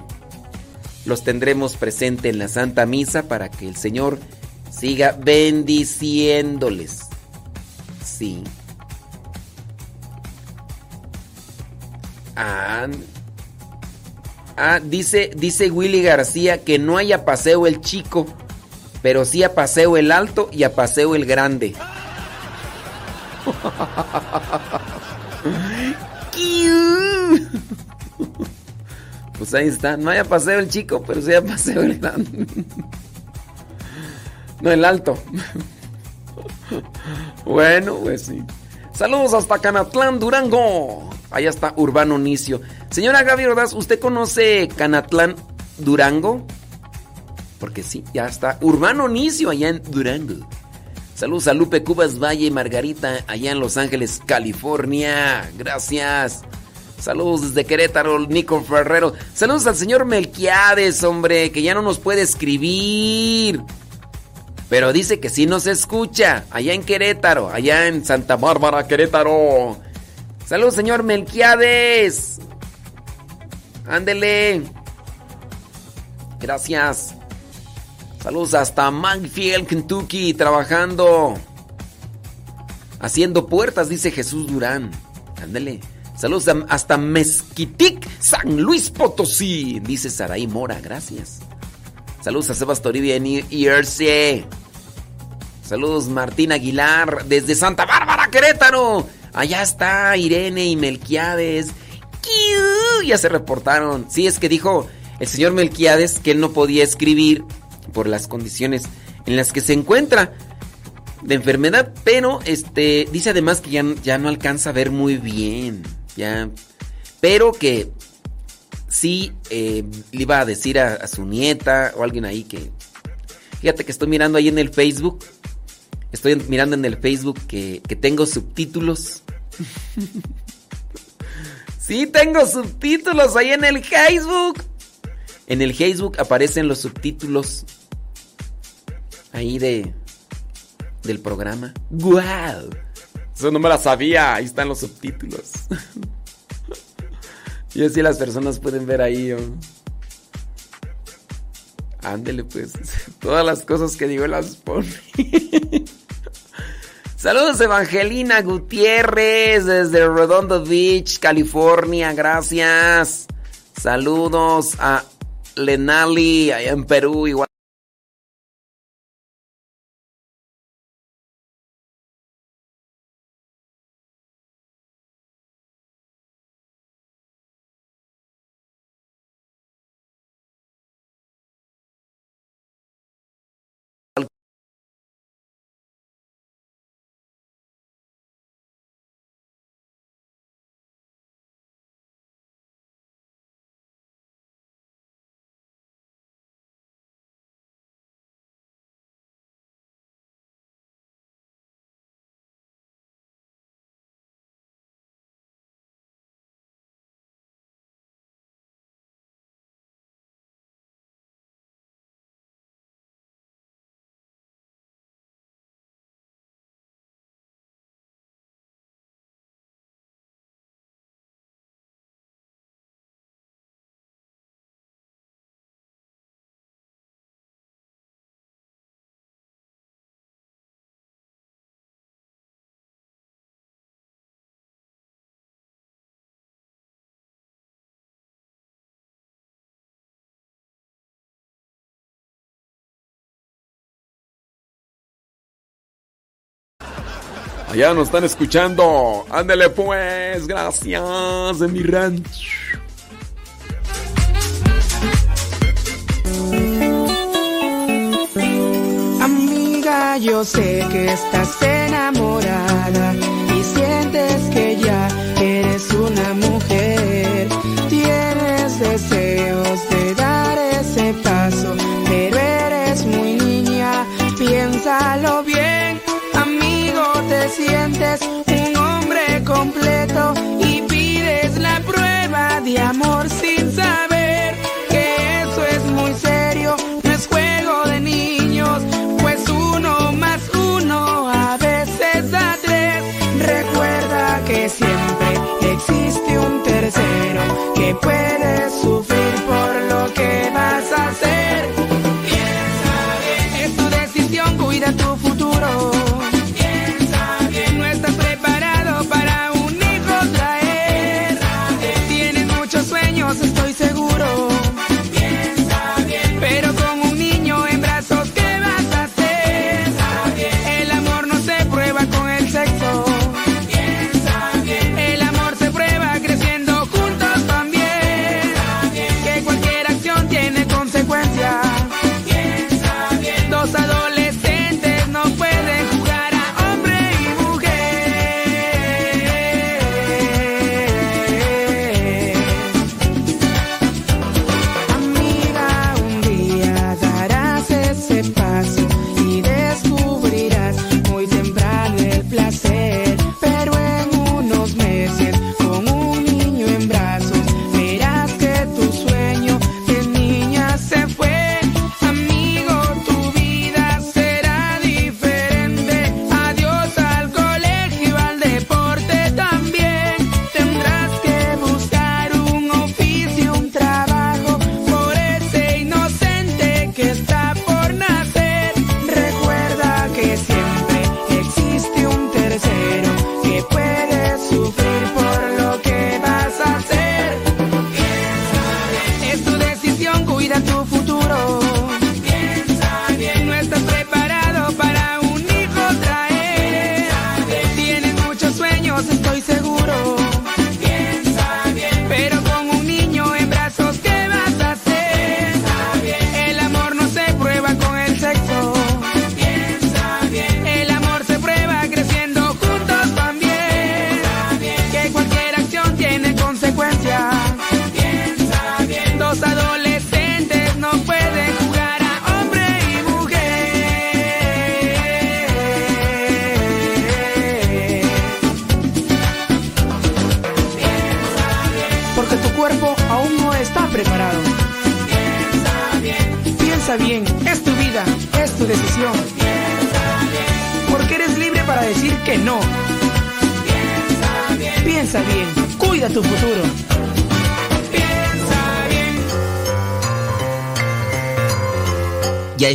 [1.06, 4.18] Los tendremos presente en la Santa Misa para que el Señor
[4.70, 7.00] siga bendiciéndoles.
[8.04, 8.44] Sí.
[12.36, 12.88] Ah,
[14.58, 18.26] ah, dice, dice Willy García que no haya paseo el chico,
[19.04, 21.74] pero sí a paseo el alto y a paseo el grande.
[29.38, 32.46] pues ahí está, no haya paseo el chico, pero sí a paseo el grande.
[34.62, 35.18] no el alto.
[37.44, 38.42] bueno, pues sí.
[38.94, 41.10] Saludos hasta Canatlán, Durango.
[41.30, 42.62] Allá está Urbano Nicio.
[42.88, 45.36] Señora Gaby Ordaz, ¿usted conoce Canatlán,
[45.76, 46.46] Durango?
[47.64, 48.58] Porque sí, ya está.
[48.60, 50.46] Urbano Nicio, allá en Durango.
[51.14, 55.50] Saludos a Lupe Cubas Valle y Margarita, allá en Los Ángeles, California.
[55.56, 56.42] Gracias.
[57.00, 59.14] Saludos desde Querétaro, Nico Ferrero.
[59.32, 63.62] Saludos al señor Melquiades, hombre, que ya no nos puede escribir.
[64.68, 69.78] Pero dice que sí nos escucha, allá en Querétaro, allá en Santa Bárbara, Querétaro.
[70.44, 72.40] Saludos, señor Melquiades.
[73.86, 74.64] Ándele.
[76.40, 77.14] Gracias.
[78.24, 81.34] Saludos hasta Manfield, Kentucky, trabajando.
[82.98, 84.90] Haciendo puertas, dice Jesús Durán.
[85.42, 85.80] Ándele.
[86.16, 90.80] Saludos hasta Mezquitic, San Luis Potosí, dice Saraí Mora.
[90.80, 91.40] Gracias.
[92.22, 94.46] Saludos a Sebas Toribia en IRC.
[95.62, 99.06] Saludos Martín Aguilar desde Santa Bárbara, Querétaro.
[99.34, 101.72] Allá está Irene y Melquiades.
[103.04, 104.06] Ya se reportaron.
[104.08, 104.88] Sí, es que dijo
[105.20, 107.44] el señor Melquiades que él no podía escribir
[107.94, 108.82] por las condiciones
[109.24, 110.34] en las que se encuentra
[111.22, 115.82] de enfermedad, pero este dice además que ya, ya no alcanza a ver muy bien,
[116.16, 116.50] ya,
[117.20, 117.90] pero que
[118.88, 122.70] sí eh, le iba a decir a, su nieta o alguien ahí que,
[123.60, 125.24] fíjate que estoy mirando ahí en el Facebook,
[126.12, 129.22] estoy mirando en el Facebook que, que tengo subtítulos.
[131.80, 134.62] sí, tengo subtítulos ahí en el Facebook.
[135.46, 137.66] En el Facebook aparecen los subtítulos
[139.34, 139.92] ahí de
[141.02, 141.74] del programa.
[141.90, 142.70] ¡Guau!
[143.36, 144.34] Eso no me la sabía.
[144.34, 145.52] Ahí están los subtítulos.
[147.74, 149.36] y así las personas pueden ver ahí.
[152.02, 152.72] Ándele pues.
[153.18, 154.88] Todas las cosas que digo las pone.
[157.16, 162.12] Saludos Evangelina Gutiérrez desde Redondo Beach, California.
[162.12, 163.26] Gracias.
[163.80, 165.04] Saludos a
[165.56, 167.26] Lenali allá en Perú.
[167.26, 167.48] Igual.
[247.76, 249.26] Ya nos están escuchando.
[249.30, 252.48] Ándele pues, gracias de mi ranch.
[259.20, 263.14] Amiga, yo sé que estás enamorada
[263.58, 265.08] y sientes que ya
[265.40, 267.48] eres una mujer.
[267.88, 269.23] Tienes deseos
[278.22, 284.54] un hombre completo y pides la prueba de amor sin saber
[284.88, 286.76] que eso es muy serio.
[287.02, 288.82] No es juego de niños,
[289.20, 293.02] pues uno más uno a veces da tres.
[293.38, 298.63] Recuerda que siempre existe un tercero que puede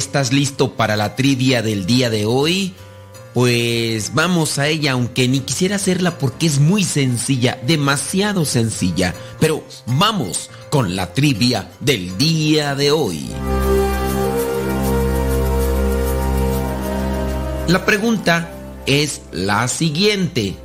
[0.10, 2.74] estás listo para la trivia del día de hoy?
[3.36, 9.14] Pues vamos a ella, aunque ni quisiera hacerla porque es muy sencilla, demasiado sencilla.
[9.40, 13.30] Pero vamos con la trivia del día de hoy.
[17.68, 18.50] La pregunta
[18.88, 20.56] es la siguiente.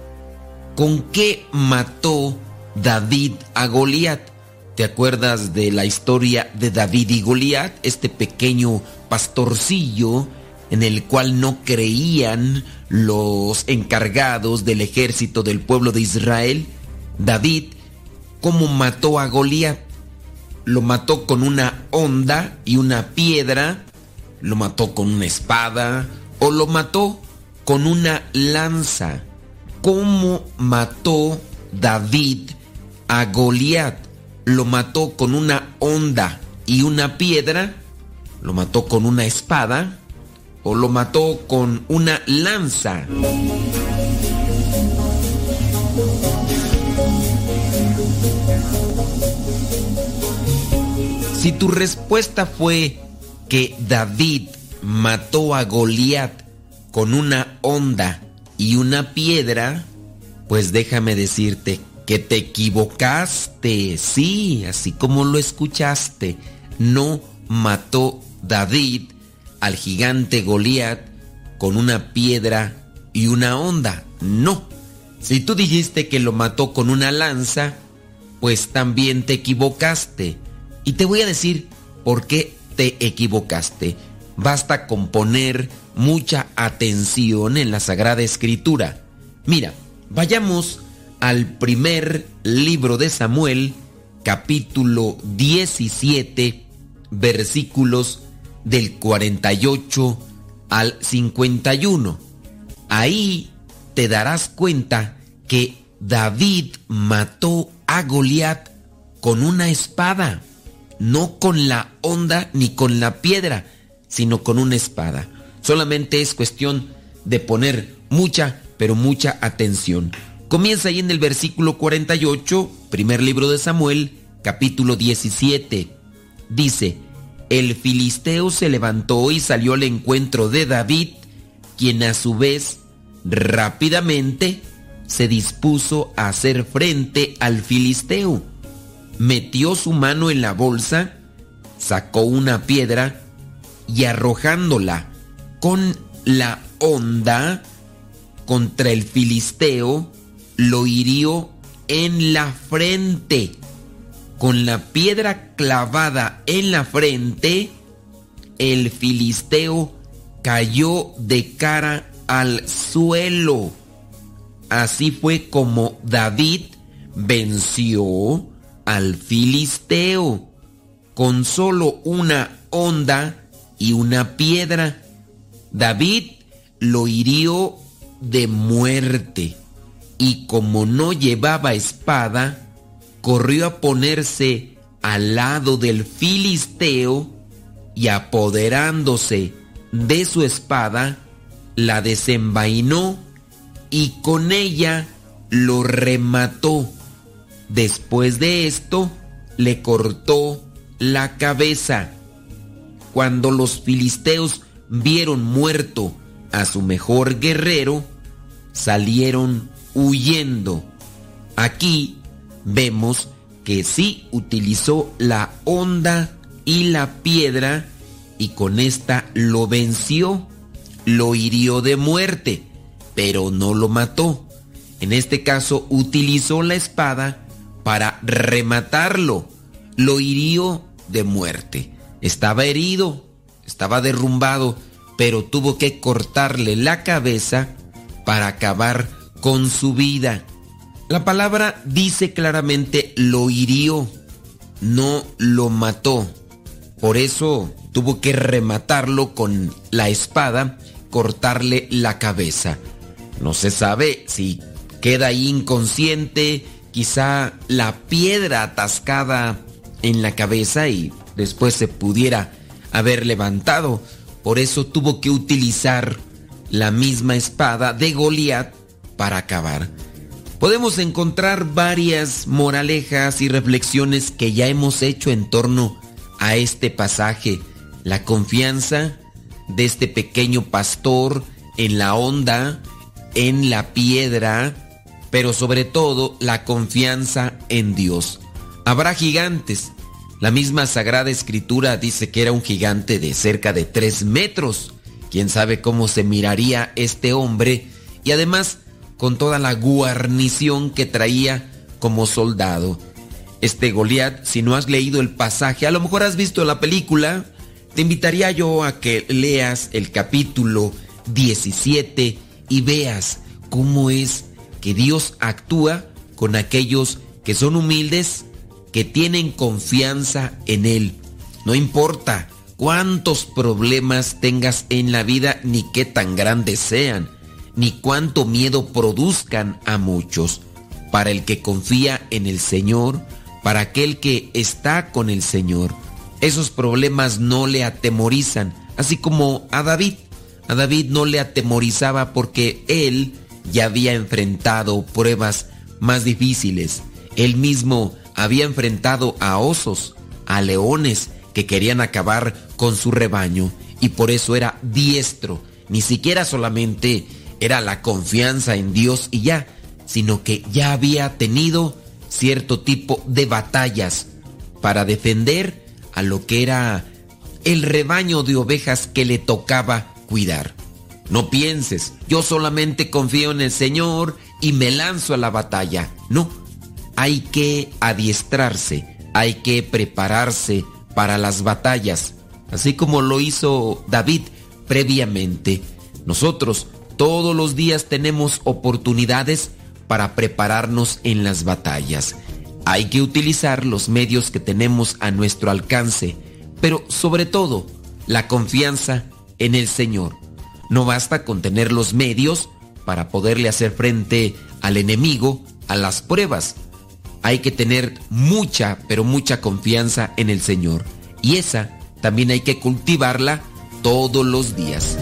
[0.74, 2.34] ¿Con qué mató
[2.76, 4.33] David a Goliat?
[4.76, 7.72] ¿Te acuerdas de la historia de David y Goliat?
[7.84, 10.26] Este pequeño pastorcillo
[10.70, 16.66] en el cual no creían los encargados del ejército del pueblo de Israel.
[17.18, 17.74] David,
[18.40, 19.78] ¿cómo mató a Goliat?
[20.64, 23.84] Lo mató con una honda y una piedra,
[24.40, 26.08] lo mató con una espada
[26.40, 27.20] o lo mató
[27.64, 29.22] con una lanza.
[29.82, 31.40] ¿Cómo mató
[31.72, 32.50] David
[33.06, 34.03] a Goliat?
[34.44, 37.74] Lo mató con una honda y una piedra,
[38.42, 39.98] lo mató con una espada
[40.62, 43.06] o lo mató con una lanza.
[51.36, 52.98] Si tu respuesta fue
[53.48, 54.48] que David
[54.82, 56.42] mató a Goliat
[56.90, 58.22] con una honda
[58.56, 59.84] y una piedra,
[60.48, 63.96] pues déjame decirte que te equivocaste.
[63.98, 66.36] Sí, así como lo escuchaste,
[66.78, 69.10] no mató David
[69.60, 71.00] al gigante Goliat
[71.58, 74.04] con una piedra y una honda.
[74.20, 74.68] No.
[75.20, 77.74] Si tú dijiste que lo mató con una lanza,
[78.40, 80.36] pues también te equivocaste.
[80.84, 81.68] Y te voy a decir
[82.04, 83.96] por qué te equivocaste.
[84.36, 89.00] basta con poner mucha atención en la Sagrada Escritura.
[89.46, 89.72] Mira,
[90.10, 90.80] vayamos
[91.24, 93.72] al primer libro de Samuel,
[94.24, 96.66] capítulo 17,
[97.10, 98.20] versículos
[98.64, 100.18] del 48
[100.68, 102.18] al 51.
[102.90, 103.50] Ahí
[103.94, 105.16] te darás cuenta
[105.48, 108.68] que David mató a Goliat
[109.22, 110.42] con una espada,
[110.98, 113.64] no con la onda ni con la piedra,
[114.08, 115.26] sino con una espada.
[115.62, 116.88] Solamente es cuestión
[117.24, 120.12] de poner mucha, pero mucha atención.
[120.54, 125.88] Comienza ahí en el versículo 48, primer libro de Samuel, capítulo 17.
[126.48, 126.96] Dice,
[127.50, 131.08] el filisteo se levantó y salió al encuentro de David,
[131.76, 132.78] quien a su vez
[133.24, 134.62] rápidamente
[135.08, 138.40] se dispuso a hacer frente al filisteo.
[139.18, 141.14] Metió su mano en la bolsa,
[141.80, 143.22] sacó una piedra
[143.88, 145.08] y arrojándola
[145.60, 147.60] con la onda
[148.46, 150.12] contra el filisteo,
[150.56, 151.50] lo hirió
[151.88, 153.52] en la frente.
[154.38, 157.70] Con la piedra clavada en la frente,
[158.58, 159.92] el filisteo
[160.42, 163.70] cayó de cara al suelo.
[164.68, 166.62] Así fue como David
[167.14, 168.46] venció
[168.84, 170.48] al filisteo
[171.14, 173.46] con solo una onda
[173.78, 175.00] y una piedra.
[175.70, 176.32] David
[176.80, 177.76] lo hirió
[178.20, 179.56] de muerte
[180.18, 182.68] y como no llevaba espada,
[183.20, 187.30] corrió a ponerse al lado del filisteo
[187.94, 189.52] y apoderándose
[189.92, 191.18] de su espada,
[191.76, 193.18] la desenvainó
[193.90, 195.06] y con ella
[195.50, 196.90] lo remató.
[197.68, 199.10] Después de esto,
[199.56, 200.64] le cortó
[200.98, 202.10] la cabeza.
[203.12, 206.14] Cuando los filisteos vieron muerto
[206.50, 208.04] a su mejor guerrero,
[208.72, 210.84] salieron huyendo.
[211.56, 212.18] Aquí
[212.64, 213.28] vemos
[213.64, 217.88] que sí utilizó la onda y la piedra
[218.38, 220.46] y con esta lo venció,
[221.04, 222.62] lo hirió de muerte,
[223.14, 224.46] pero no lo mató.
[225.00, 227.46] En este caso utilizó la espada
[227.82, 229.48] para rematarlo,
[229.96, 231.92] lo hirió de muerte.
[232.20, 233.24] Estaba herido,
[233.66, 234.76] estaba derrumbado,
[235.16, 237.68] pero tuvo que cortarle la cabeza
[238.24, 239.08] para acabar
[239.44, 240.42] con su vida.
[241.10, 244.08] La palabra dice claramente lo hirió,
[244.80, 246.26] no lo mató.
[246.98, 250.78] Por eso tuvo que rematarlo con la espada,
[251.10, 252.78] cortarle la cabeza.
[253.38, 254.62] No se sabe si
[255.02, 259.60] queda inconsciente, quizá la piedra atascada
[260.00, 262.50] en la cabeza y después se pudiera
[262.92, 264.00] haber levantado.
[264.42, 266.16] Por eso tuvo que utilizar
[266.70, 268.83] la misma espada de Goliat
[269.16, 269.88] para acabar.
[270.58, 276.00] Podemos encontrar varias moralejas y reflexiones que ya hemos hecho en torno
[276.38, 277.60] a este pasaje.
[278.02, 279.18] La confianza
[279.68, 281.42] de este pequeño pastor
[281.76, 282.82] en la onda,
[283.34, 284.74] en la piedra,
[285.30, 288.40] pero sobre todo la confianza en Dios.
[288.84, 289.92] Habrá gigantes,
[290.40, 294.92] la misma Sagrada Escritura dice que era un gigante de cerca de tres metros.
[295.30, 297.88] Quién sabe cómo se miraría este hombre
[298.24, 298.78] y además
[299.24, 302.98] con toda la guarnición que traía como soldado.
[303.62, 307.46] Este Goliat, si no has leído el pasaje, a lo mejor has visto la película,
[307.94, 310.92] te invitaría yo a que leas el capítulo
[311.32, 312.38] 17
[312.68, 313.38] y veas
[313.70, 314.44] cómo es
[314.82, 316.04] que Dios actúa
[316.36, 318.44] con aquellos que son humildes
[318.92, 321.14] que tienen confianza en Él.
[321.64, 327.30] No importa cuántos problemas tengas en la vida ni qué tan grandes sean,
[327.76, 330.60] ni cuánto miedo produzcan a muchos.
[331.10, 333.20] Para el que confía en el Señor,
[333.62, 335.94] para aquel que está con el Señor,
[336.40, 340.14] esos problemas no le atemorizan, así como a David.
[340.68, 343.34] A David no le atemorizaba porque él
[343.72, 345.66] ya había enfrentado pruebas
[346.00, 347.02] más difíciles.
[347.36, 350.14] Él mismo había enfrentado a osos,
[350.46, 353.70] a leones que querían acabar con su rebaño
[354.00, 355.62] y por eso era diestro.
[355.88, 357.26] Ni siquiera solamente
[357.64, 359.66] era la confianza en Dios y ya,
[360.06, 361.96] sino que ya había tenido
[362.28, 364.26] cierto tipo de batallas
[364.80, 367.04] para defender a lo que era
[367.64, 370.74] el rebaño de ovejas que le tocaba cuidar.
[371.30, 376.10] No pienses, yo solamente confío en el Señor y me lanzo a la batalla.
[376.28, 376.50] No,
[377.16, 380.84] hay que adiestrarse, hay que prepararse
[381.14, 382.34] para las batallas.
[382.70, 384.42] así como lo hizo David
[384.86, 385.82] previamente.
[386.26, 386.86] Nosotros
[387.16, 389.70] todos los días tenemos oportunidades
[390.06, 392.36] para prepararnos en las batallas.
[392.84, 396.36] Hay que utilizar los medios que tenemos a nuestro alcance,
[396.80, 397.86] pero sobre todo
[398.26, 399.24] la confianza
[399.58, 400.36] en el Señor.
[400.90, 402.68] No basta con tener los medios
[403.04, 406.76] para poderle hacer frente al enemigo, a las pruebas.
[407.42, 411.04] Hay que tener mucha, pero mucha confianza en el Señor.
[411.42, 413.62] Y esa también hay que cultivarla
[414.02, 415.18] todos los días.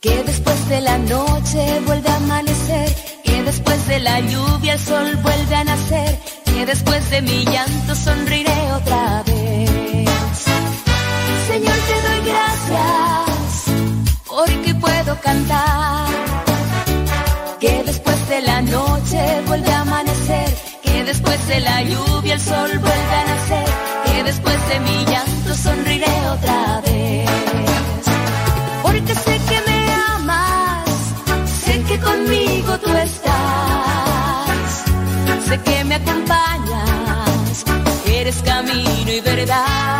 [0.00, 2.88] Que después de la noche vuelve a amanecer.
[3.22, 6.18] Que después de la lluvia el sol vuelve a nacer.
[6.46, 9.68] Que después de mi llanto sonreiré otra vez.
[11.48, 13.30] Señor, te doy gracias
[14.26, 16.08] porque puedo cantar.
[17.60, 20.48] Que después de la noche vuelve a amanecer.
[20.82, 23.68] Que después de la lluvia el sol vuelve a nacer.
[24.06, 27.28] Que después de mi llanto sonreiré otra vez.
[28.82, 29.14] Porque.
[29.14, 29.69] Sé que
[32.20, 34.84] conmigo tú estás.
[35.48, 37.64] Sé que me acompañas.
[38.06, 39.99] Eres camino y verdad.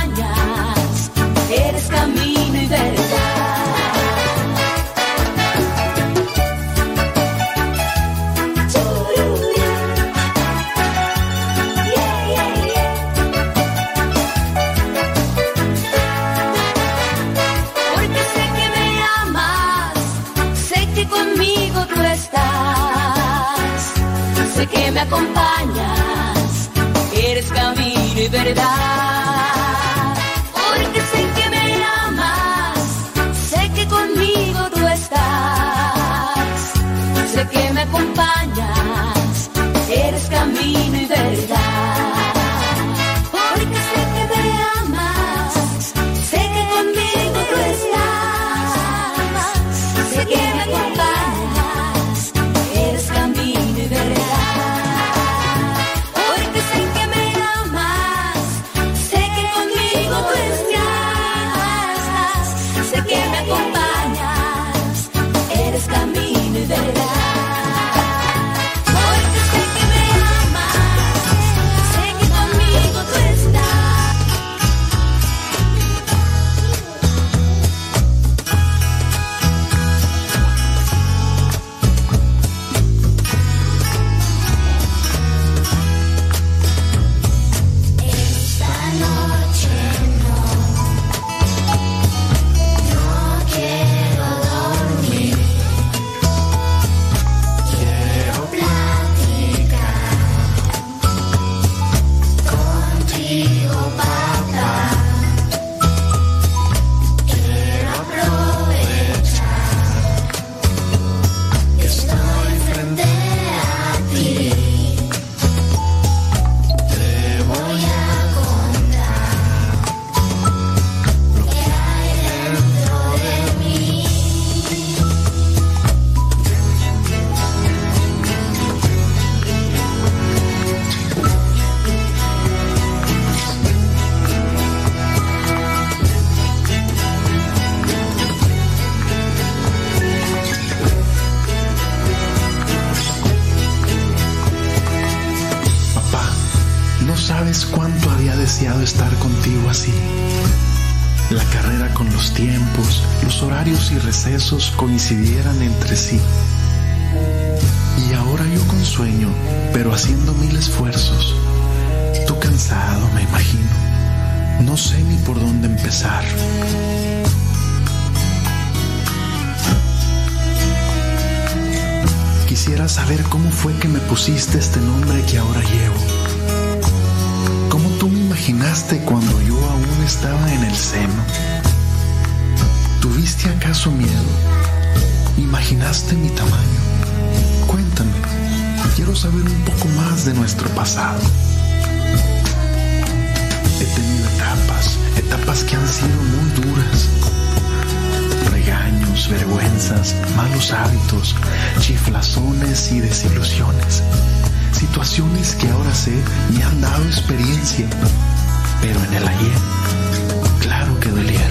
[28.53, 29.20] camino
[154.23, 156.19] recesos coincidieran entre sí.
[158.07, 159.29] Y ahora yo con sueño,
[159.73, 161.35] pero haciendo mil esfuerzos.
[162.27, 163.71] Tú cansado, me imagino.
[164.63, 166.23] No sé ni por dónde empezar.
[172.47, 177.69] Quisiera saber cómo fue que me pusiste este nombre que ahora llevo.
[177.69, 181.70] ¿Cómo tú me imaginaste cuando yo aún estaba en el seno?
[183.01, 184.31] ¿Tuviste acaso miedo?
[185.35, 186.79] ¿Imaginaste mi tamaño?
[187.65, 188.11] Cuéntame,
[188.95, 191.19] quiero saber un poco más de nuestro pasado.
[193.79, 197.09] He tenido etapas, etapas que han sido muy duras.
[198.51, 201.35] Regaños, vergüenzas, malos hábitos,
[201.79, 204.03] chiflazones y desilusiones.
[204.73, 206.13] Situaciones que ahora sé
[206.53, 207.89] me han dado experiencia,
[208.79, 209.59] pero en el ayer,
[210.59, 211.50] claro que dolieron.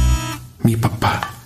[0.63, 1.40] mi papá.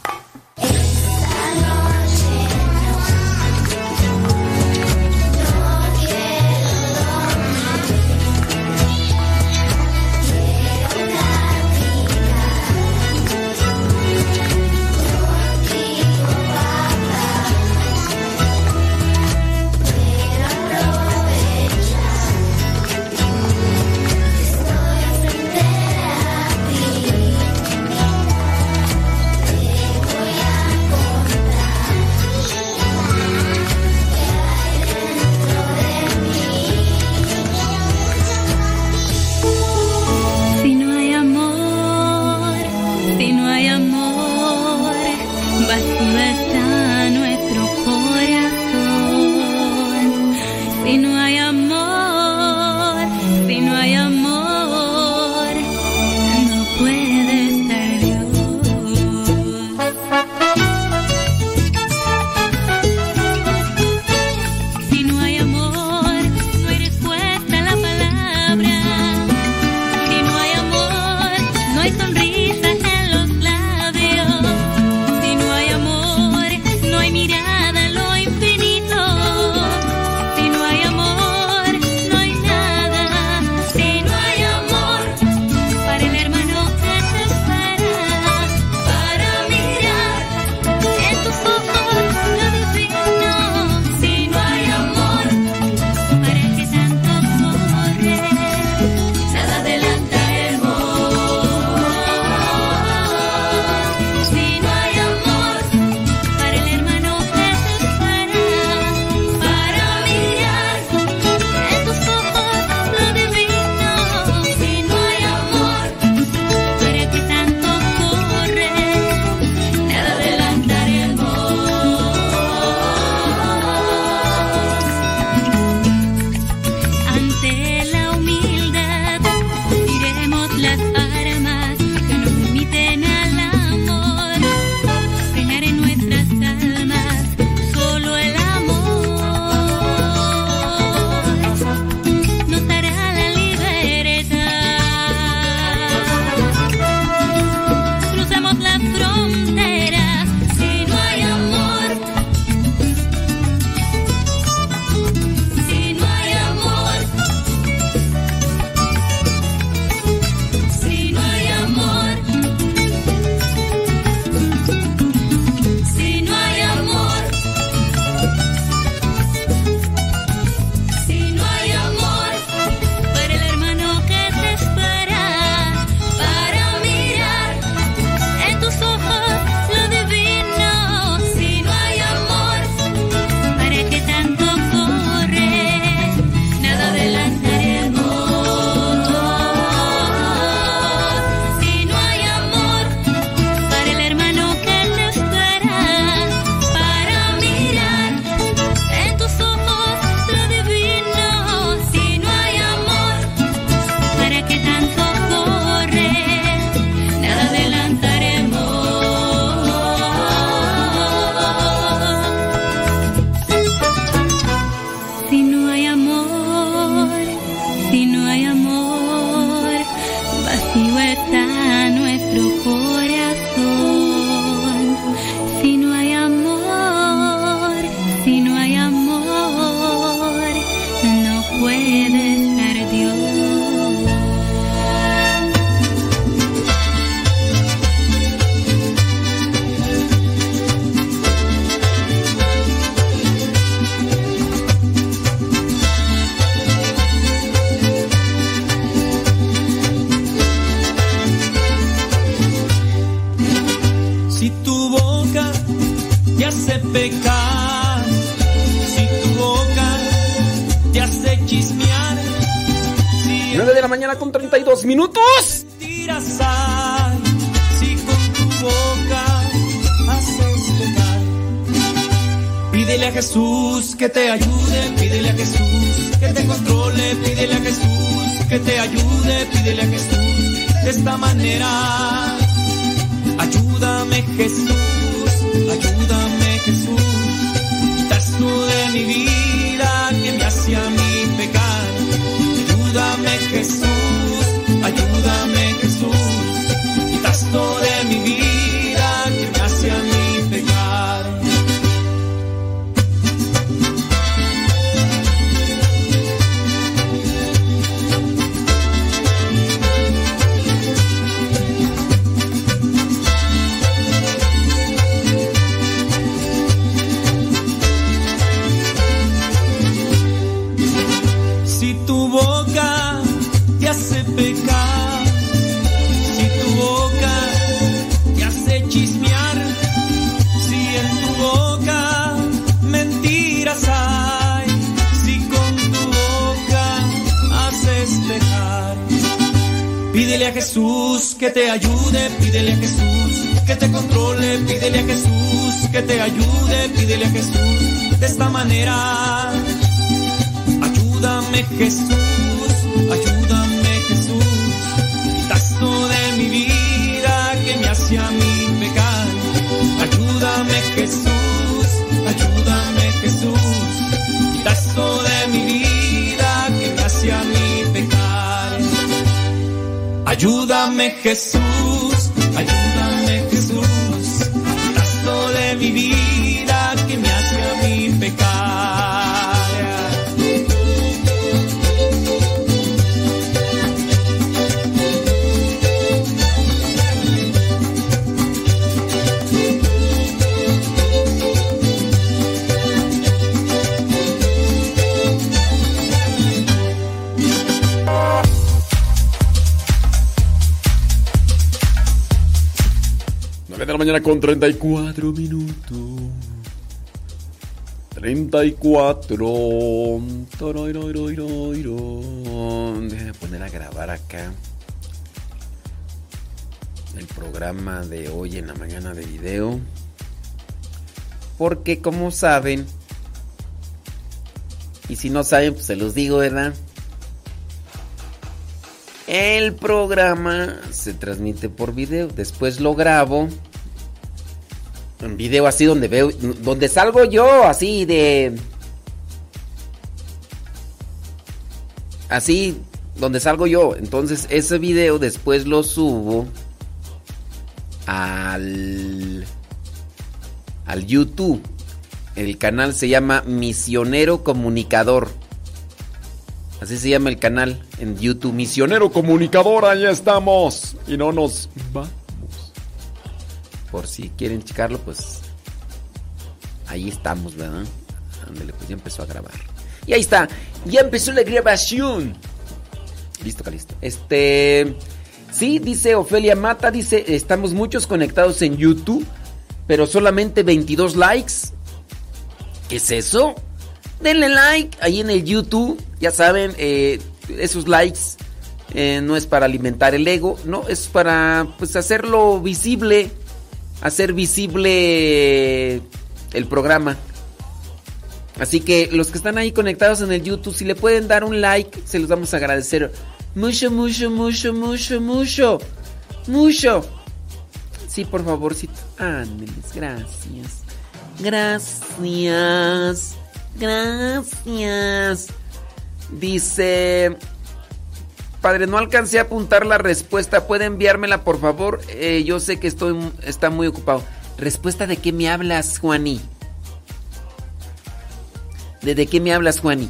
[370.86, 372.32] Ayúdame Jesús,
[404.06, 406.22] mañana con 34 minutos.
[408.14, 410.22] 34.
[410.60, 413.02] Toroiroiroiroiro.
[413.10, 414.54] Déjame poner a grabar acá
[417.18, 419.80] el programa de hoy en la mañana de video.
[421.58, 422.86] Porque como saben,
[425.10, 426.76] y si no saben, pues se los digo, ¿verdad?
[429.26, 432.28] El programa se transmite por video.
[432.28, 433.50] Después lo grabo.
[435.22, 436.32] En video así donde veo.
[436.32, 438.56] Donde salgo yo, así de.
[442.30, 442.78] Así,
[443.16, 443.96] donde salgo yo.
[443.96, 446.46] Entonces ese video después lo subo
[448.06, 449.46] al.
[450.86, 451.62] al YouTube.
[452.36, 455.30] El canal se llama Misionero Comunicador.
[456.82, 458.54] Así se llama el canal en YouTube.
[458.54, 460.98] Misionero Comunicador, ahí estamos.
[461.08, 462.25] Y no nos vamos.
[463.96, 465.40] Por si quieren checarlo, pues.
[466.86, 467.86] Ahí estamos, ¿verdad?
[468.46, 469.54] Ándale, pues ya empezó a grabar.
[470.06, 470.50] Y ahí está.
[470.84, 472.36] Ya empezó la grabación.
[473.42, 473.96] Listo, Calisto.
[474.02, 474.98] Este.
[475.50, 476.92] Sí, dice Ofelia Mata.
[476.92, 479.26] Dice: Estamos muchos conectados en YouTube.
[479.88, 481.54] Pero solamente 22 likes.
[482.90, 483.56] ¿Qué es eso?
[484.20, 486.04] Denle like ahí en el YouTube.
[486.20, 488.20] Ya saben, eh, esos likes
[488.94, 493.32] eh, no es para alimentar el ego, no, es para pues hacerlo visible,
[494.06, 495.96] hacer visible
[496.54, 497.18] el programa.
[498.60, 501.60] Así que los que están ahí conectados en el YouTube, si le pueden dar un
[501.60, 503.12] like, se los vamos a agradecer
[503.56, 505.80] mucho, mucho, mucho, mucho, mucho,
[506.46, 507.04] mucho.
[508.08, 508.94] Sí, por favorcito.
[509.18, 510.84] Ándeles, gracias.
[511.40, 513.36] Gracias.
[513.76, 515.48] Gracias.
[516.30, 517.36] Dice.
[518.66, 520.66] Padre, no alcancé a apuntar la respuesta.
[520.66, 522.02] ¿Puede enviármela, por favor?
[522.10, 524.24] Eh, yo sé que estoy, está muy ocupado.
[524.58, 526.42] ¿Respuesta de qué me hablas, Juani?
[529.04, 530.10] ¿De, de qué me hablas, Juani?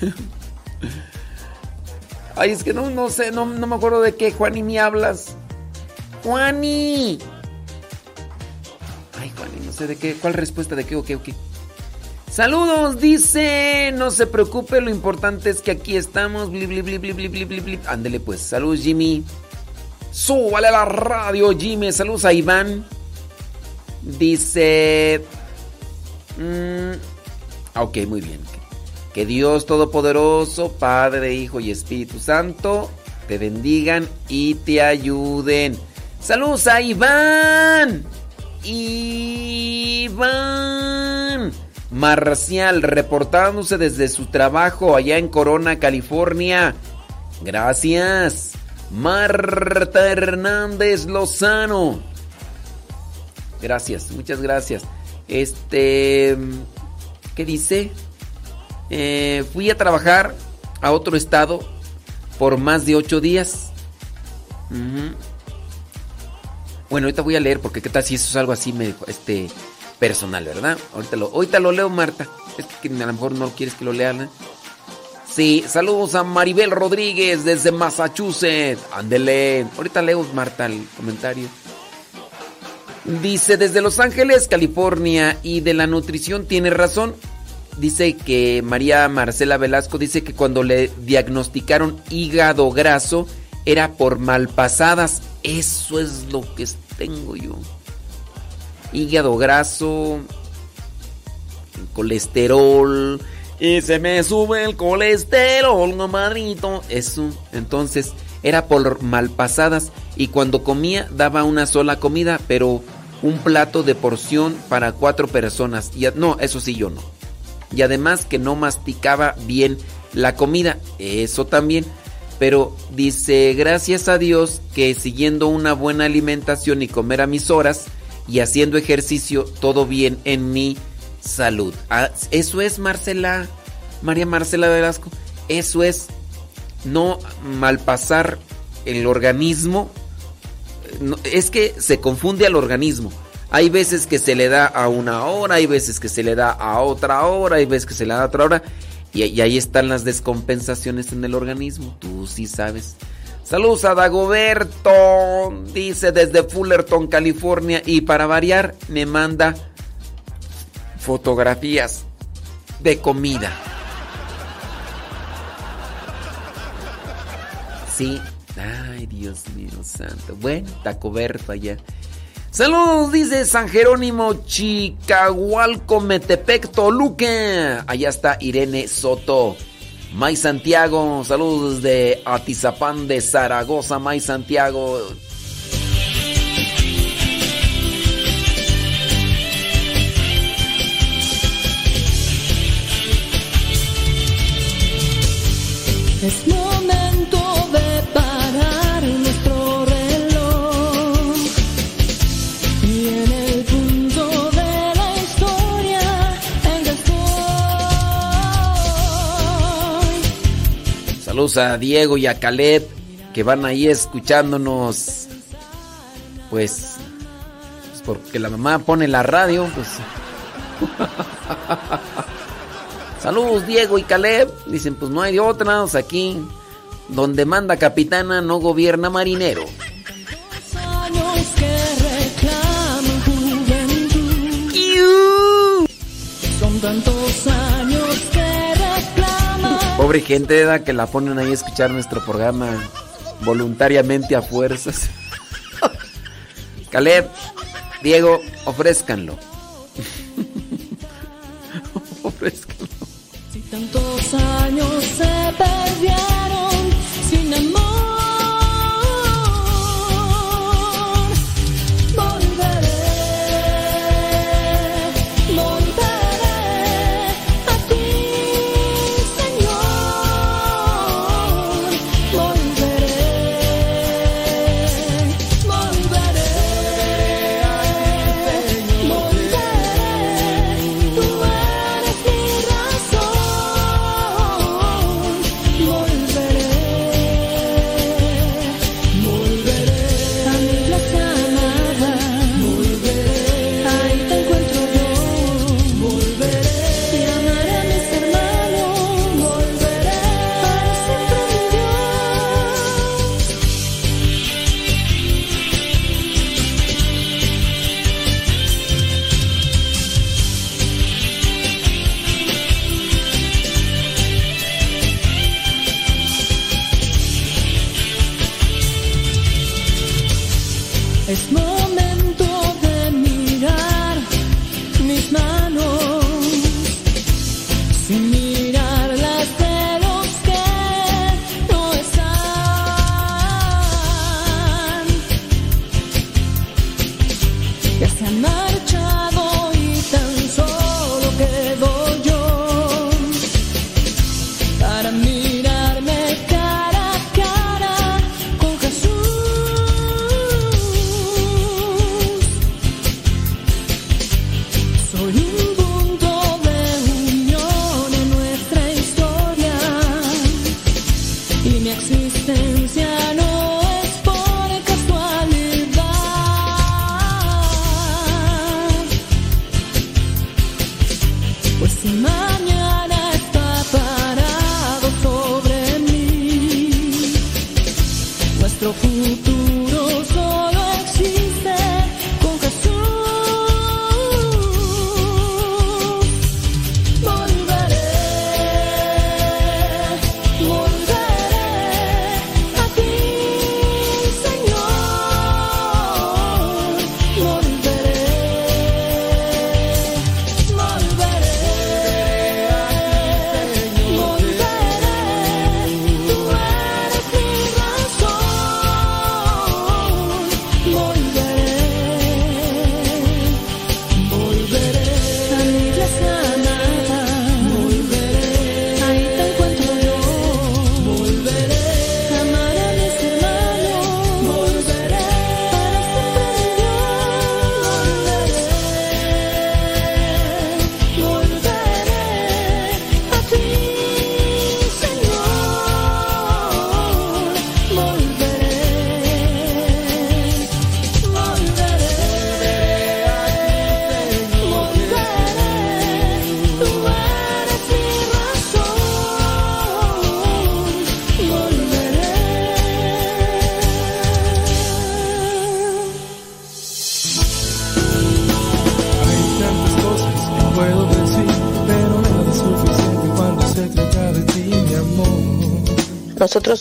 [2.34, 5.36] Ay, es que no, no sé, no, no me acuerdo de qué, Juani, me hablas.
[6.24, 7.18] Juani.
[9.20, 11.34] Ay, Juani, no sé de qué, cuál respuesta de qué o qué qué.
[12.36, 13.92] Saludos, dice.
[13.94, 16.50] No se preocupe, lo importante es que aquí estamos.
[16.50, 17.80] Bli, bli, bli, bli.
[17.86, 18.42] Ándele pues.
[18.42, 19.24] Saludos, Jimmy.
[20.10, 21.92] Súbale a la radio, Jimmy.
[21.92, 22.84] Saludos a Iván.
[24.02, 25.24] Dice.
[26.36, 26.92] mm,
[27.80, 28.40] ok, muy bien.
[29.14, 32.90] Que Dios Todopoderoso, Padre, Hijo y Espíritu Santo,
[33.28, 35.78] te bendigan y te ayuden.
[36.20, 38.04] Saludos a Iván.
[38.62, 40.26] Iván.
[41.96, 46.74] Marcial, reportándose desde su trabajo allá en Corona, California.
[47.40, 48.52] Gracias.
[48.90, 52.00] Marta Hernández Lozano.
[53.62, 54.82] Gracias, muchas gracias.
[55.26, 56.36] Este,
[57.34, 57.90] ¿qué dice?
[58.90, 60.34] Eh, fui a trabajar
[60.82, 61.60] a otro estado
[62.38, 63.72] por más de ocho días.
[66.90, 69.48] Bueno, ahorita voy a leer porque qué tal si eso es algo así medio, este,
[69.98, 70.78] personal, ¿verdad?
[70.94, 72.26] Ahorita lo, ahorita lo leo, Marta.
[72.58, 74.22] Es que a lo mejor no quieres que lo lean.
[74.22, 74.28] ¿eh?
[75.28, 78.80] Sí, saludos a Maribel Rodríguez desde Massachusetts.
[78.92, 79.66] Ándele.
[79.76, 81.48] Ahorita leo, Marta, el comentario.
[83.22, 87.14] Dice, desde Los Ángeles, California, y de la nutrición tiene razón.
[87.76, 93.26] Dice que María Marcela Velasco dice que cuando le diagnosticaron hígado graso
[93.66, 95.22] era por malpasadas.
[95.42, 96.66] Eso es lo que
[96.96, 97.58] tengo yo.
[98.92, 100.20] Hígado graso,
[101.92, 103.20] colesterol,
[103.58, 106.82] y se me sube el colesterol, no madrito.
[106.88, 112.82] Eso, entonces era por malpasadas y cuando comía daba una sola comida, pero
[113.22, 115.90] un plato de porción para cuatro personas.
[115.96, 117.00] Y, no, eso sí yo no.
[117.74, 119.78] Y además que no masticaba bien
[120.12, 121.84] la comida, eso también.
[122.38, 127.86] Pero dice, gracias a Dios que siguiendo una buena alimentación y comer a mis horas
[128.28, 130.76] y haciendo ejercicio, todo bien en mi
[131.20, 131.74] salud.
[131.90, 133.46] Ah, eso es Marcela,
[134.02, 135.10] María Marcela Velasco.
[135.48, 136.06] Eso es
[136.84, 138.38] no malpasar
[138.84, 139.90] el organismo.
[141.24, 143.12] Es que se confunde al organismo.
[143.50, 146.50] Hay veces que se le da a una hora, hay veces que se le da
[146.50, 148.62] a otra hora, hay veces que se le da a otra hora.
[149.12, 151.96] Y, y ahí están las descompensaciones en el organismo.
[152.00, 152.96] Tú sí sabes.
[153.48, 154.90] Saludos a Dagoberto,
[155.72, 157.80] dice desde Fullerton, California.
[157.86, 159.54] Y para variar, me manda
[160.98, 162.04] fotografías
[162.80, 163.52] de comida.
[167.94, 168.20] Sí.
[168.56, 170.34] Ay, Dios mío santo.
[170.40, 171.76] Bueno, Dagoberto allá.
[172.50, 177.84] Saludos, dice San Jerónimo, Chicahualco, Metepec, Toluca.
[177.86, 179.56] Allá está Irene Soto.
[180.16, 184.98] May Santiago, saludos de Atizapán de Zaragoza, May Santiago.
[211.36, 212.88] Saludos a Diego y a Caleb
[213.34, 215.28] que van ahí escuchándonos.
[216.48, 216.96] Pues,
[217.90, 219.86] pues porque la mamá pone la radio, pues.
[223.22, 224.50] Saludos Diego y Caleb.
[224.66, 226.38] Dicen, pues no hay de otra, aquí
[227.10, 229.66] donde manda capitana no gobierna marinero.
[240.06, 240.84] Pobre gente ¿verdad?
[240.84, 242.68] que la ponen ahí a escuchar nuestro programa
[243.40, 245.10] voluntariamente a fuerzas.
[246.92, 247.28] Caleb,
[248.04, 249.36] Diego, ofrézcanlo.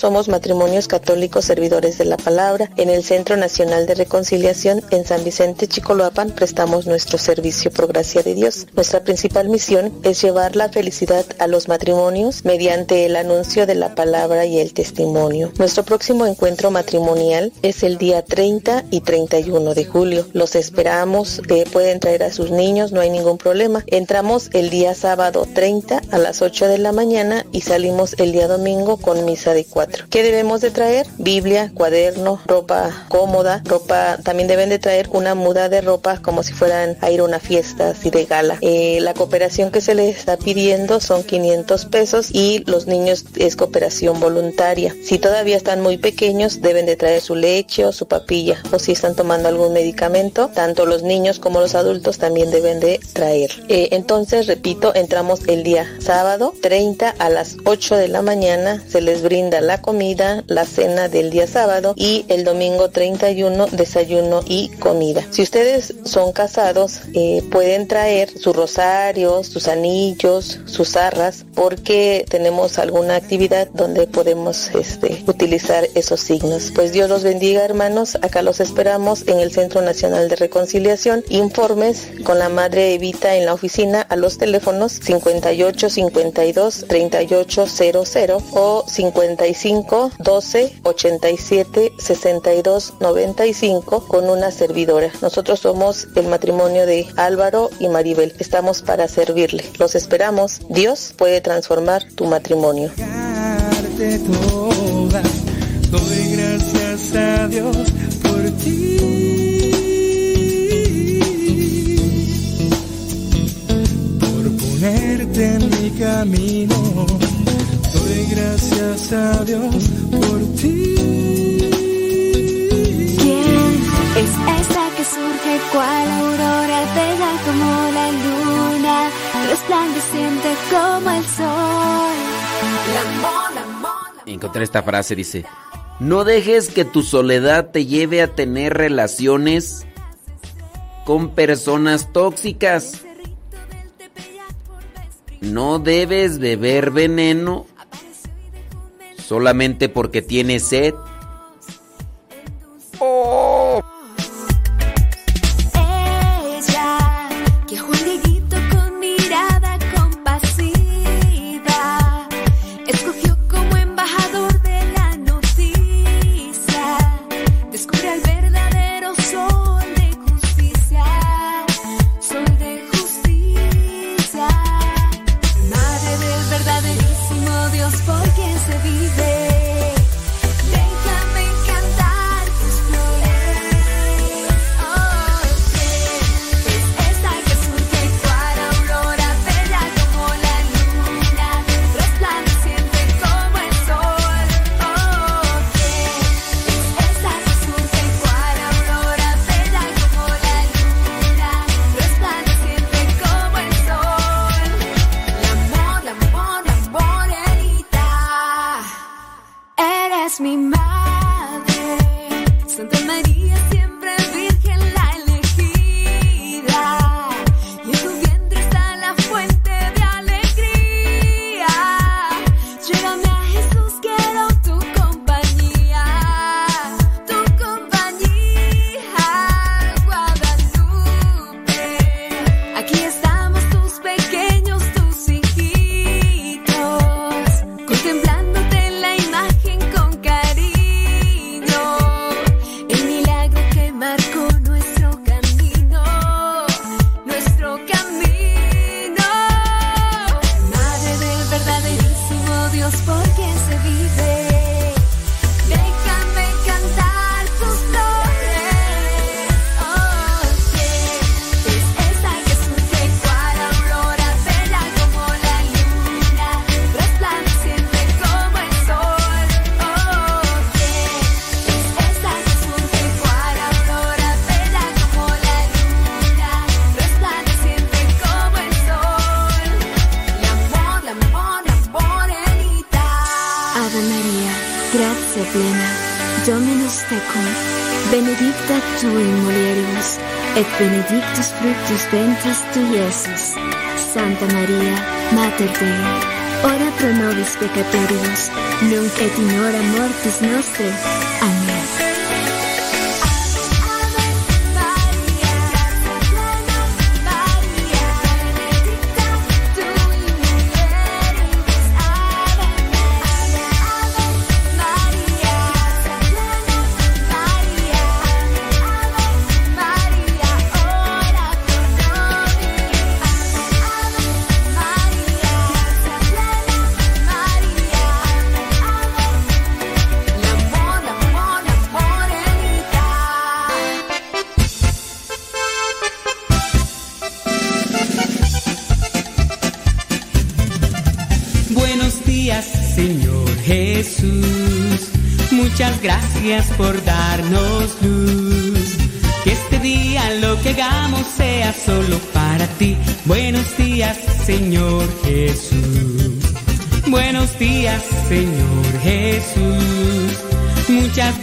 [0.06, 2.70] Somos matrimonios católicos servidores de la palabra.
[2.78, 8.22] En el Centro Nacional de Reconciliación en San Vicente Chicoloapan prestamos nuestro servicio por gracia
[8.22, 8.68] de Dios.
[8.76, 13.96] Nuestra principal misión es llevar la felicidad a los matrimonios mediante el anuncio de la
[13.96, 15.52] palabra y el testimonio.
[15.58, 20.28] Nuestro próximo encuentro matrimonial es el día 30 y 31 de julio.
[20.34, 23.84] Los esperamos, eh, pueden traer a sus niños, no hay ningún problema.
[23.88, 28.48] Entramos el día sábado 30 a las 8 de la mañana y salimos el día
[28.48, 29.95] domingo con misa de 4.
[30.10, 31.08] ¿Qué debemos de traer?
[31.18, 36.54] Biblia, cuaderno, ropa cómoda, ropa, también deben de traer una muda de ropa como si
[36.54, 38.58] fueran a ir a una fiesta así de gala.
[38.62, 43.56] Eh, la cooperación que se les está pidiendo son 500 pesos y los niños es
[43.56, 44.96] cooperación voluntaria.
[45.04, 48.92] Si todavía están muy pequeños deben de traer su leche o su papilla o si
[48.92, 53.52] están tomando algún medicamento, tanto los niños como los adultos también deben de traer.
[53.70, 59.02] Eh, entonces, repito, entramos el día sábado 30 a las 8 de la mañana, se
[59.02, 64.70] les brinda la comida, la cena del día sábado y el domingo 31 desayuno y
[64.80, 65.24] comida.
[65.30, 72.80] Si ustedes son casados, eh, pueden traer su rosario, sus anillos, sus arras, porque tenemos
[72.80, 76.72] alguna actividad donde podemos este, utilizar esos signos.
[76.74, 78.16] Pues Dios los bendiga, hermanos.
[78.24, 81.24] Acá los esperamos en el Centro Nacional de Reconciliación.
[81.30, 88.44] Informes con la Madre Evita en la oficina a los teléfonos 58 52 38 00
[88.54, 95.12] o 55 12 87 62 95 con una servidora.
[95.22, 98.34] Nosotros somos el matrimonio de Álvaro y Maribel.
[98.40, 99.66] Estamos para servirle.
[99.78, 100.62] Los esperamos.
[100.70, 102.92] Dios puede transformar tu matrimonio.
[105.92, 107.78] Doy gracias a Dios
[108.22, 108.98] por ti,
[114.20, 117.35] por ponerte en mi camino.
[117.96, 120.96] Doy gracias a Dios por ti.
[123.20, 123.74] ¿Quién
[124.16, 129.10] es esa que surge cual aurora, bella como la luna,
[129.50, 132.16] resplandeciente como el sol?
[132.94, 133.66] La mona,
[134.26, 135.46] Encontré esta frase, dice,
[136.00, 139.86] no dejes que tu soledad te lleve a tener relaciones
[141.06, 143.02] con personas tóxicas.
[145.42, 147.68] No debes beber veneno
[149.28, 150.94] solamente porque tienes sed.
[153.00, 153.45] Oh.
[297.76, 298.50] Nobis peccatoribus,
[298.90, 301.55] nunc et in hora mortis.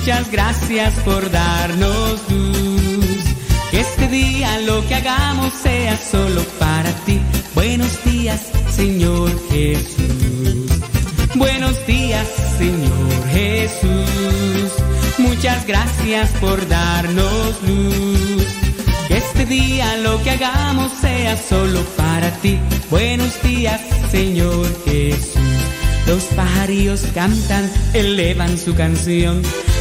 [0.00, 3.22] Muchas gracias por darnos luz.
[3.70, 7.20] Que este día lo que hagamos sea solo para ti.
[7.54, 8.40] Buenos días,
[8.74, 10.70] Señor Jesús.
[11.34, 14.72] Buenos días, Señor Jesús.
[15.18, 18.46] Muchas gracias por darnos luz.
[19.06, 22.58] Que este día lo que hagamos sea solo para ti.
[22.90, 25.36] Buenos días, Señor Jesús.
[26.06, 29.42] Los pajarillos cantan, elevan su canción.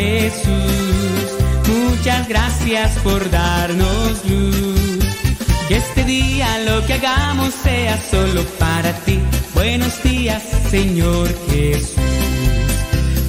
[0.00, 1.26] Jesús.
[1.68, 5.04] Muchas gracias por darnos luz.
[5.68, 9.20] Que este día lo que hagamos sea solo para ti.
[9.54, 11.96] Buenos días, Señor Jesús.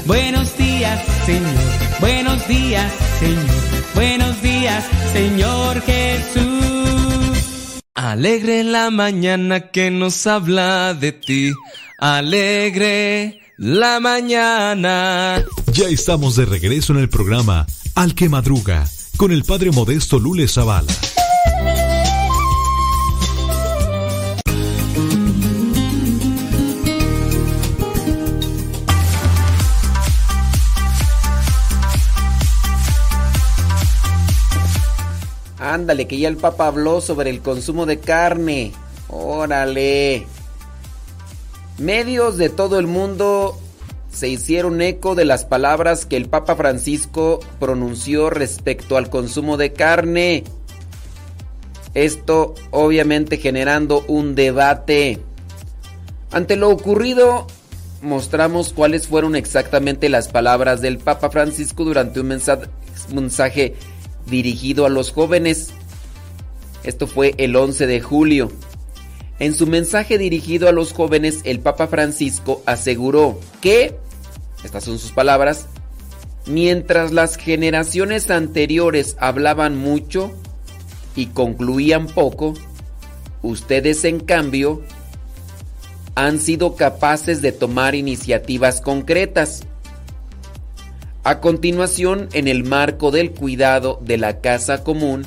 [0.05, 1.63] Buenos días, Señor.
[1.99, 3.45] Buenos días, Señor.
[3.93, 7.81] Buenos días, Señor Jesús.
[7.93, 11.51] Alegre la mañana que nos habla de ti.
[11.99, 15.45] Alegre la mañana.
[15.71, 20.47] Ya estamos de regreso en el programa Al que Madruga con el Padre Modesto Lule
[20.47, 20.91] Zavala.
[35.59, 38.71] Ándale, que ya el Papa habló sobre el consumo de carne.
[39.07, 40.25] Órale.
[41.77, 43.57] Medios de todo el mundo
[44.11, 49.73] se hicieron eco de las palabras que el Papa Francisco pronunció respecto al consumo de
[49.73, 50.43] carne.
[51.93, 55.19] Esto obviamente generando un debate.
[56.31, 57.47] Ante lo ocurrido,
[58.01, 63.75] mostramos cuáles fueron exactamente las palabras del Papa Francisco durante un mensaje,
[64.27, 65.71] dirigido a los jóvenes.
[66.83, 68.51] Esto fue el 11 de julio.
[69.41, 73.97] En su mensaje dirigido a los jóvenes, el Papa Francisco aseguró que,
[74.63, 75.65] estas son sus palabras,
[76.45, 80.31] mientras las generaciones anteriores hablaban mucho
[81.15, 82.53] y concluían poco,
[83.41, 84.83] ustedes en cambio
[86.13, 89.65] han sido capaces de tomar iniciativas concretas.
[91.23, 95.25] A continuación, en el marco del cuidado de la casa común,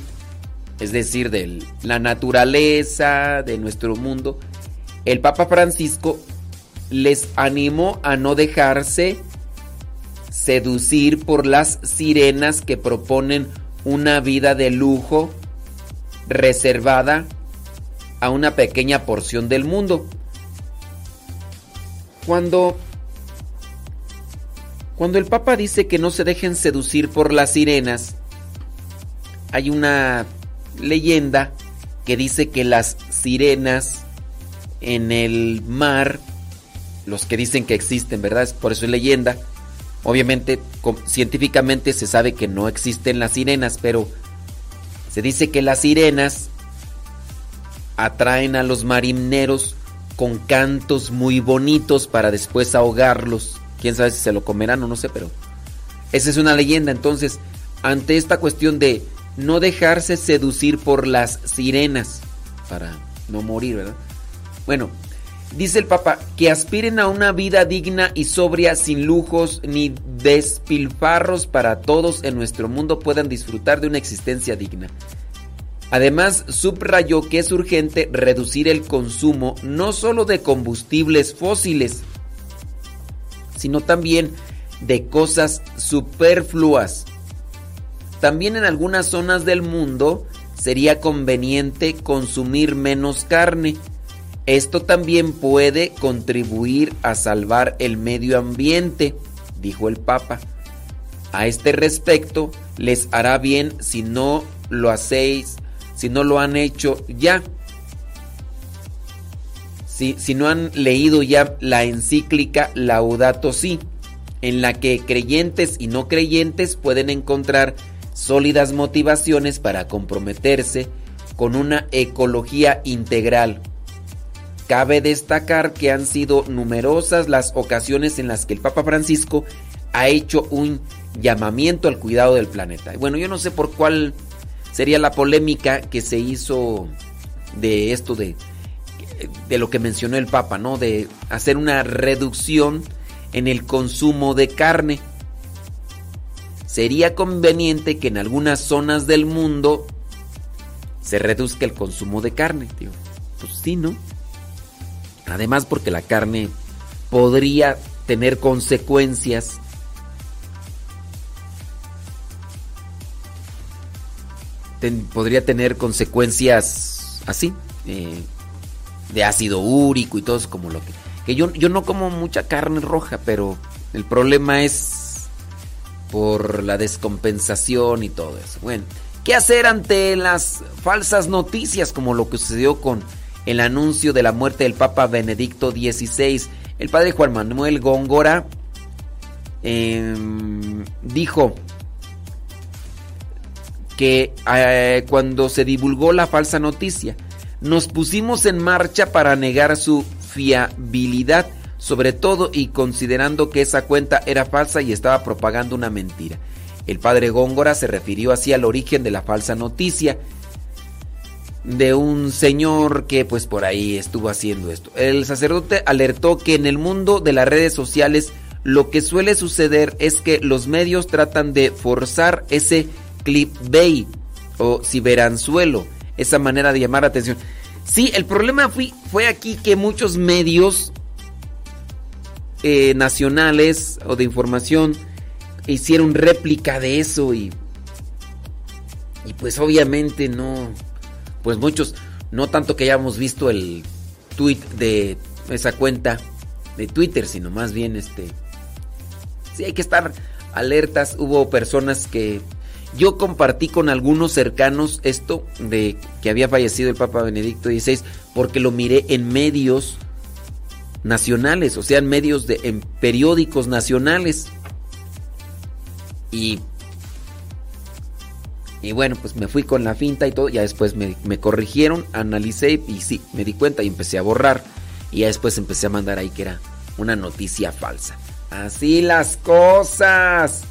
[0.81, 4.39] es decir, de la naturaleza, de nuestro mundo,
[5.05, 6.19] el Papa Francisco
[6.91, 9.19] les animó a no dejarse
[10.31, 13.49] seducir por las sirenas que proponen
[13.85, 15.31] una vida de lujo
[16.29, 17.27] reservada
[18.21, 20.07] a una pequeña porción del mundo.
[22.27, 22.77] Cuando
[24.97, 28.15] cuando el Papa dice que no se dejen seducir por las sirenas,
[29.51, 30.25] hay una
[30.81, 31.53] leyenda
[32.05, 34.03] que dice que las sirenas
[34.81, 36.21] en el mar,
[37.07, 38.49] los que dicen que existen, ¿verdad?
[38.61, 39.37] Por eso es leyenda.
[40.03, 40.61] Obviamente,
[41.07, 44.09] científicamente se sabe que no existen las sirenas, pero
[45.11, 46.49] se dice que las sirenas
[47.97, 49.77] atraen a los marineros
[50.17, 53.61] con cantos muy bonitos para después ahogarlos.
[53.81, 55.31] Quién sabe si se lo comerán o no sé, pero
[56.13, 56.93] esa es una leyenda.
[56.93, 57.39] Entonces,
[57.83, 59.03] ante esta cuestión de
[59.37, 62.21] no dejarse seducir por las sirenas
[62.69, 62.97] para
[63.29, 63.95] no morir, ¿verdad?
[64.67, 64.91] Bueno,
[65.57, 71.47] dice el Papa que aspiren a una vida digna y sobria sin lujos ni despilfarros
[71.47, 74.89] para todos en nuestro mundo puedan disfrutar de una existencia digna.
[75.91, 82.03] Además, subrayó que es urgente reducir el consumo no solo de combustibles fósiles,
[83.57, 84.33] sino también
[84.81, 87.05] de cosas superfluas.
[88.21, 93.77] También en algunas zonas del mundo sería conveniente consumir menos carne.
[94.47, 99.15] Esto también puede contribuir a salvar el medio ambiente,
[99.61, 100.41] dijo el Papa.
[101.33, 105.57] A este respecto, les hará bien si no lo hacéis
[105.95, 107.43] si no lo han hecho ya.
[109.87, 113.79] Si, si no han leído ya la encíclica Laudato Si,
[114.43, 117.77] en la que creyentes y no creyentes pueden encontrar
[118.15, 120.89] sólidas motivaciones para comprometerse
[121.37, 123.61] con una ecología integral.
[124.67, 129.45] Cabe destacar que han sido numerosas las ocasiones en las que el Papa Francisco
[129.93, 130.81] ha hecho un
[131.21, 132.93] llamamiento al cuidado del planeta.
[132.99, 134.15] Bueno, yo no sé por cuál
[134.73, 136.89] sería la polémica que se hizo
[137.61, 138.37] de esto de,
[139.49, 140.79] de lo que mencionó el Papa, ¿no?
[140.79, 142.83] De hacer una reducción
[143.33, 144.99] en el consumo de carne.
[146.75, 149.87] Sería conveniente que en algunas zonas del mundo
[151.01, 152.67] se reduzca el consumo de carne.
[153.39, 153.95] Pues sí, ¿no?
[155.27, 156.49] Además porque la carne
[157.11, 157.79] podría
[158.09, 159.61] tener consecuencias
[165.13, 167.55] podría tener consecuencias así,
[167.87, 168.21] eh,
[169.13, 170.93] de ácido úrico y todo eso, como lo que...
[171.25, 173.57] que yo, yo no como mucha carne roja, pero
[173.93, 175.04] el problema es
[176.15, 178.61] por la descompensación y todo eso.
[178.63, 178.85] Bueno,
[179.25, 183.03] ¿qué hacer ante las falsas noticias como lo que sucedió con
[183.47, 186.43] el anuncio de la muerte del Papa Benedicto XVI?
[186.79, 188.47] El padre Juan Manuel Góngora
[189.65, 191.57] em, dijo,
[193.97, 197.17] que eh, cuando se divulgó la falsa noticia,
[197.61, 201.49] nos pusimos en marcha para negar su fiabilidad,
[201.85, 206.39] sobre todo y considerando que esa cuenta era falsa y estaba propagando una mentira.
[206.87, 210.17] El padre Góngora se refirió así al origen de la falsa noticia
[211.63, 214.93] de un señor que pues por ahí estuvo haciendo esto.
[214.97, 218.33] El sacerdote alertó que en el mundo de las redes sociales
[218.63, 222.89] lo que suele suceder es que los medios tratan de forzar ese
[223.25, 224.09] clickbait
[224.57, 225.85] o ciberanzuelo,
[226.17, 227.37] esa manera de llamar la atención.
[227.85, 230.91] Sí, el problema fue, fue aquí que muchos medios
[232.65, 234.97] eh, nacionales o de información
[235.67, 237.53] hicieron réplica de eso y,
[239.25, 240.71] y pues obviamente no,
[241.43, 241.95] pues muchos,
[242.33, 243.85] no tanto que hayamos visto el
[244.37, 245.17] tweet de
[245.49, 246.19] esa cuenta
[246.77, 248.27] de Twitter, sino más bien este
[249.57, 250.13] Sí, hay que estar
[250.53, 251.17] alertas.
[251.19, 252.41] Hubo personas que
[252.97, 258.01] yo compartí con algunos cercanos esto de que había fallecido el Papa Benedicto XVI
[258.35, 259.97] porque lo miré en medios
[261.05, 264.49] nacionales, o sea, en medios de en periódicos nacionales.
[266.33, 266.59] Y
[268.83, 272.05] y bueno, pues me fui con la finta y todo, ya después me, me corrigieron,
[272.13, 274.63] analicé y sí, me di cuenta y empecé a borrar.
[275.11, 276.61] Y ya después empecé a mandar ahí que era
[276.99, 278.19] una noticia falsa.
[278.51, 280.65] Así las cosas.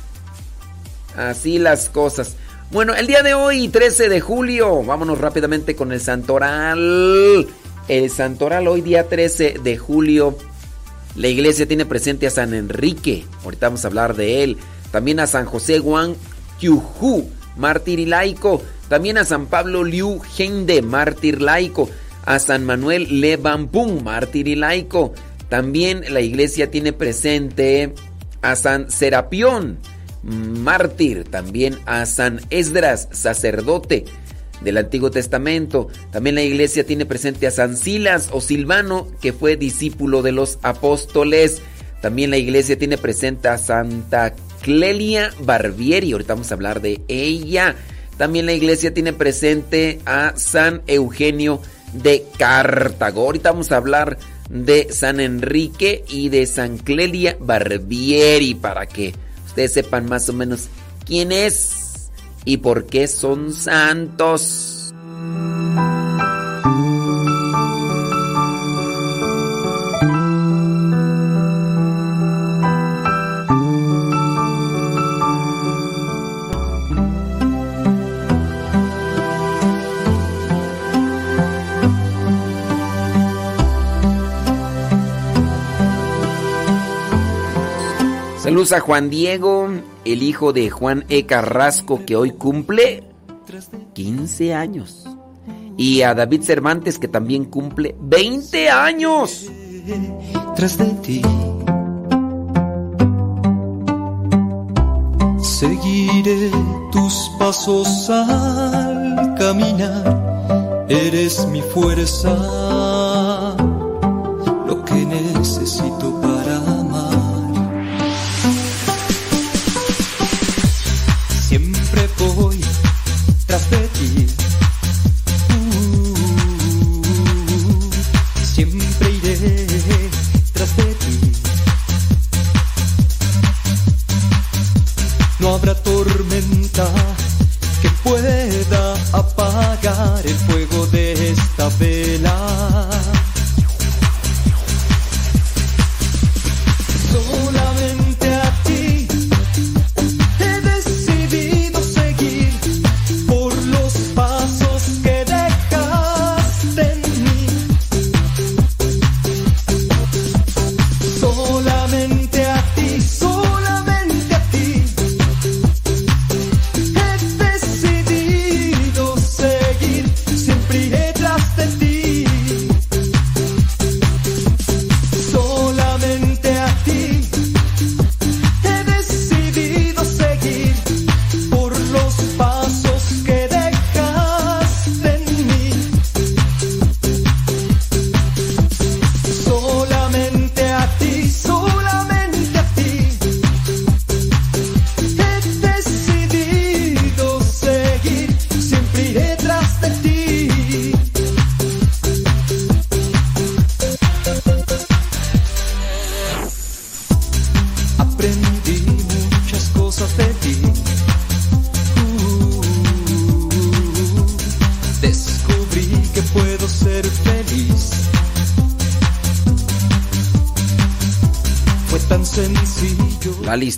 [1.18, 2.35] Así las cosas.
[2.72, 7.47] Bueno, el día de hoy, 13 de julio, vámonos rápidamente con el Santoral.
[7.88, 10.38] El Santoral hoy día 13 de julio.
[11.15, 13.26] La iglesia tiene presente a San Enrique.
[13.43, 14.57] Ahorita vamos a hablar de él.
[14.91, 16.15] También a San José Juan
[16.60, 18.61] Kyuhu, mártir y laico.
[18.88, 21.89] También a San Pablo Liu Gende, mártir laico.
[22.26, 25.14] A San Manuel Le Bampung, mártir y laico.
[25.49, 27.93] También la iglesia tiene presente
[28.41, 29.77] a San Serapión,
[30.23, 31.26] mártir.
[31.26, 34.05] También a San Esdras, sacerdote
[34.64, 35.90] del Antiguo Testamento.
[36.11, 40.60] También la iglesia tiene presente a San Silas o Silvano, que fue discípulo de los
[40.61, 41.61] apóstoles.
[42.02, 46.11] También la iglesia tiene presente a Santa Clelia Barbieri.
[46.11, 47.76] Ahorita vamos a hablar de ella.
[48.18, 51.61] También la iglesia tiene presente a San Eugenio
[51.94, 53.22] de Cartago.
[53.22, 54.18] Ahorita vamos a hablar
[54.49, 59.14] de San Enrique y de San Clelia Barbieri para que
[59.45, 60.68] ustedes sepan más o menos
[61.06, 61.82] quién es
[62.45, 64.74] y por qué son santos.
[88.44, 89.70] Saludos a Juan Diego,
[90.05, 91.25] el hijo de Juan E.
[91.25, 93.03] Carrasco, que hoy cumple
[93.93, 95.05] 15 años.
[95.77, 99.49] Y a David Cervantes, que también cumple 20 años.
[100.55, 101.21] Tras de ti.
[105.41, 106.51] Seguiré
[106.91, 110.85] tus pasos al caminar.
[110.89, 112.30] Eres mi fuerza,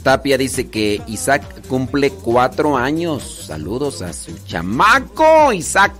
[0.06, 3.46] Tapia dice que Isaac cumple cuatro años.
[3.48, 5.95] Saludos a su chamaco, Isaac.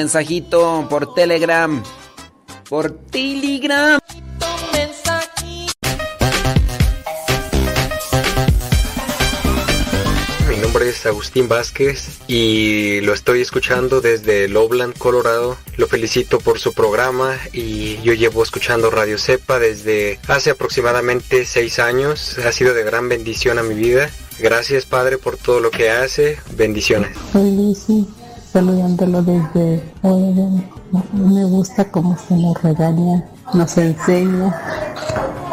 [0.00, 1.82] Mensajito por Telegram.
[2.70, 3.98] Por Telegram.
[10.48, 15.58] Mi nombre es Agustín Vázquez y lo estoy escuchando desde Loveland, Colorado.
[15.76, 21.78] Lo felicito por su programa y yo llevo escuchando Radio Cepa desde hace aproximadamente seis
[21.78, 22.38] años.
[22.38, 24.08] Ha sido de gran bendición a mi vida.
[24.38, 26.38] Gracias Padre por todo lo que hace.
[26.56, 27.10] Bendiciones.
[28.52, 30.64] Saludándolo desde Oregon.
[31.12, 33.24] Me gusta cómo se nos regaña,
[33.54, 34.54] nos enseña,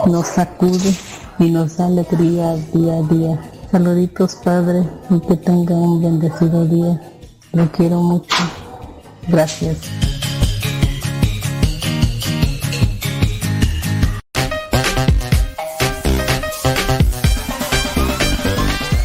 [0.07, 0.95] nos sacude
[1.39, 3.51] y nos da alegría día a día.
[3.71, 7.01] Saluditos, Padre, y que tenga un bendecido día.
[7.53, 8.35] Lo quiero mucho.
[9.27, 9.77] Gracias.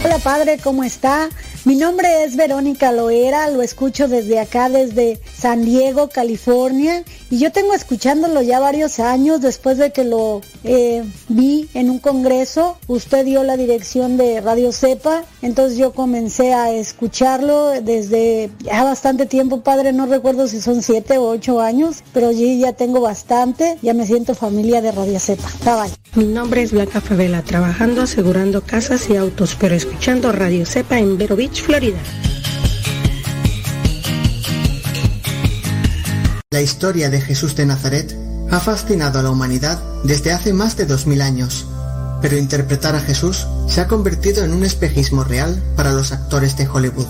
[0.04, 1.28] Hola padre, ¿cómo está?
[1.64, 7.50] Mi nombre es Verónica Loera, lo escucho desde acá, desde San Diego, California, y yo
[7.50, 12.76] tengo escuchándolo ya varios años después de que lo eh, vi en un congreso.
[12.88, 19.24] Usted dio la dirección de Radio Cepa, entonces yo comencé a escucharlo desde ya bastante
[19.24, 23.78] tiempo, padre, no recuerdo si son siete o ocho años, pero yo ya tengo bastante,
[23.80, 25.48] ya me siento familia de Radio Cepa.
[25.64, 25.90] Bye.
[26.14, 31.16] Mi nombre es Blanca Favela, trabajando asegurando casas y autos, pero escuchando Radio Cepa en
[31.16, 31.96] Vero Beach, Florida.
[36.52, 38.14] La historia de Jesús de Nazaret
[38.50, 41.66] ha fascinado a la humanidad desde hace más de 2000 años,
[42.20, 46.68] pero interpretar a Jesús se ha convertido en un espejismo real para los actores de
[46.68, 47.06] Hollywood.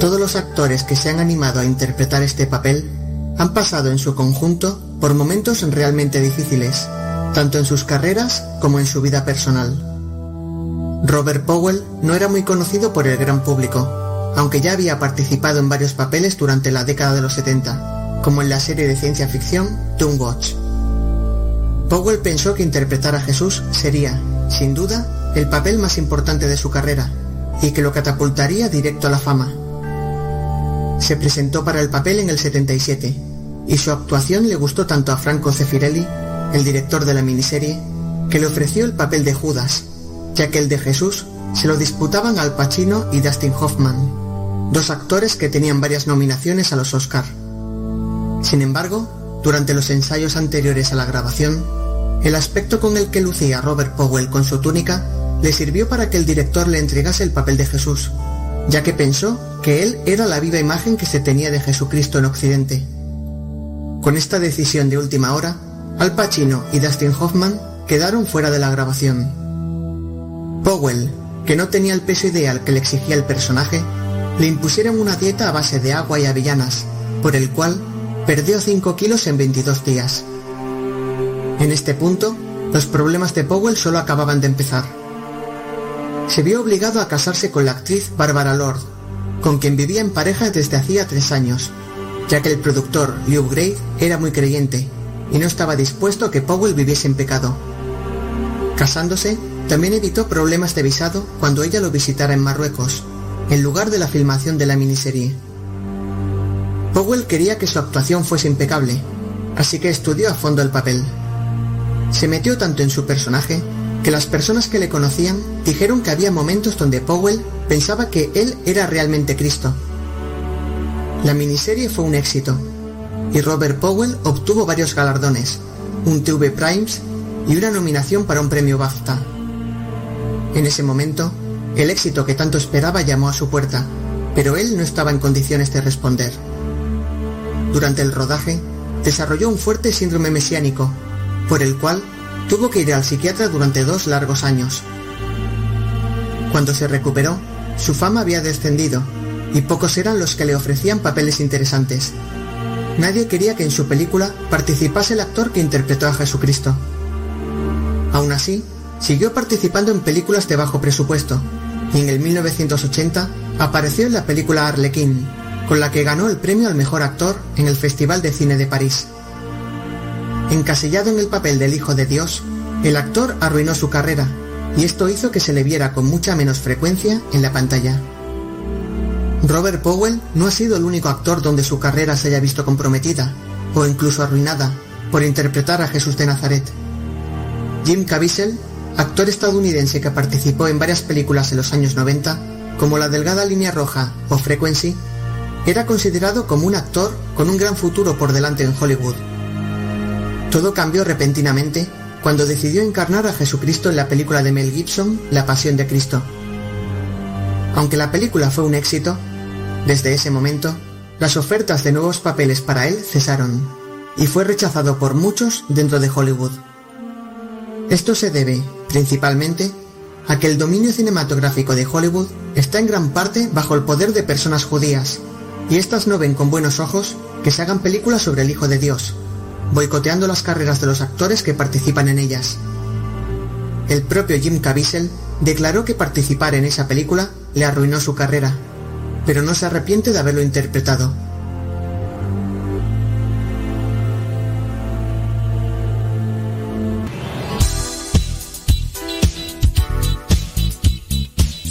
[0.00, 2.90] Todos los actores que se han animado a interpretar este papel
[3.36, 6.88] han pasado en su conjunto por momentos realmente difíciles,
[7.34, 9.76] tanto en sus carreras como en su vida personal.
[11.04, 15.68] Robert Powell no era muy conocido por el gran público, aunque ya había participado en
[15.68, 19.68] varios papeles durante la década de los 70, como en la serie de ciencia ficción
[20.18, 20.54] Watch.
[21.88, 26.70] Powell pensó que interpretar a Jesús sería, sin duda, el papel más importante de su
[26.70, 27.10] carrera,
[27.62, 29.52] y que lo catapultaría directo a la fama.
[31.00, 33.14] Se presentó para el papel en el 77,
[33.66, 36.06] y su actuación le gustó tanto a Franco Zeffirelli
[36.52, 37.80] el director de la miniserie,
[38.30, 39.84] que le ofreció el papel de Judas,
[40.34, 45.36] ya que el de Jesús se lo disputaban Al Pacino y Dustin Hoffman, dos actores
[45.36, 47.24] que tenían varias nominaciones a los Oscar.
[48.42, 51.64] Sin embargo, durante los ensayos anteriores a la grabación,
[52.22, 55.06] el aspecto con el que lucía Robert Powell con su túnica
[55.42, 58.10] le sirvió para que el director le entregase el papel de Jesús,
[58.68, 62.26] ya que pensó que él era la viva imagen que se tenía de Jesucristo en
[62.26, 62.86] Occidente.
[64.02, 65.56] Con esta decisión de última hora,
[65.98, 70.60] Al Pacino y Dustin Hoffman quedaron fuera de la grabación.
[70.64, 71.10] Powell,
[71.44, 73.82] que no tenía el peso ideal que le exigía el personaje,
[74.38, 76.84] le impusieron una dieta a base de agua y avellanas,
[77.22, 77.78] por el cual
[78.26, 80.24] perdió 5 kilos en 22 días.
[81.58, 82.36] En este punto,
[82.72, 84.84] los problemas de Powell solo acababan de empezar.
[86.28, 88.80] Se vio obligado a casarse con la actriz Barbara Lord,
[89.42, 91.70] con quien vivía en pareja desde hacía tres años,
[92.28, 94.88] ya que el productor Liu Gray era muy creyente
[95.32, 97.56] y no estaba dispuesto a que Powell viviese en pecado.
[98.76, 99.36] Casándose,
[99.68, 103.04] también evitó problemas de visado cuando ella lo visitara en Marruecos,
[103.50, 105.34] en lugar de la filmación de la miniserie.
[106.94, 109.00] Powell quería que su actuación fuese impecable,
[109.56, 111.04] así que estudió a fondo el papel.
[112.10, 113.62] Se metió tanto en su personaje
[114.02, 118.56] que las personas que le conocían dijeron que había momentos donde Powell pensaba que él
[118.64, 119.72] era realmente Cristo.
[121.24, 122.56] La miniserie fue un éxito
[123.32, 125.60] y Robert Powell obtuvo varios galardones,
[126.06, 127.02] un TV Primes
[127.46, 129.18] y una nominación para un premio BAFTA.
[130.54, 131.30] En ese momento,
[131.76, 133.84] el éxito que tanto esperaba llamó a su puerta,
[134.34, 136.32] pero él no estaba en condiciones de responder.
[137.72, 138.60] Durante el rodaje,
[139.04, 140.92] desarrolló un fuerte síndrome mesiánico,
[141.48, 142.02] por el cual
[142.48, 144.82] tuvo que ir al psiquiatra durante dos largos años.
[146.52, 147.38] Cuando se recuperó,
[147.76, 149.02] su fama había descendido
[149.54, 152.12] y pocos eran los que le ofrecían papeles interesantes.
[152.98, 156.74] Nadie quería que en su película participase el actor que interpretó a Jesucristo.
[158.12, 158.64] Aún así,
[159.00, 161.40] siguió participando en películas de bajo presupuesto
[161.94, 165.26] y en el 1980 apareció en la película Arlequín,
[165.70, 168.66] con la que ganó el premio al mejor actor en el Festival de Cine de
[168.66, 169.06] París.
[170.50, 172.42] Encasillado en el papel del Hijo de Dios,
[172.82, 174.26] el actor arruinó su carrera
[174.76, 178.00] y esto hizo que se le viera con mucha menos frecuencia en la pantalla.
[179.46, 183.32] Robert Powell no ha sido el único actor donde su carrera se haya visto comprometida,
[183.76, 184.72] o incluso arruinada,
[185.12, 186.64] por interpretar a Jesús de Nazaret.
[187.86, 188.58] Jim Caviezel,
[188.96, 192.40] actor estadounidense que participó en varias películas en los años 90,
[192.76, 194.96] como La Delgada Línea Roja o Frequency,
[195.66, 199.14] era considerado como un actor con un gran futuro por delante en Hollywood.
[200.50, 201.86] Todo cambió repentinamente
[202.22, 206.22] cuando decidió encarnar a Jesucristo en la película de Mel Gibson, La Pasión de Cristo.
[207.74, 209.16] Aunque la película fue un éxito,
[209.86, 210.74] desde ese momento,
[211.18, 213.66] las ofertas de nuevos papeles para él cesaron,
[214.16, 216.52] y fue rechazado por muchos dentro de Hollywood.
[217.88, 219.70] Esto se debe, principalmente,
[220.28, 224.22] a que el dominio cinematográfico de Hollywood está en gran parte bajo el poder de
[224.22, 225.20] personas judías,
[225.70, 228.78] y éstas no ven con buenos ojos que se hagan películas sobre el Hijo de
[228.78, 229.14] Dios,
[229.72, 232.58] boicoteando las carreras de los actores que participan en ellas.
[233.88, 238.54] El propio Jim Caviezel declaró que participar en esa película le arruinó su carrera,
[239.24, 241.14] pero no se arrepiente de haberlo interpretado.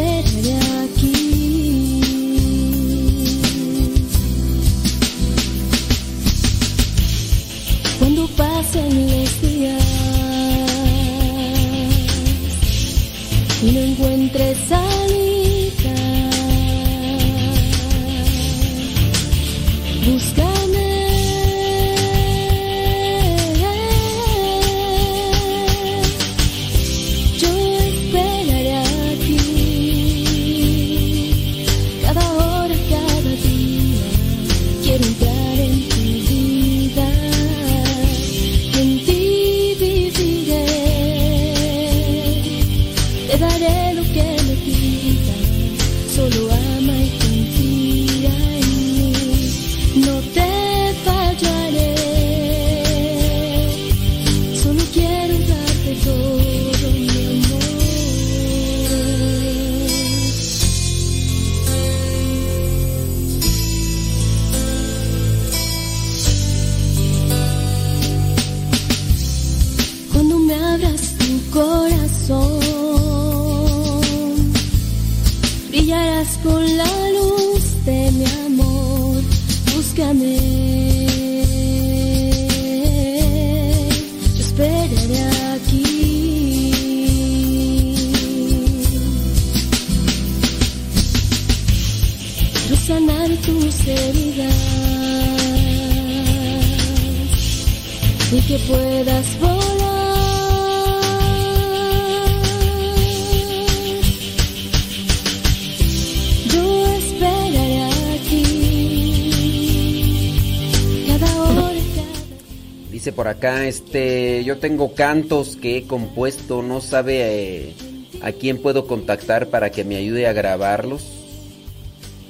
[0.00, 0.59] better.
[114.60, 117.74] Tengo cantos que he compuesto, no sabe eh,
[118.22, 121.02] a quién puedo contactar para que me ayude a grabarlos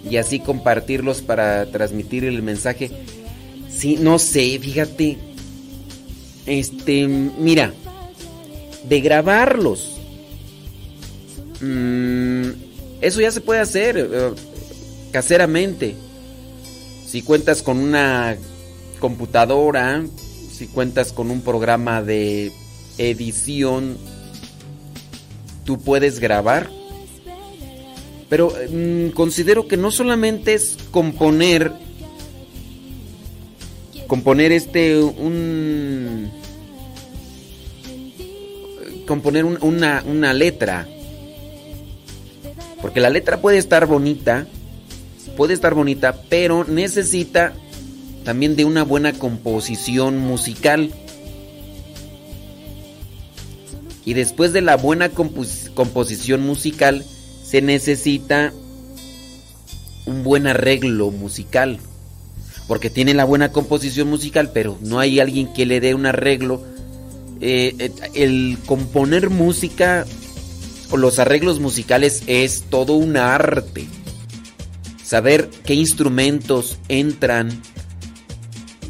[0.09, 2.91] y así compartirlos para transmitir el mensaje.
[3.69, 5.19] Sí, no sé, fíjate.
[6.47, 7.73] Este, mira,
[8.89, 9.99] de grabarlos.
[11.61, 12.49] mm,
[13.01, 14.31] eso ya se puede hacer eh,
[15.13, 15.95] caseramente.
[17.07, 18.37] Si cuentas con una
[19.01, 20.05] computadora,
[20.61, 22.53] si cuentas con un programa de
[22.99, 23.97] edición,
[25.65, 26.69] tú puedes grabar.
[28.29, 31.73] Pero mm, considero que no solamente es componer
[34.07, 36.31] componer este un
[39.07, 40.87] componer un- una, una letra
[42.83, 44.47] porque la letra puede estar bonita
[45.39, 47.55] puede estar bonita pero necesita
[48.31, 50.93] también de una buena composición musical
[54.05, 57.05] y después de la buena compos- composición musical
[57.43, 58.53] se necesita
[60.07, 61.81] un buen arreglo musical
[62.69, 66.63] porque tiene la buena composición musical, pero no hay alguien que le dé un arreglo.
[67.41, 70.07] Eh, eh, el componer música
[70.93, 73.89] o los arreglos musicales es todo un arte.
[75.03, 77.61] Saber qué instrumentos entran,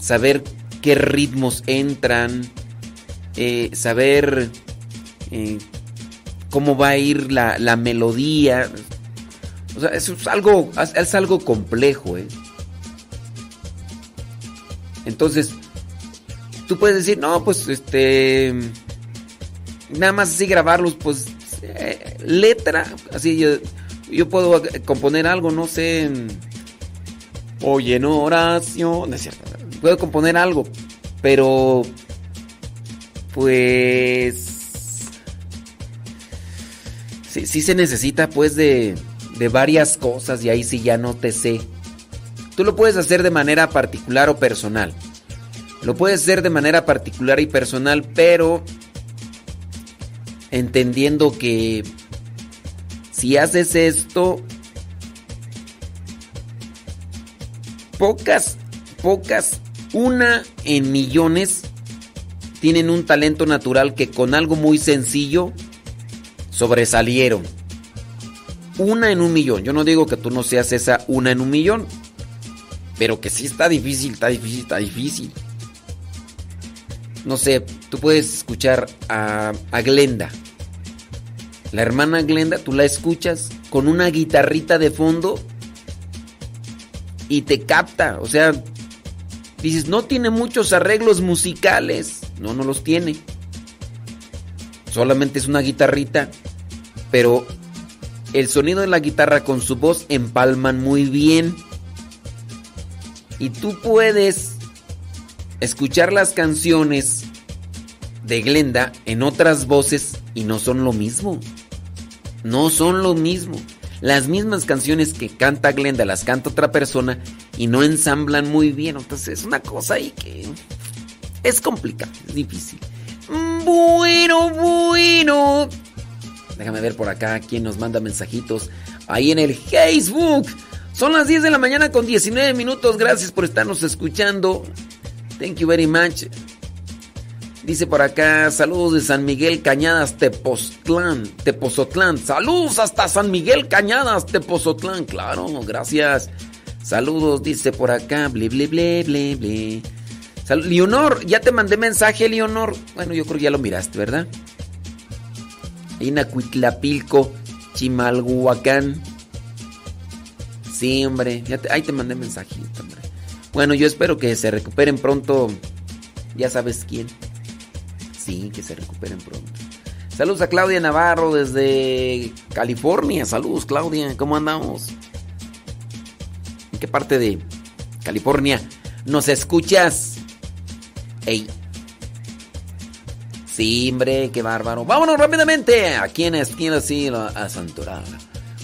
[0.01, 0.43] saber
[0.83, 2.51] qué ritmos entran,
[3.37, 4.51] eh, saber
[5.31, 5.59] eh,
[6.51, 8.70] cómo va a ir la, la melodía.
[9.77, 12.27] O sea, eso es algo, es algo complejo, ¿eh?
[15.05, 15.53] Entonces,
[16.67, 18.55] tú puedes decir, no, pues este.
[19.91, 21.27] Nada más así grabarlos, pues.
[22.25, 23.51] letra, así yo,
[24.11, 26.11] yo puedo componer algo, no sé.
[27.62, 29.11] Oye, en oración.
[29.11, 30.65] No es cierto, puedo componer algo,
[31.23, 31.83] pero.
[33.34, 34.47] Pues.
[37.28, 38.97] Sí, se necesita, pues, de,
[39.39, 41.60] de varias cosas, y ahí sí ya no te sé.
[42.57, 44.92] Tú lo puedes hacer de manera particular o personal.
[45.83, 48.62] Lo puedes hacer de manera particular y personal, pero
[50.50, 51.84] entendiendo que
[53.12, 54.42] si haces esto,
[57.99, 58.57] pocas,
[59.02, 59.60] pocas,
[59.93, 61.62] una en millones
[62.60, 65.52] tienen un talento natural que con algo muy sencillo
[66.51, 67.43] sobresalieron.
[68.78, 69.65] Una en un millón.
[69.65, 71.86] Yo no digo que tú no seas esa una en un millón.
[72.99, 75.33] Pero que sí está difícil, está difícil, está difícil.
[77.25, 79.52] No sé, tú puedes escuchar a,
[79.83, 80.28] Glenda.
[81.73, 85.39] La hermana Glenda, tú la escuchas con una guitarrita de fondo
[87.28, 88.19] y te capta.
[88.20, 88.52] O sea,
[89.63, 92.21] dices, no tiene muchos arreglos musicales.
[92.41, 93.17] No, no los tiene.
[94.93, 96.31] Solamente es una guitarrita.
[97.11, 97.47] Pero
[98.33, 101.57] el sonido de la guitarra con su voz empalman muy bien.
[103.39, 104.53] Y tú puedes
[105.61, 107.25] escuchar las canciones
[108.25, 111.41] de Glenda en otras voces y no son lo mismo.
[112.45, 113.61] no son lo mismo.
[114.01, 117.19] Las mismas canciones que canta Glenda las canta otra persona
[117.61, 118.97] y no ensamblan muy bien.
[118.97, 120.47] Entonces es una cosa ahí que
[121.43, 122.79] es complicado, es difícil.
[123.67, 125.69] Bueno, bueno.
[126.57, 128.71] Déjame ver por acá quién nos manda mensajitos.
[129.09, 130.47] Ahí en el Facebook.
[130.95, 132.97] Son las 10 de la mañana con 19 minutos.
[132.97, 134.65] Gracias por estarnos escuchando.
[135.39, 136.25] Thank you very much.
[137.63, 142.17] Dice por acá, saludos de San Miguel Cañadas, Tepoztlán, Tepozotlán.
[142.17, 145.05] Saludos hasta San Miguel Cañadas, Tepozotlán.
[145.05, 146.31] Claro, gracias.
[146.91, 149.83] Saludos, dice por acá, ble, ble, ble, ble, ble.
[150.44, 152.75] Sal- Leonor, ya te mandé mensaje, Leonor.
[152.97, 154.27] Bueno, yo creo que ya lo miraste, ¿verdad?
[156.01, 157.31] Ahí en Acuitlapilco,
[157.75, 159.01] Chimalhuacán.
[160.75, 162.99] Sí, hombre, ya te- ahí te mandé mensajito, hombre.
[163.52, 165.49] Bueno, yo espero que se recuperen pronto.
[166.36, 167.07] Ya sabes quién.
[168.19, 169.49] Sí, que se recuperen pronto.
[170.17, 173.25] Saludos a Claudia Navarro desde California.
[173.27, 174.17] Saludos, Claudia.
[174.17, 174.89] ¿Cómo andamos?
[176.81, 177.39] ¿En qué parte de
[178.02, 178.59] California
[179.05, 180.15] nos escuchas?
[181.26, 181.47] Ey.
[183.44, 184.86] Sí, hombre, qué bárbaro.
[184.86, 185.97] Vámonos rápidamente.
[185.97, 186.49] ¿A quién es?
[186.57, 187.09] ¿Quién así?
[187.09, 188.02] A Santorada.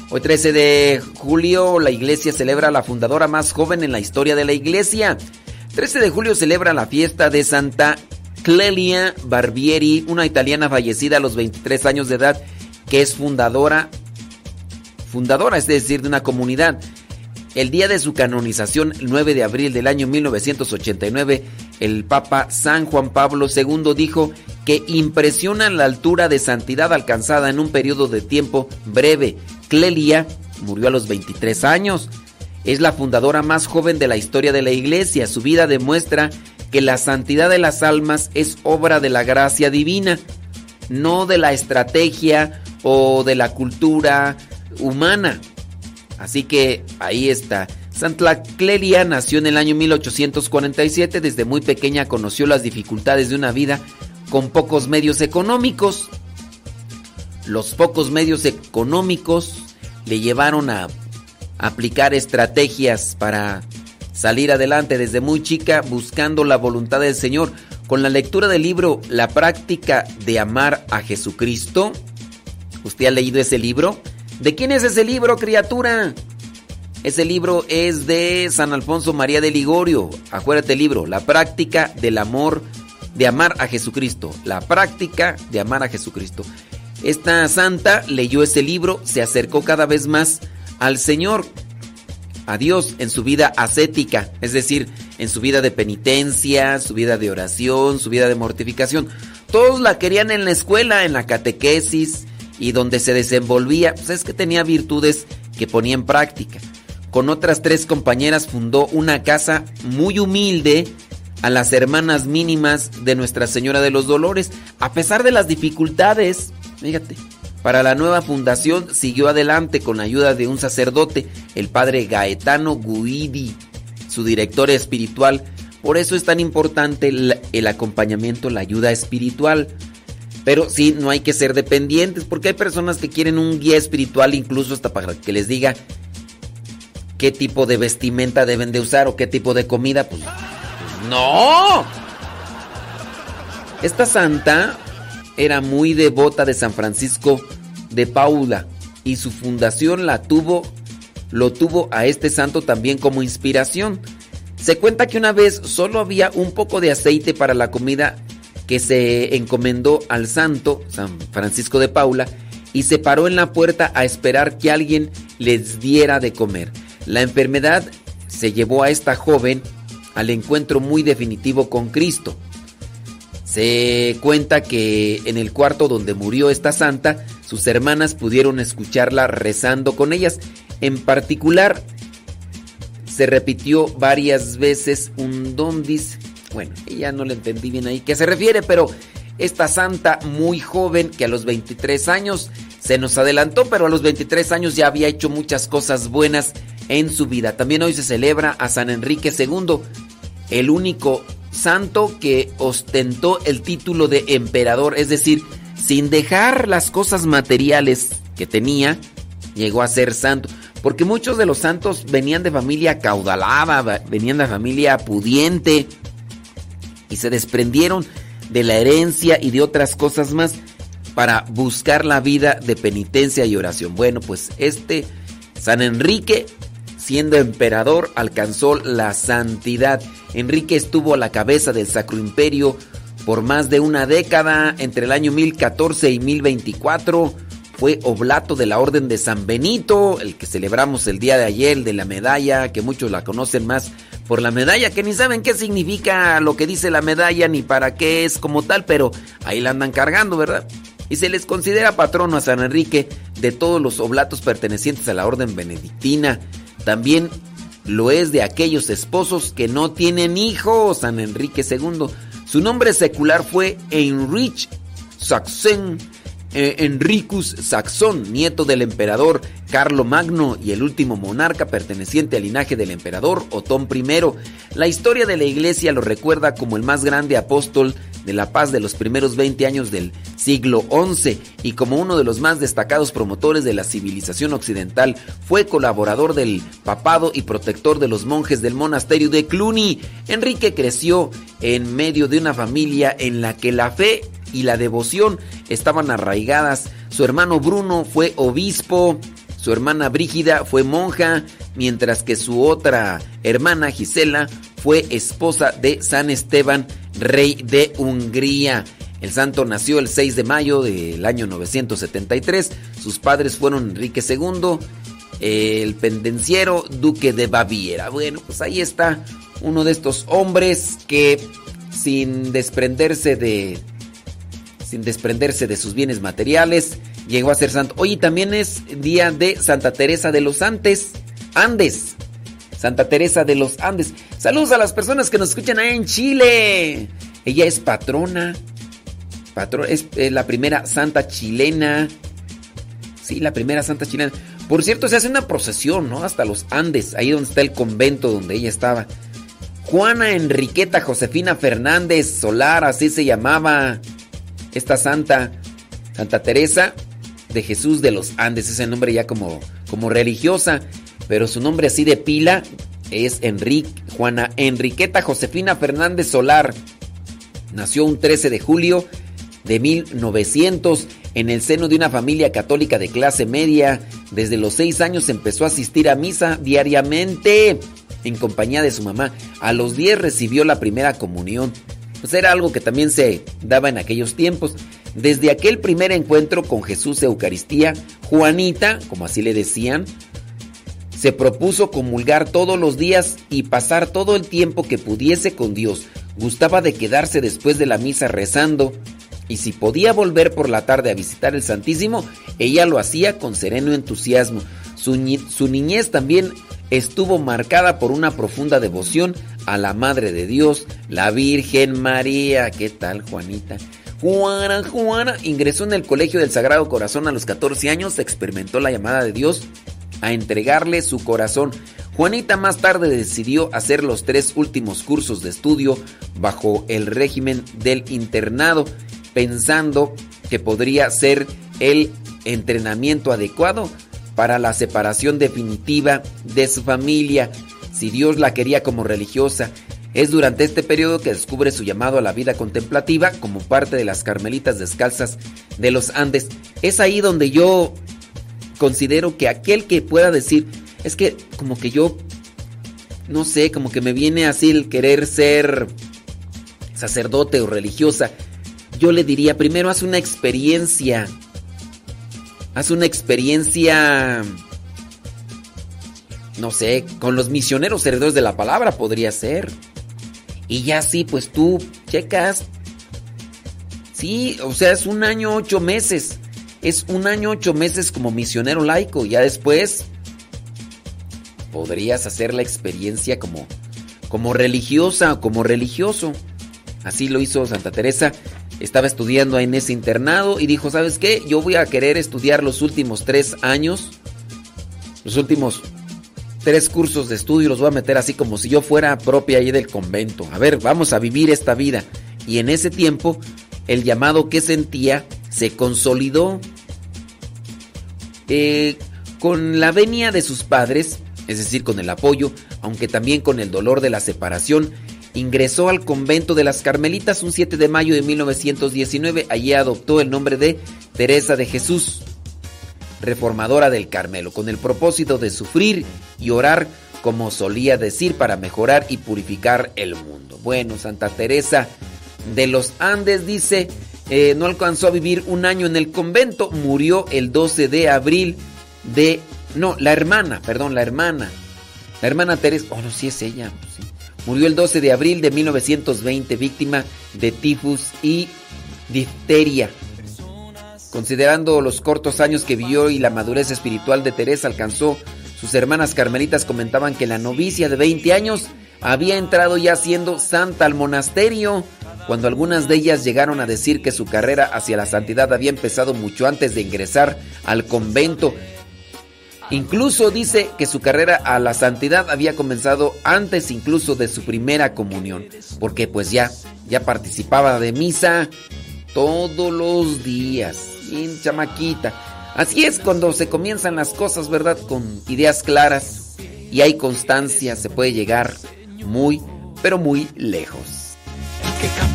[0.09, 4.35] Hoy 13 de julio la iglesia celebra a la fundadora más joven en la historia
[4.35, 5.19] de la iglesia.
[5.75, 7.97] 13 de julio celebra la fiesta de Santa
[8.43, 12.43] Clelia Barbieri, una italiana fallecida a los 23 años de edad,
[12.89, 13.91] que es fundadora,
[15.13, 16.81] fundadora, es decir, de una comunidad.
[17.57, 21.43] El día de su canonización, el 9 de abril del año 1989,
[21.81, 24.31] el Papa San Juan Pablo II dijo
[24.67, 29.39] que impresiona la altura de santidad alcanzada en un periodo de tiempo breve.
[29.69, 30.27] Clelia
[30.61, 32.11] murió a los 23 años.
[32.65, 35.27] Es la fundadora más joven de la historia de la iglesia.
[35.27, 36.29] Su vida demuestra
[36.71, 40.19] que la santidad de las almas es obra de la gracia divina,
[40.91, 44.37] no de la estrategia o de la cultura
[44.79, 45.41] humana.
[46.19, 47.67] Así que ahí está.
[47.91, 51.21] Santa Clelia nació en el año 1847.
[51.21, 53.81] Desde muy pequeña conoció las dificultades de una vida
[54.31, 56.09] con pocos medios económicos.
[57.47, 59.63] Los pocos medios económicos
[60.05, 60.89] le llevaron a
[61.59, 63.63] aplicar estrategias para
[64.13, 67.53] salir adelante desde muy chica buscando la voluntad del Señor.
[67.87, 71.93] Con la lectura del libro La práctica de amar a Jesucristo.
[72.83, 74.01] ¿Usted ha leído ese libro?
[74.41, 76.15] ¿De quién es ese libro, criatura?
[77.03, 80.11] Ese libro es de San Alfonso María de Ligorio.
[80.31, 82.63] Acuérdate el libro, La práctica del amor,
[83.15, 84.35] de amar a Jesucristo.
[84.45, 86.45] La práctica de amar a Jesucristo.
[87.03, 90.41] Esta santa leyó ese libro, se acercó cada vez más
[90.81, 91.47] al Señor,
[92.45, 97.17] a Dios en su vida ascética, es decir, en su vida de penitencia, su vida
[97.17, 99.09] de oración, su vida de mortificación.
[99.51, 102.27] Todos la querían en la escuela, en la catequesis
[102.59, 105.27] y donde se desenvolvía, pues es que tenía virtudes
[105.59, 106.59] que ponía en práctica.
[107.11, 110.87] Con otras tres compañeras fundó una casa muy humilde
[111.43, 116.53] a las hermanas mínimas de Nuestra Señora de los Dolores, a pesar de las dificultades,
[116.79, 117.17] fíjate.
[117.63, 121.27] Para la nueva fundación siguió adelante con la ayuda de un sacerdote,
[121.57, 123.57] el padre Gaetano Guidi,
[124.09, 125.43] su director espiritual.
[125.83, 129.69] Por eso es tan importante el, el acompañamiento, la ayuda espiritual.
[130.47, 134.33] Pero sí, no hay que ser dependientes, porque hay personas que quieren un guía espiritual
[134.33, 135.75] incluso hasta para que les diga
[137.19, 140.09] qué tipo de vestimenta deben de usar o qué tipo de comida.
[140.09, 140.23] Pues,
[141.11, 141.85] no.
[143.83, 144.79] Esta santa
[145.37, 147.41] era muy devota de San Francisco
[147.91, 148.69] de Paula
[149.03, 150.63] y su fundación la tuvo,
[151.33, 153.99] lo tuvo a este santo también como inspiración.
[154.55, 158.15] Se cuenta que una vez solo había un poco de aceite para la comida
[158.67, 162.27] que se encomendó al santo, San Francisco de Paula,
[162.73, 166.73] y se paró en la puerta a esperar que alguien les diera de comer.
[167.07, 167.85] La enfermedad
[168.27, 169.63] se llevó a esta joven
[170.15, 172.37] al encuentro muy definitivo con Cristo.
[173.45, 179.95] Se cuenta que en el cuarto donde murió esta santa, sus hermanas pudieron escucharla rezando
[179.95, 180.41] con ellas.
[180.81, 181.83] En particular,
[183.07, 186.19] se repitió varias veces un dondis.
[186.57, 188.87] Bueno, ya no le entendí bien ahí qué se refiere, pero
[189.37, 194.01] esta santa muy joven que a los 23 años se nos adelantó, pero a los
[194.01, 196.55] 23 años ya había hecho muchas cosas buenas
[196.89, 197.59] en su vida.
[197.59, 199.81] También hoy se celebra a San Enrique II,
[200.49, 205.43] el único santo que ostentó el título de emperador, es decir,
[205.75, 208.97] sin dejar las cosas materiales que tenía,
[209.55, 210.49] llegó a ser santo.
[210.81, 215.87] Porque muchos de los santos venían de familia caudalada, venían de familia pudiente
[217.09, 218.05] y se desprendieron
[218.51, 220.55] de la herencia y de otras cosas más.
[221.15, 223.95] para buscar la vida de penitencia y oración.
[223.95, 225.07] Bueno, pues este
[225.59, 226.45] San Enrique,
[226.99, 230.03] siendo emperador, alcanzó la santidad.
[230.35, 232.77] Enrique estuvo a la cabeza del Sacro Imperio
[233.25, 237.35] por más de una década, entre el año 1014 y 1024.
[237.77, 241.85] Fue oblato de la Orden de San Benito, el que celebramos el día de ayer,
[241.85, 243.93] de la medalla, que muchos la conocen más
[244.27, 247.95] por la medalla, que ni saben qué significa lo que dice la medalla ni para
[247.95, 249.11] qué es como tal, pero
[249.45, 250.67] ahí la andan cargando, ¿verdad?
[251.11, 253.09] Y se les considera patrono a San Enrique
[253.41, 256.41] de todos los oblatos pertenecientes a la Orden Benedictina.
[256.85, 257.29] También
[257.85, 262.07] lo es de aquellos esposos que no tienen hijos, San Enrique II.
[262.47, 264.69] Su nombre secular fue Heinrich
[265.19, 265.99] Sachsen
[266.55, 272.77] eh, Enricus Saxón, nieto del emperador Carlo Magno y el último monarca perteneciente al linaje
[272.77, 274.05] del emperador Otón I.
[274.75, 277.95] La historia de la iglesia lo recuerda como el más grande apóstol
[278.25, 282.25] de la paz de los primeros 20 años del siglo XI y como uno de
[282.25, 285.17] los más destacados promotores de la civilización occidental.
[285.47, 290.01] Fue colaborador del papado y protector de los monjes del monasterio de Cluny.
[290.29, 295.39] Enrique creció en medio de una familia en la que la fe y la devoción
[295.69, 296.91] estaban arraigadas.
[297.09, 299.19] Su hermano Bruno fue obispo,
[299.57, 301.45] su hermana Brígida fue monja,
[301.75, 304.49] mientras que su otra hermana Gisela
[304.83, 306.87] fue esposa de San Esteban,
[307.19, 308.85] rey de Hungría.
[309.21, 312.71] El santo nació el 6 de mayo del año 973.
[313.03, 314.79] Sus padres fueron Enrique II,
[315.41, 318.11] el pendenciero duque de Baviera.
[318.11, 319.25] Bueno, pues ahí está
[319.63, 321.41] uno de estos hombres que
[321.91, 323.79] sin desprenderse de
[324.89, 326.99] sin desprenderse de sus bienes materiales,
[327.29, 327.95] llegó a ser santo.
[327.99, 331.11] Hoy también es día de Santa Teresa de los Andes.
[331.55, 332.15] Andes.
[332.79, 334.15] Santa Teresa de los Andes.
[334.39, 337.09] Saludos a las personas que nos escuchan ahí en Chile.
[337.45, 338.55] Ella es patrona.
[339.89, 342.09] es eh, la primera santa chilena.
[343.23, 344.33] Sí, la primera santa chilena.
[344.69, 346.23] Por cierto, se hace una procesión, ¿no?
[346.23, 349.07] Hasta los Andes, ahí donde está el convento donde ella estaba.
[349.85, 354.01] Juana Enriqueta Josefina Fernández Solar, así se llamaba
[354.77, 355.53] esta santa,
[356.15, 356.95] Santa Teresa
[357.53, 360.81] de Jesús de los Andes, ese nombre ya como, como religiosa,
[361.29, 362.63] pero su nombre así de pila
[363.11, 366.75] es Enrique, Juana Enriqueta Josefina Fernández Solar.
[367.73, 369.07] Nació un 13 de julio
[369.65, 374.01] de 1900 en el seno de una familia católica de clase media.
[374.31, 377.79] Desde los seis años empezó a asistir a misa diariamente
[378.25, 379.33] en compañía de su mamá.
[379.61, 381.73] A los 10 recibió la primera comunión.
[382.27, 384.75] Pues era algo que también se daba en aquellos tiempos.
[385.15, 390.07] Desde aquel primer encuentro con Jesús Eucaristía, Juanita, como así le decían,
[391.17, 396.07] se propuso comulgar todos los días y pasar todo el tiempo que pudiese con Dios.
[396.37, 398.93] Gustaba de quedarse después de la misa rezando
[399.47, 402.25] y si podía volver por la tarde a visitar el Santísimo,
[402.59, 404.63] ella lo hacía con sereno entusiasmo.
[404.97, 405.15] Su,
[405.49, 406.51] su niñez también
[406.91, 409.35] estuvo marcada por una profunda devoción
[409.67, 412.71] a la Madre de Dios, la Virgen María.
[412.71, 413.77] ¿Qué tal, Juanita?
[414.21, 418.91] Juana, Juana ingresó en el Colegio del Sagrado Corazón a los 14 años, experimentó la
[418.91, 419.63] llamada de Dios
[420.23, 421.71] a entregarle su corazón.
[422.17, 425.99] Juanita más tarde decidió hacer los tres últimos cursos de estudio
[426.41, 428.87] bajo el régimen del internado,
[429.35, 430.15] pensando
[430.49, 431.47] que podría ser
[431.79, 432.11] el
[432.47, 433.91] entrenamiento adecuado
[434.37, 437.51] para la separación definitiva de su familia,
[437.93, 439.73] si Dios la quería como religiosa.
[440.15, 444.05] Es durante este periodo que descubre su llamado a la vida contemplativa como parte de
[444.05, 445.39] las Carmelitas Descalzas
[445.79, 446.49] de los Andes.
[446.83, 447.93] Es ahí donde yo
[448.79, 450.67] considero que aquel que pueda decir,
[451.05, 452.17] es que como que yo,
[453.29, 455.87] no sé, como que me viene así el querer ser
[456.95, 458.31] sacerdote o religiosa,
[458.99, 461.27] yo le diría, primero haz una experiencia
[462.77, 464.45] Haz una experiencia,
[466.59, 469.73] no sé, con los misioneros heredores de la palabra podría ser.
[470.69, 471.79] Y ya sí, pues tú
[472.11, 472.65] checas.
[474.13, 476.39] Sí, o sea, es un año ocho meses.
[476.83, 479.25] Es un año ocho meses como misionero laico.
[479.25, 480.05] Ya después
[481.73, 483.67] podrías hacer la experiencia como,
[484.29, 486.35] como religiosa o como religioso.
[487.05, 488.33] Así lo hizo Santa Teresa
[488.81, 491.43] estaba estudiando en ese internado y dijo, ¿sabes qué?
[491.47, 494.11] Yo voy a querer estudiar los últimos tres años,
[495.25, 495.83] los últimos
[496.63, 499.71] tres cursos de estudio, los voy a meter así como si yo fuera propia ahí
[499.71, 500.49] del convento.
[500.53, 502.05] A ver, vamos a vivir esta vida.
[502.47, 503.39] Y en ese tiempo,
[503.87, 506.61] el llamado que sentía se consolidó.
[508.49, 508.97] Eh,
[509.39, 513.71] con la venia de sus padres, es decir, con el apoyo, aunque también con el
[513.71, 514.93] dolor de la separación,
[515.37, 519.47] ingresó al convento de las Carmelitas un 7 de mayo de 1919.
[519.51, 520.79] Allí adoptó el nombre de
[521.15, 522.23] Teresa de Jesús,
[523.21, 526.05] reformadora del Carmelo, con el propósito de sufrir
[526.41, 526.89] y orar
[527.23, 530.59] como solía decir para mejorar y purificar el mundo.
[530.63, 531.87] Bueno, Santa Teresa
[532.55, 533.89] de los Andes dice,
[534.31, 538.57] eh, no alcanzó a vivir un año en el convento, murió el 12 de abril
[539.15, 539.41] de...
[539.75, 541.51] No, la hermana, perdón, la hermana.
[542.23, 544.03] La hermana Teresa, oh no, sí es ella, sí.
[544.47, 548.49] Murió el 12 de abril de 1920 víctima de tifus y
[549.09, 549.91] difteria.
[551.11, 555.19] Considerando los cortos años que vivió y la madurez espiritual de Teresa alcanzó,
[555.61, 558.67] sus hermanas carmelitas comentaban que la novicia de 20 años
[559.01, 561.85] había entrado ya siendo santa al monasterio,
[562.27, 566.13] cuando algunas de ellas llegaron a decir que su carrera hacia la santidad había empezado
[566.13, 568.55] mucho antes de ingresar al convento.
[569.71, 574.95] Incluso dice que su carrera a la santidad había comenzado antes incluso de su primera
[574.95, 575.47] comunión,
[575.81, 576.51] porque pues ya
[576.89, 578.49] ya participaba de misa
[579.13, 580.77] todos los días,
[581.11, 582.13] bien chamaquita.
[582.55, 584.79] Así es cuando se comienzan las cosas, ¿verdad?
[584.79, 586.37] Con ideas claras
[586.71, 588.55] y hay constancia, se puede llegar
[589.05, 589.43] muy,
[589.83, 591.17] pero muy lejos.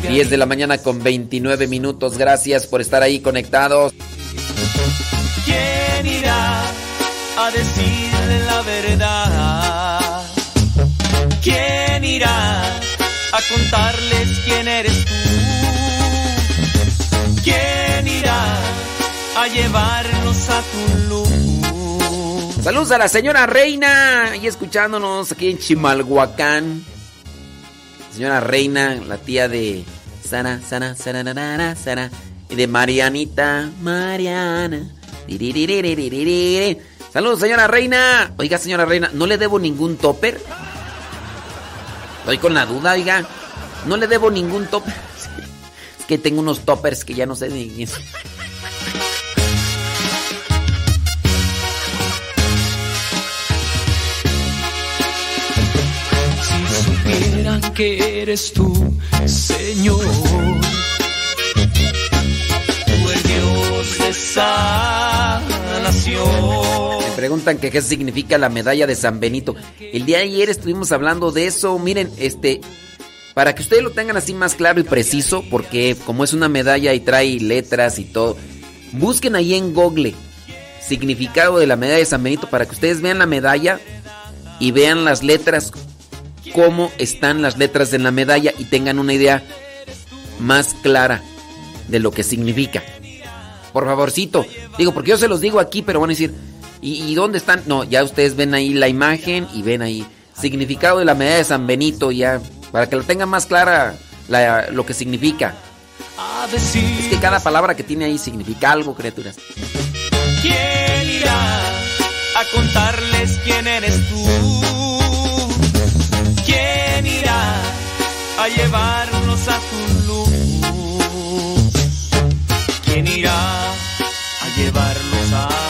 [0.08, 2.18] 10 de la mañana con 29 minutos.
[2.18, 3.92] Gracias por estar ahí conectados.
[5.44, 5.81] ¿Quién irá
[7.36, 10.22] a decirle la verdad?
[11.42, 15.14] ¿Quién irá a contarles quién eres tú?
[17.42, 18.58] ¿Quién irá
[19.36, 21.28] a llevarnos a tu luz?
[22.62, 26.84] Saludos a la señora Reina y escuchándonos aquí en Chimalhuacán.
[28.12, 29.84] Señora Reina, la tía de
[30.22, 32.10] Sana, Sana, Sana, Sana,
[32.50, 35.01] y de Marianita, Mariana.
[37.12, 38.32] Saludos, señora Reina.
[38.38, 40.40] Oiga, señora Reina, ¿no le debo ningún topper?
[42.20, 43.24] Estoy con la duda, oiga.
[43.86, 44.94] No le debo ningún topper.
[45.98, 47.82] Es que tengo unos toppers que ya no sé ni...
[47.82, 48.00] eso.
[57.74, 60.04] que eres tú, Señor.
[62.86, 65.11] Tú el Dios de sal.
[66.06, 69.54] Me preguntan que qué significa la medalla de San Benito.
[69.80, 71.78] El día de ayer estuvimos hablando de eso.
[71.78, 72.60] Miren, este,
[73.34, 76.92] para que ustedes lo tengan así más claro y preciso, porque como es una medalla
[76.94, 78.36] y trae letras y todo,
[78.92, 80.14] busquen ahí en Google
[80.86, 83.78] significado de la medalla de San Benito para que ustedes vean la medalla
[84.58, 85.72] y vean las letras,
[86.52, 89.42] cómo están las letras en la medalla y tengan una idea
[90.40, 91.22] más clara
[91.88, 92.82] de lo que significa.
[93.72, 94.44] Por favorcito,
[94.78, 96.34] digo, porque yo se los digo aquí, pero van a decir,
[96.80, 97.62] ¿y, dónde están?
[97.66, 100.06] No, ya ustedes ven ahí la imagen y ven ahí
[100.38, 103.94] significado de la medalla de San Benito, ya, para que lo tengan más clara
[104.28, 105.54] la- lo que significa.
[106.54, 106.72] Es
[107.08, 109.36] que cada palabra que tiene ahí significa algo, criaturas.
[110.42, 114.24] ¿Quién irá a contarles quién eres tú?
[116.44, 117.54] ¿Quién irá
[118.38, 120.28] a llevarnos a tu luz?
[122.84, 123.61] ¿Quién irá
[124.72, 125.61] llevarlos a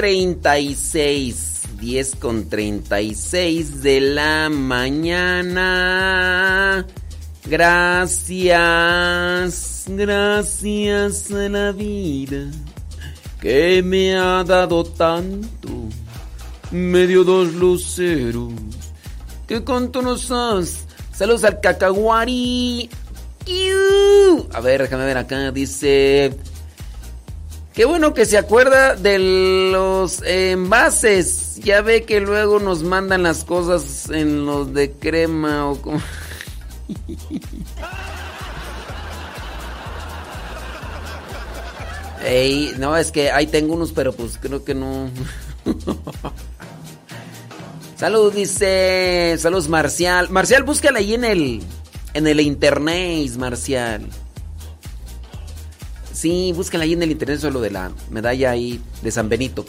[0.00, 1.60] 36.
[1.78, 5.66] 10 con 36 de la mañana.
[7.44, 8.54] Gracias,
[9.88, 12.50] gracias a la vida
[13.42, 15.68] que me ha dado tanto.
[16.70, 18.54] Me dio dos luceros
[19.46, 20.86] que con tú nos has.
[21.12, 22.88] Saludos al cacahuari.
[24.54, 25.50] A ver, déjame ver acá.
[25.50, 26.34] Dice.
[27.74, 29.18] Qué bueno que se acuerda de
[29.72, 31.56] los envases.
[31.62, 36.00] Ya ve que luego nos mandan las cosas en los de crema o como.
[42.24, 45.08] Ey, no, es que ahí tengo unos, pero pues creo que no.
[47.96, 49.36] Salud, dice.
[49.38, 50.28] Saludos, Marcial.
[50.30, 51.62] Marcial, búscala ahí en el.
[52.14, 54.06] En el internet, Marcial.
[56.20, 59.64] Sí, búscala ahí en el internet solo de la medalla ahí de San Benito.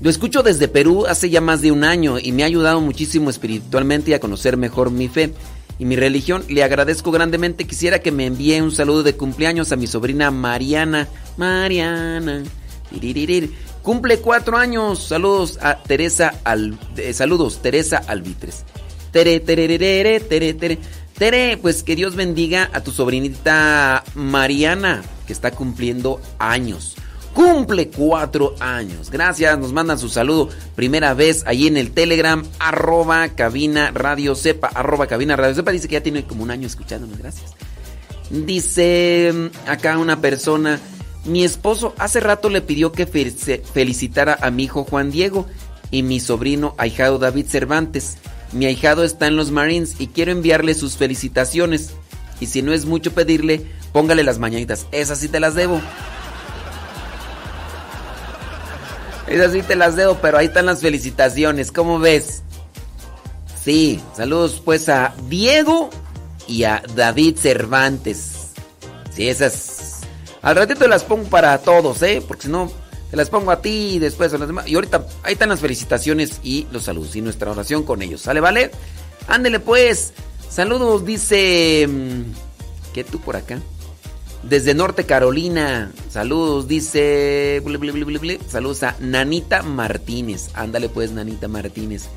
[0.00, 3.28] Lo escucho desde Perú hace ya más de un año y me ha ayudado muchísimo
[3.28, 5.34] espiritualmente y a conocer mejor mi fe
[5.78, 6.44] y mi religión.
[6.48, 7.66] Le agradezco grandemente.
[7.66, 11.08] Quisiera que me envíe un saludo de cumpleaños a mi sobrina Mariana.
[11.36, 12.42] Mariana.
[13.82, 14.98] Cumple cuatro años.
[15.08, 16.78] Saludos a Teresa Al...
[16.96, 18.64] eh, saludos, Teresa Albitres.
[19.10, 20.54] Tere, tererere, tere, tere.
[20.54, 20.78] Tere,
[21.60, 26.96] pues que Dios bendiga a tu sobrinita Mariana, que está cumpliendo años.
[27.32, 29.10] Cumple cuatro años.
[29.10, 30.50] Gracias, nos mandan su saludo.
[30.74, 35.72] Primera vez ahí en el Telegram, arroba cabina radio sepa, arroba cabina radio sepa.
[35.72, 37.18] Dice que ya tiene como un año escuchándonos.
[37.18, 37.54] Gracias.
[38.30, 40.78] Dice mm, acá una persona,
[41.24, 45.46] mi esposo hace rato le pidió que felicitara a mi hijo Juan Diego
[45.90, 48.18] y mi sobrino ahijado David Cervantes.
[48.52, 51.90] Mi ahijado está en los Marines y quiero enviarle sus felicitaciones.
[52.40, 54.86] Y si no es mucho pedirle, póngale las mañanitas.
[54.92, 55.80] Esas sí te las debo.
[59.26, 61.72] Esas sí te las debo, pero ahí están las felicitaciones.
[61.72, 62.42] ¿Cómo ves?
[63.62, 65.88] Sí, saludos pues a Diego
[66.46, 68.50] y a David Cervantes.
[69.14, 70.00] Sí, esas.
[70.42, 72.22] Al ratito las pongo para todos, ¿eh?
[72.26, 72.72] Porque si no,
[73.12, 74.66] te las pongo a ti y después a los demás.
[74.66, 78.22] Y ahorita ahí están las felicitaciones y los saludos y nuestra oración con ellos.
[78.22, 78.70] ¿Sale, vale?
[79.28, 80.14] Ándele pues.
[80.48, 81.86] Saludos, dice.
[81.86, 82.22] mm,
[82.94, 83.60] ¿Qué tú por acá?
[84.42, 85.92] Desde Norte Carolina.
[86.08, 87.62] Saludos, dice.
[88.48, 90.48] Saludos a Nanita Martínez.
[90.54, 92.08] Ándale pues, Nanita Martínez.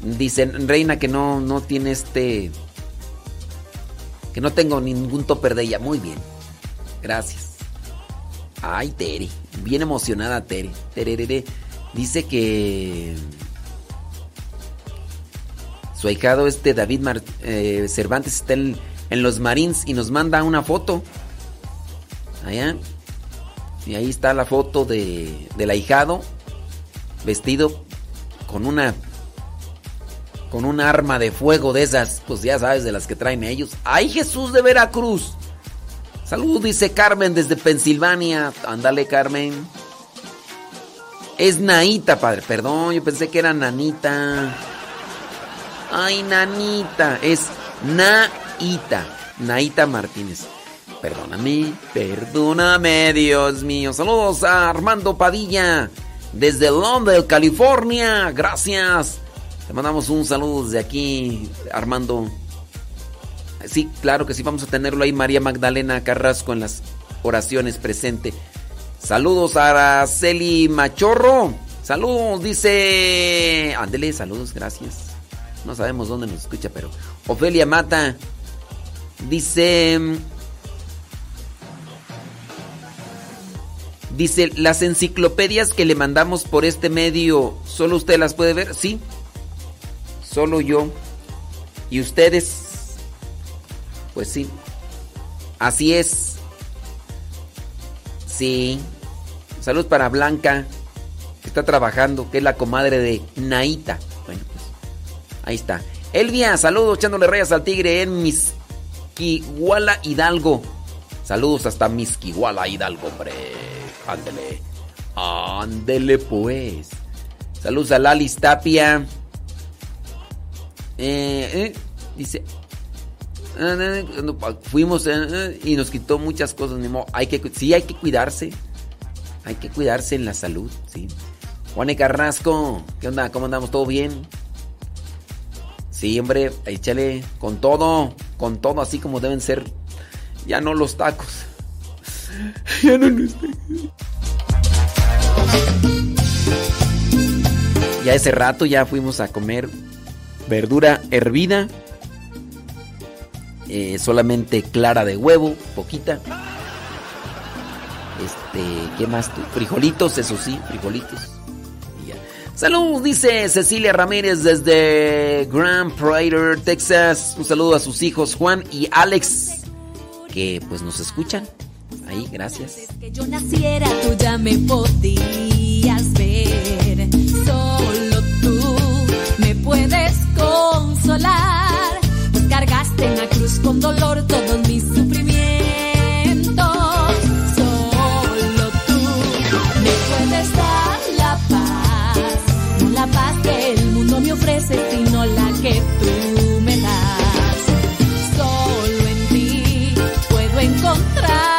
[0.00, 2.50] Dicen, Reina, que no, no tiene este.
[4.32, 5.78] Que no tengo ningún topper de ella.
[5.78, 6.16] Muy bien.
[7.02, 7.53] Gracias.
[8.66, 9.28] Ay, Tere.
[9.62, 10.70] Bien emocionada, Tere.
[10.94, 11.44] Tererere.
[11.92, 13.14] Dice que.
[15.98, 18.76] Su ahijado, este David Mar- eh, Cervantes, está en,
[19.10, 21.02] en los Marines y nos manda una foto.
[22.46, 22.76] Allá.
[23.86, 26.22] Y ahí está la foto de, del ahijado.
[27.24, 27.84] Vestido
[28.46, 28.94] con una
[30.50, 33.70] con un arma de fuego de esas, pues ya sabes, de las que traen ellos.
[33.82, 35.32] ¡Ay, Jesús de Veracruz!
[36.24, 38.52] Salud, dice Carmen desde Pensilvania.
[38.66, 39.66] Ándale, Carmen.
[41.36, 42.42] Es Naita, padre.
[42.46, 44.54] Perdón, yo pensé que era Nanita.
[45.92, 47.18] Ay, Nanita.
[47.20, 47.48] Es
[47.84, 49.06] Naita.
[49.38, 50.46] Naita Martínez.
[51.02, 53.92] Perdóname, perdóname, Dios mío.
[53.92, 55.90] Saludos a Armando Padilla
[56.32, 58.30] desde Londres, California.
[58.30, 59.18] Gracias.
[59.66, 62.30] Te mandamos un saludo desde aquí, Armando.
[63.68, 66.82] Sí, claro que sí, vamos a tenerlo ahí, María Magdalena Carrasco en las
[67.22, 68.32] oraciones presente.
[68.98, 71.54] Saludos a Araceli Machorro.
[71.82, 73.74] Saludos, dice.
[73.78, 75.10] Ándele, saludos, gracias.
[75.66, 76.90] No sabemos dónde nos escucha, pero.
[77.26, 78.16] Ofelia Mata.
[79.28, 80.00] Dice.
[84.16, 88.74] Dice, las enciclopedias que le mandamos por este medio, ¿solo usted las puede ver?
[88.74, 89.00] Sí.
[90.26, 90.88] Solo yo.
[91.90, 92.63] ¿Y ustedes?
[94.14, 94.48] Pues sí.
[95.58, 96.36] Así es.
[98.26, 98.80] Sí.
[99.60, 100.66] Salud para Blanca,
[101.42, 103.98] que está trabajando, que es la comadre de Naita.
[104.26, 104.64] Bueno, pues
[105.44, 105.82] ahí está.
[106.12, 110.62] Elvia, saludos echándole rayas al tigre en Misquiguala Hidalgo.
[111.24, 113.32] Saludos hasta Misquiguala Hidalgo, hombre.
[114.06, 114.60] Ándele.
[115.16, 116.90] Ándele pues.
[117.62, 119.06] Saludos a Lalis Tapia.
[120.98, 121.74] Eh, eh,
[122.16, 122.44] dice.
[123.58, 126.78] Eh, eh, fuimos eh, eh, y nos quitó muchas cosas.
[126.78, 127.06] Ni modo.
[127.12, 128.52] Hay que, sí, hay que cuidarse.
[129.44, 131.08] Hay que cuidarse en la salud, sí.
[131.74, 133.30] Juane Carrasco, ¿qué onda?
[133.30, 133.70] ¿Cómo andamos?
[133.70, 134.26] ¿Todo bien?
[135.90, 139.64] Sí, hombre, échale con todo, con todo, así como deben ser.
[140.46, 141.26] Ya no los tacos.
[142.82, 143.56] Ya no los tacos.
[148.04, 149.68] Ya ese rato ya fuimos a comer
[150.48, 151.68] verdura hervida.
[153.76, 156.20] Eh, solamente clara de huevo, poquita.
[158.24, 158.62] Este,
[158.96, 159.40] ¿qué más tú?
[159.52, 161.18] Frijolitos, eso sí, frijolitos.
[162.04, 162.14] Y ya.
[162.54, 167.34] Salud, dice Cecilia Ramírez desde Grand Prairie, Texas.
[167.36, 169.64] Un saludo a sus hijos Juan y Alex,
[170.32, 171.44] que pues nos escuchan.
[172.06, 172.76] Ahí, gracias.
[173.00, 177.08] que yo naciera tú ya me podías ver.
[177.44, 178.76] Solo tú
[179.38, 181.63] me puedes consolar.
[182.56, 186.54] Cargaste en la cruz con dolor todos mis sufrimientos.
[187.56, 189.00] Solo tú
[189.82, 192.38] me puedes dar la paz.
[192.80, 197.58] No la paz que el mundo me ofrece, sino la que tú me das.
[198.36, 199.94] Solo en ti
[200.30, 201.53] puedo encontrar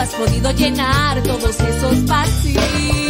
[0.00, 3.09] has podido llenar todos esos vacíos.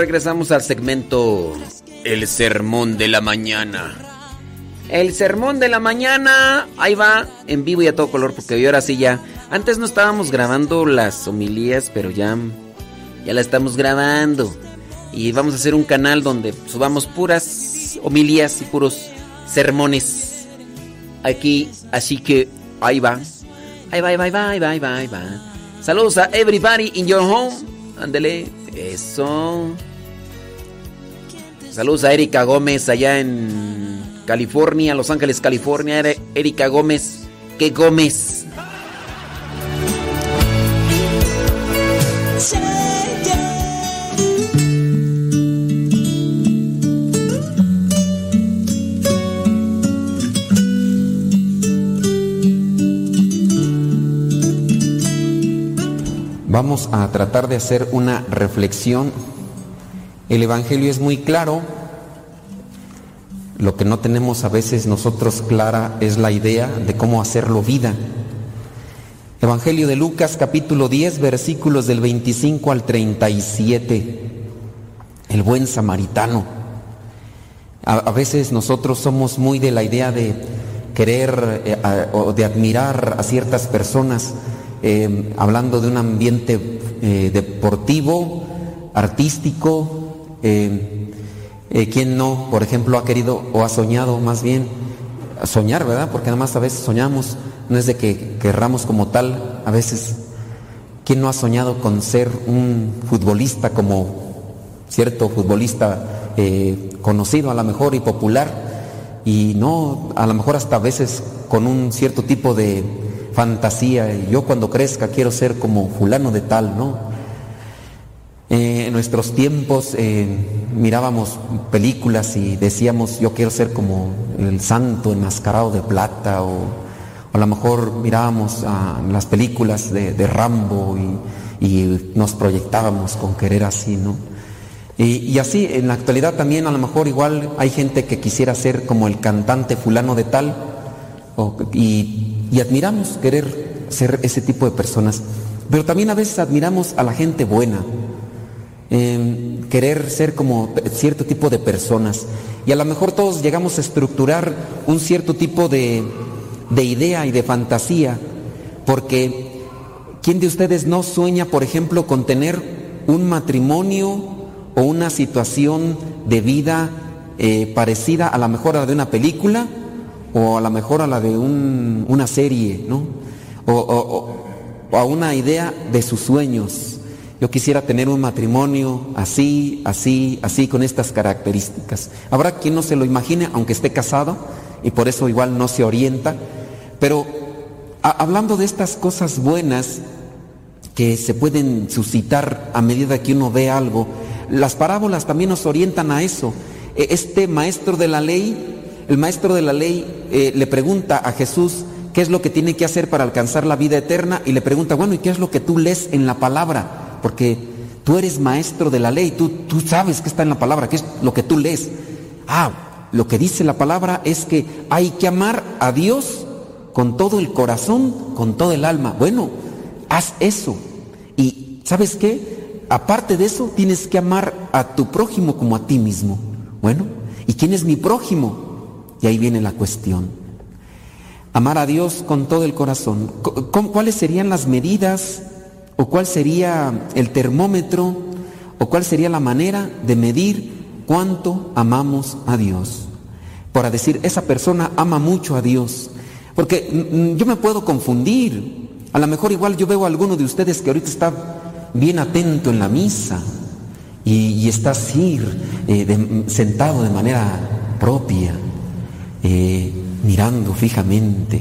[0.00, 1.54] regresamos al segmento
[2.04, 3.98] El Sermón de la Mañana.
[4.88, 8.64] El Sermón de la Mañana, ahí va, en vivo y a todo color, porque hoy
[8.64, 9.22] ahora sí ya.
[9.50, 12.34] Antes no estábamos grabando las homilías, pero ya,
[13.26, 14.50] ya la estamos grabando.
[15.12, 19.10] Y vamos a hacer un canal donde subamos puras homilías y puros
[19.46, 20.46] sermones.
[21.24, 22.48] Aquí, así que
[22.80, 23.20] ahí va.
[23.90, 25.22] Ahí va, ahí va, ahí va, ahí va, ahí va, ahí va.
[25.82, 27.54] Saludos a everybody in your home.
[28.00, 29.76] Ándele, eso.
[31.70, 36.02] Saludos a Erika Gómez allá en California, Los Ángeles, California.
[36.34, 37.28] Erika Gómez.
[37.58, 38.46] ¿Qué Gómez?
[56.48, 59.12] Vamos a tratar de hacer una reflexión.
[60.30, 61.60] El Evangelio es muy claro.
[63.58, 67.94] Lo que no tenemos a veces nosotros clara es la idea de cómo hacerlo vida.
[69.42, 74.20] Evangelio de Lucas capítulo 10 versículos del 25 al 37.
[75.30, 76.44] El buen samaritano.
[77.84, 80.36] A, veces nosotros somos muy de la idea de
[80.94, 84.34] querer eh, o de admirar a ciertas personas
[84.84, 88.44] eh, hablando de un ambiente eh, deportivo,
[88.94, 89.99] artístico,
[90.42, 91.10] eh,
[91.70, 94.68] eh, ¿quién no, por ejemplo, ha querido o ha soñado más bien
[95.44, 96.10] soñar, ¿verdad?
[96.10, 97.36] Porque nada más a veces soñamos,
[97.68, 100.16] no es de que querramos como tal, a veces,
[101.04, 104.30] ¿quién no ha soñado con ser un futbolista como
[104.88, 108.70] cierto futbolista eh, conocido a lo mejor y popular?
[109.24, 112.82] Y no, a lo mejor hasta a veces con un cierto tipo de
[113.32, 117.09] fantasía, yo cuando crezca quiero ser como fulano de tal, ¿no?
[118.52, 120.26] Eh, en nuestros tiempos eh,
[120.74, 121.38] mirábamos
[121.70, 126.64] películas y decíamos yo quiero ser como el santo enmascarado de plata o,
[127.32, 128.64] o a lo mejor mirábamos
[129.08, 130.98] las películas de, Rambo
[131.60, 134.16] y, y nos proyectábamos con querer así, ¿no?
[134.98, 138.56] Y, y así en la actualidad también a lo mejor igual hay gente que quisiera
[138.56, 140.56] ser como el cantante fulano de tal
[141.72, 145.22] y, y admiramos querer ser ese tipo de personas.
[145.70, 147.80] Pero también a veces admiramos a la gente buena,
[148.90, 152.26] eh, querer ser como cierto tipo de personas.
[152.66, 154.54] Y a lo mejor todos llegamos a estructurar
[154.86, 156.02] un cierto tipo de,
[156.70, 158.18] de idea y de fantasía,
[158.86, 159.62] porque
[160.22, 162.60] ¿quién de ustedes no sueña, por ejemplo, con tener
[163.06, 164.22] un matrimonio
[164.76, 165.96] o una situación
[166.26, 166.90] de vida
[167.38, 169.66] eh, parecida a la mejor a la de una película
[170.34, 173.02] o a la mejor a la de un- una serie, ¿no?
[173.66, 174.28] O- o-
[174.90, 176.99] o a una idea de sus sueños.
[177.40, 182.10] Yo quisiera tener un matrimonio así, así, así, con estas características.
[182.30, 184.36] Habrá quien no se lo imagine, aunque esté casado,
[184.82, 186.36] y por eso igual no se orienta.
[186.98, 187.26] Pero
[188.02, 190.00] hablando de estas cosas buenas
[190.94, 194.06] que se pueden suscitar a medida que uno ve algo,
[194.50, 196.52] las parábolas también nos orientan a eso.
[196.94, 201.32] E- Este maestro de la ley, el maestro de la ley eh, le pregunta a
[201.32, 204.60] Jesús qué es lo que tiene que hacer para alcanzar la vida eterna y le
[204.60, 207.06] pregunta, bueno, ¿y qué es lo que tú lees en la palabra?
[207.22, 207.56] Porque
[208.04, 210.96] tú eres maestro de la ley, tú, tú sabes qué está en la palabra, qué
[210.96, 211.88] es lo que tú lees.
[212.48, 216.46] Ah, lo que dice la palabra es que hay que amar a Dios
[216.92, 219.14] con todo el corazón, con todo el alma.
[219.18, 219.50] Bueno,
[220.08, 220.76] haz eso.
[221.36, 222.84] Y ¿sabes qué?
[222.88, 226.38] Aparte de eso, tienes que amar a tu prójimo como a ti mismo.
[226.82, 227.04] Bueno,
[227.46, 229.14] ¿y quién es mi prójimo?
[229.20, 230.28] Y ahí viene la cuestión.
[231.52, 233.30] Amar a Dios con todo el corazón.
[233.42, 235.42] Co- ¿Cómo- ¿Cuáles serían las medidas
[236.00, 238.16] o cuál sería el termómetro
[238.78, 240.72] o cuál sería la manera de medir
[241.04, 243.04] cuánto amamos a Dios?
[243.74, 246.10] Para decir, esa persona ama mucho a Dios.
[246.54, 248.88] Porque mm, mm, yo me puedo confundir.
[249.12, 251.32] A lo mejor igual yo veo a alguno de ustedes que ahorita está
[251.92, 253.42] bien atento en la misa
[254.24, 255.38] y, está así,
[255.86, 257.44] eh, de- sentado de manera
[258.00, 258.54] propia,
[259.42, 259.92] eh,
[260.24, 261.60] mirando fijamente.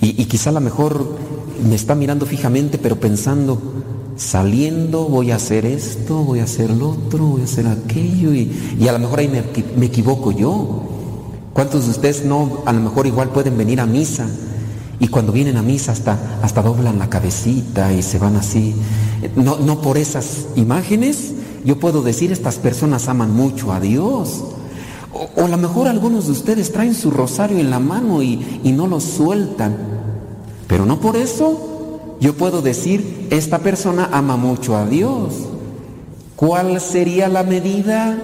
[0.00, 1.18] Y, y quizá a lo mejor
[1.62, 3.60] me está mirando fijamente, pero pensando,
[4.16, 8.76] saliendo voy a hacer esto, voy a hacer lo otro, voy a hacer aquello, y,
[8.78, 9.42] y a lo mejor ahí me,
[9.76, 10.82] me equivoco yo.
[11.52, 14.26] ¿Cuántos de ustedes no, a lo mejor igual pueden venir a misa?
[14.98, 18.74] Y cuando vienen a misa hasta, hasta doblan la cabecita y se van así.
[19.36, 21.32] No, no por esas imágenes,
[21.64, 24.44] yo puedo decir, estas personas aman mucho a Dios.
[25.12, 28.60] O, o a lo mejor algunos de ustedes traen su rosario en la mano y,
[28.62, 29.95] y no lo sueltan.
[30.66, 35.34] Pero no por eso yo puedo decir, esta persona ama mucho a Dios.
[36.34, 38.18] ¿Cuál sería la medida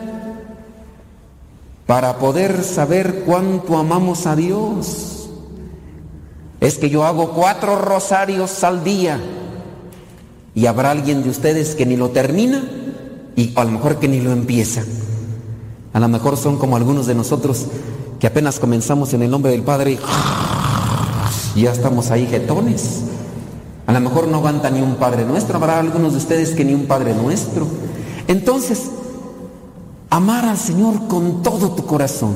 [1.86, 5.28] para poder saber cuánto amamos a Dios.
[6.60, 9.20] Es que yo hago cuatro rosarios al día
[10.54, 12.62] y habrá alguien de ustedes que ni lo termina
[13.34, 14.84] y a lo mejor que ni lo empieza.
[15.92, 17.66] A lo mejor son como algunos de nosotros
[18.20, 19.98] que apenas comenzamos en el nombre del Padre
[21.60, 23.02] ya estamos ahí jetones.
[23.86, 26.72] A lo mejor no aguanta ni un Padre Nuestro, habrá algunos de ustedes que ni
[26.72, 27.66] un Padre Nuestro.
[28.26, 28.90] Entonces,
[30.08, 32.34] amar al Señor con todo tu corazón.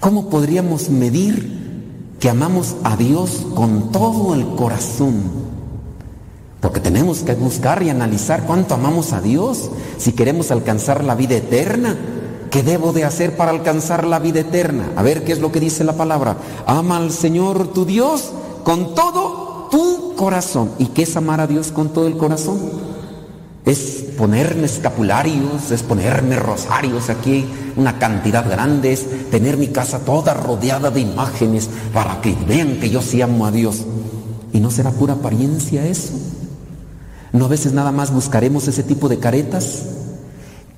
[0.00, 5.46] ¿Cómo podríamos medir que amamos a Dios con todo el corazón?
[6.60, 11.36] Porque tenemos que buscar y analizar cuánto amamos a Dios si queremos alcanzar la vida
[11.36, 11.96] eterna.
[12.50, 14.90] ¿Qué debo de hacer para alcanzar la vida eterna?
[14.96, 16.36] A ver qué es lo que dice la palabra.
[16.66, 18.32] Ama al Señor tu Dios
[18.64, 20.70] con todo tu corazón.
[20.78, 22.58] ¿Y qué es amar a Dios con todo el corazón?
[23.64, 30.34] Es ponerme escapularios, es ponerme rosarios aquí, una cantidad grande, es tener mi casa toda
[30.34, 33.84] rodeada de imágenes para que vean que yo sí amo a Dios.
[34.52, 36.12] ¿Y no será pura apariencia eso?
[37.32, 39.82] ¿No a veces nada más buscaremos ese tipo de caretas?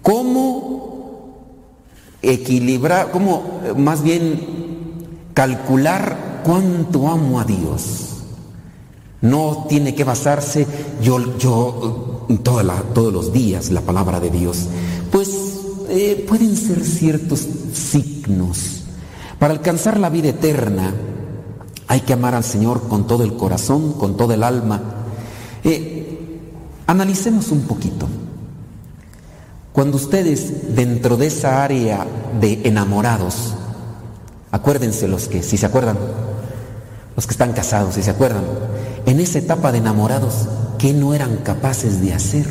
[0.02, 0.87] ¿Cómo
[2.22, 4.40] equilibrar, cómo eh, más bien
[5.34, 8.04] calcular cuánto amo a Dios?
[9.20, 10.66] No tiene que basarse
[11.02, 14.66] yo, yo toda la- todos los días la palabra de Dios.
[15.10, 15.28] Pues
[15.88, 18.82] eh, pueden ser ciertos signos.
[19.38, 20.92] Para alcanzar la vida eterna
[21.88, 24.80] hay que amar al Señor con todo el corazón, con todo el alma.
[25.64, 26.40] Eh,
[26.86, 28.06] analicemos un poquito.
[29.78, 32.04] Cuando ustedes dentro de esa área
[32.40, 33.54] de enamorados,
[34.50, 35.96] acuérdense los que, si se acuerdan,
[37.14, 38.42] los que están casados, si se acuerdan,
[39.06, 40.48] en esa etapa de enamorados,
[40.78, 42.46] ¿qué no eran capaces de hacer?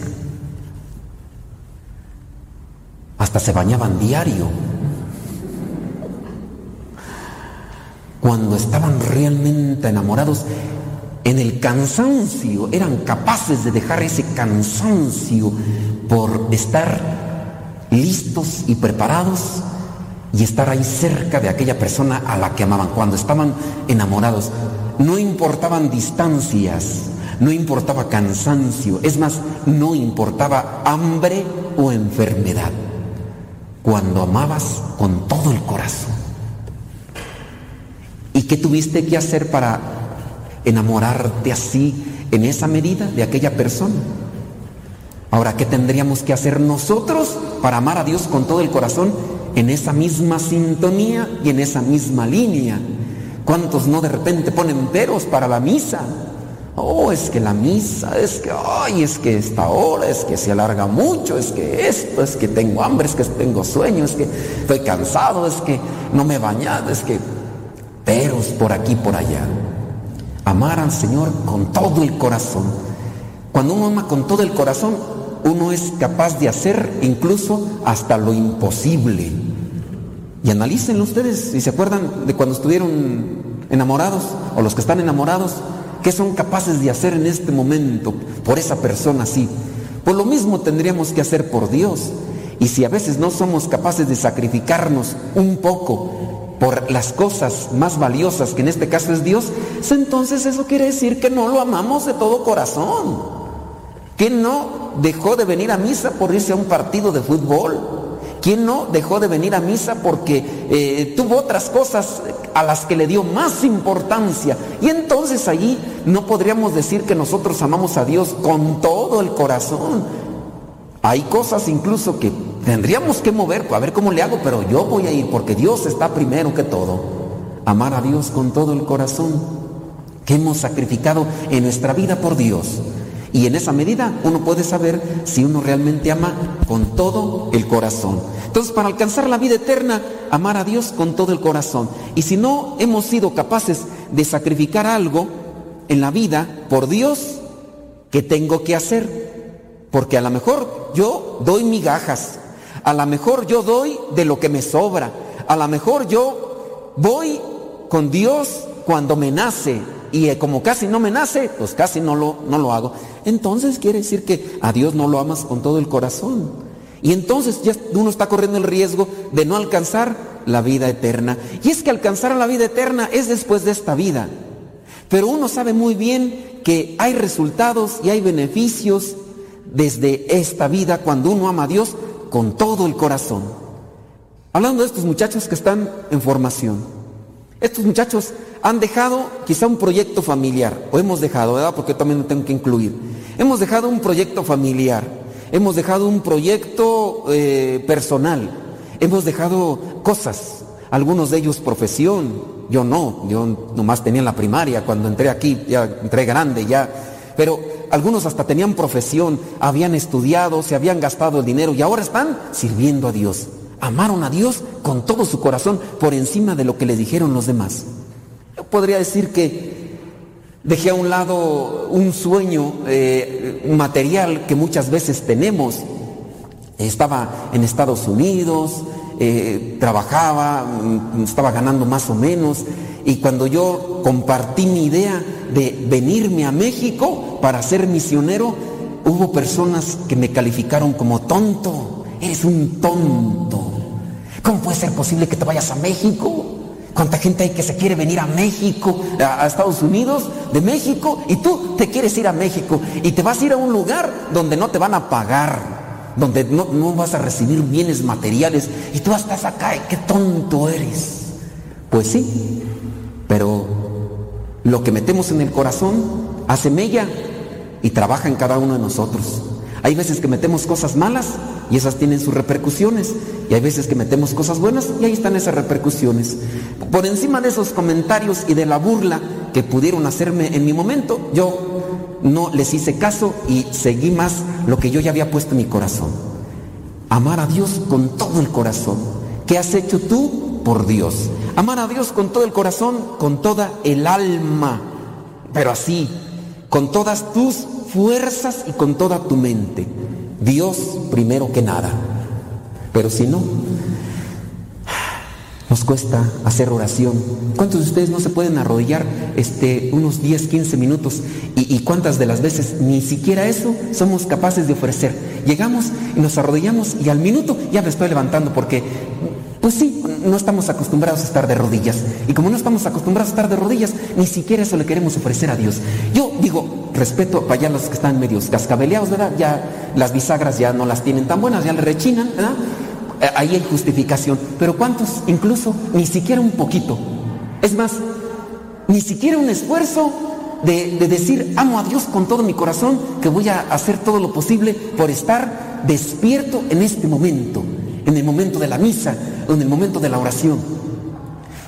[3.18, 4.48] Hasta se bañaban diario.
[8.22, 10.46] Cuando estaban realmente enamorados,
[11.26, 15.52] en el cansancio, eran capaces de dejar ese cansancio
[16.08, 17.17] por estar
[17.92, 19.64] listos y preparados
[20.34, 22.90] y estar ahí cerca de aquella persona a la que amaban.
[22.90, 23.54] Cuando estaban
[23.88, 24.52] enamorados,
[25.00, 27.04] no importaban distancias,
[27.40, 31.46] no importaba cansancio, es más, no importaba hambre
[31.78, 32.72] o enfermedad.
[33.84, 36.12] Cuando amabas con todo el corazón.
[38.34, 39.80] ¿Y qué tuviste que hacer para
[40.66, 43.96] enamorarte así en esa medida de aquella persona?
[45.30, 49.12] Ahora, ¿qué tendríamos que hacer nosotros para amar a Dios con todo el corazón
[49.56, 52.80] en esa misma sintonía y en esa misma línea?
[53.44, 56.02] ¿Cuántos no de repente ponen peros para la misa?
[56.76, 60.52] Oh, es que la misa, es que, ay, es que esta hora, es que se
[60.52, 64.28] alarga mucho, es que esto, es que tengo hambre, es que tengo sueño, es que
[64.62, 65.80] estoy cansado, es que
[66.14, 67.20] no me he bañado, es que
[68.06, 69.48] peros por aquí, por allá.
[70.46, 72.66] Amar al Señor con todo el corazón.
[73.52, 75.17] Cuando uno ama con todo el corazón,
[75.48, 79.32] uno es capaz de hacer incluso hasta lo imposible.
[80.44, 84.24] Y analícenlo ustedes, si se acuerdan de cuando estuvieron enamorados,
[84.56, 85.56] o los que están enamorados,
[86.04, 89.50] ¿qué son capaces de hacer en este momento por esa persona así?
[90.04, 92.12] Pues lo mismo tendríamos que hacer por Dios.
[92.60, 96.12] Y si a veces no somos capaces de sacrificarnos un poco
[96.60, 100.86] por las cosas más valiosas, que en este caso es Dios, pues entonces eso quiere
[100.86, 103.47] decir que no lo amamos de todo corazón.
[104.18, 107.80] ¿Quién no dejó de venir a misa por irse a un partido de fútbol?
[108.42, 112.24] ¿Quién no dejó de venir a misa porque eh, tuvo otras cosas
[112.56, 114.58] a las que le dio más importancia?
[114.82, 120.04] Y entonces allí no podríamos decir que nosotros amamos a Dios con todo el corazón.
[121.04, 122.32] Hay cosas incluso que
[122.66, 125.86] tendríamos que mover, a ver cómo le hago, pero yo voy a ir porque Dios
[125.86, 127.02] está primero que todo.
[127.66, 129.34] Amar a Dios con todo el corazón
[130.26, 132.80] que hemos sacrificado en nuestra vida por Dios.
[133.34, 138.20] Y en esa medida uno puede saber si uno realmente ama con todo el corazón.
[138.46, 141.90] Entonces, para alcanzar la vida eterna, amar a Dios con todo el corazón.
[142.16, 145.28] Y si no hemos sido capaces de sacrificar algo
[145.88, 147.40] en la vida por Dios,
[148.12, 149.88] ¿qué tengo que hacer?
[149.92, 152.40] Porque a lo mejor yo doy migajas,
[152.84, 155.12] a lo mejor yo doy de lo que me sobra,
[155.48, 157.40] a lo mejor yo voy
[157.90, 159.82] con Dios cuando me nace
[160.12, 162.94] y eh, como casi no me nace, pues casi no lo, no lo hago.
[163.28, 166.50] Entonces quiere decir que a Dios no lo amas con todo el corazón.
[167.02, 170.16] Y entonces ya uno está corriendo el riesgo de no alcanzar
[170.46, 171.38] la vida eterna.
[171.62, 174.30] Y es que alcanzar la vida eterna es después de esta vida.
[175.10, 179.18] Pero uno sabe muy bien que hay resultados y hay beneficios
[179.66, 181.98] desde esta vida cuando uno ama a Dios
[182.30, 183.44] con todo el corazón.
[184.54, 186.97] Hablando de estos muchachos que están en formación.
[187.60, 191.74] Estos muchachos han dejado quizá un proyecto familiar, o hemos dejado, ¿verdad?
[191.76, 192.94] Porque también lo tengo que incluir.
[193.38, 195.04] Hemos dejado un proyecto familiar,
[195.52, 198.50] hemos dejado un proyecto eh, personal,
[199.00, 203.46] hemos dejado cosas, algunos de ellos profesión, yo no, yo
[203.76, 206.88] nomás tenía la primaria, cuando entré aquí, ya entré grande, ya,
[207.36, 212.38] pero algunos hasta tenían profesión, habían estudiado, se habían gastado el dinero y ahora están
[212.52, 213.48] sirviendo a Dios.
[213.80, 217.46] Amaron a Dios con todo su corazón por encima de lo que le dijeron los
[217.46, 217.86] demás.
[218.56, 219.98] Yo podría decir que
[220.64, 225.80] dejé a un lado un sueño eh, material que muchas veces tenemos.
[226.78, 228.84] Estaba en Estados Unidos,
[229.20, 232.66] eh, trabajaba, mm, estaba ganando más o menos,
[233.06, 235.24] y cuando yo compartí mi idea
[235.54, 238.54] de venirme a México para ser misionero,
[239.06, 242.04] hubo personas que me calificaron como tonto.
[242.20, 243.67] Eres un tonto.
[244.48, 246.46] ¿Cómo puede ser posible que te vayas a México?
[246.94, 251.36] ¿Cuánta gente hay que se quiere venir a México, a, Estados Unidos, de México, y
[251.36, 254.56] tú te quieres ir a México y te vas a ir a un lugar donde
[254.56, 259.14] no te van a pagar, donde no, no vas a recibir bienes materiales y tú
[259.14, 261.24] estás acá y qué tonto eres?
[261.90, 262.64] Pues sí,
[263.28, 263.68] pero
[264.64, 267.06] lo que metemos en el corazón hace mella
[267.82, 269.42] y trabaja en cada uno de nosotros.
[269.88, 271.28] Hay veces que metemos cosas malas
[271.72, 273.14] y esas tienen sus repercusiones.
[273.50, 276.36] Y hay veces que metemos cosas buenas y ahí están esas repercusiones.
[276.92, 279.22] Por encima de esos comentarios y de la burla
[279.54, 284.78] que pudieron hacerme en mi momento, yo no les hice caso y seguí más lo
[284.78, 286.10] que yo ya había puesto en mi corazón.
[287.08, 288.98] Amar a Dios con todo el corazón.
[289.46, 291.30] ¿Qué has hecho tú por Dios?
[291.56, 294.82] Amar a Dios con todo el corazón, con toda el alma.
[295.54, 296.10] Pero así,
[296.68, 297.68] con todas tus
[297.98, 299.88] fuerzas y con toda tu mente.
[300.40, 300.78] Dios
[301.10, 301.90] primero que nada.
[302.94, 303.42] Pero si no,
[305.68, 307.14] nos cuesta hacer oración.
[307.56, 309.04] ¿Cuántos de ustedes no se pueden arrodillar
[309.36, 311.22] este, unos 10, 15 minutos?
[311.56, 315.16] ¿Y, y cuántas de las veces ni siquiera eso somos capaces de ofrecer?
[315.48, 315.86] Llegamos
[316.16, 318.84] y nos arrodillamos y al minuto ya me estoy levantando porque,
[319.62, 321.98] pues sí, no estamos acostumbrados a estar de rodillas.
[322.28, 325.50] Y como no estamos acostumbrados a estar de rodillas, ni siquiera eso le queremos ofrecer
[325.50, 325.78] a Dios.
[326.14, 329.32] Yo digo, respeto para allá los que están medios cascabeleados, ¿verdad?
[329.38, 332.54] Ya las bisagras ya no las tienen tan buenas, ya le rechinan, ¿verdad?
[333.22, 334.38] Eh, Ahí hay justificación.
[334.60, 335.24] Pero ¿cuántos?
[335.28, 336.98] Incluso ni siquiera un poquito.
[337.62, 337.94] Es más,
[338.88, 340.12] ni siquiera un esfuerzo
[340.64, 344.20] de, de decir, amo a Dios con todo mi corazón, que voy a hacer todo
[344.20, 347.64] lo posible por estar despierto en este momento,
[348.08, 349.16] en el momento de la misa,
[349.48, 350.58] en el momento de la oración.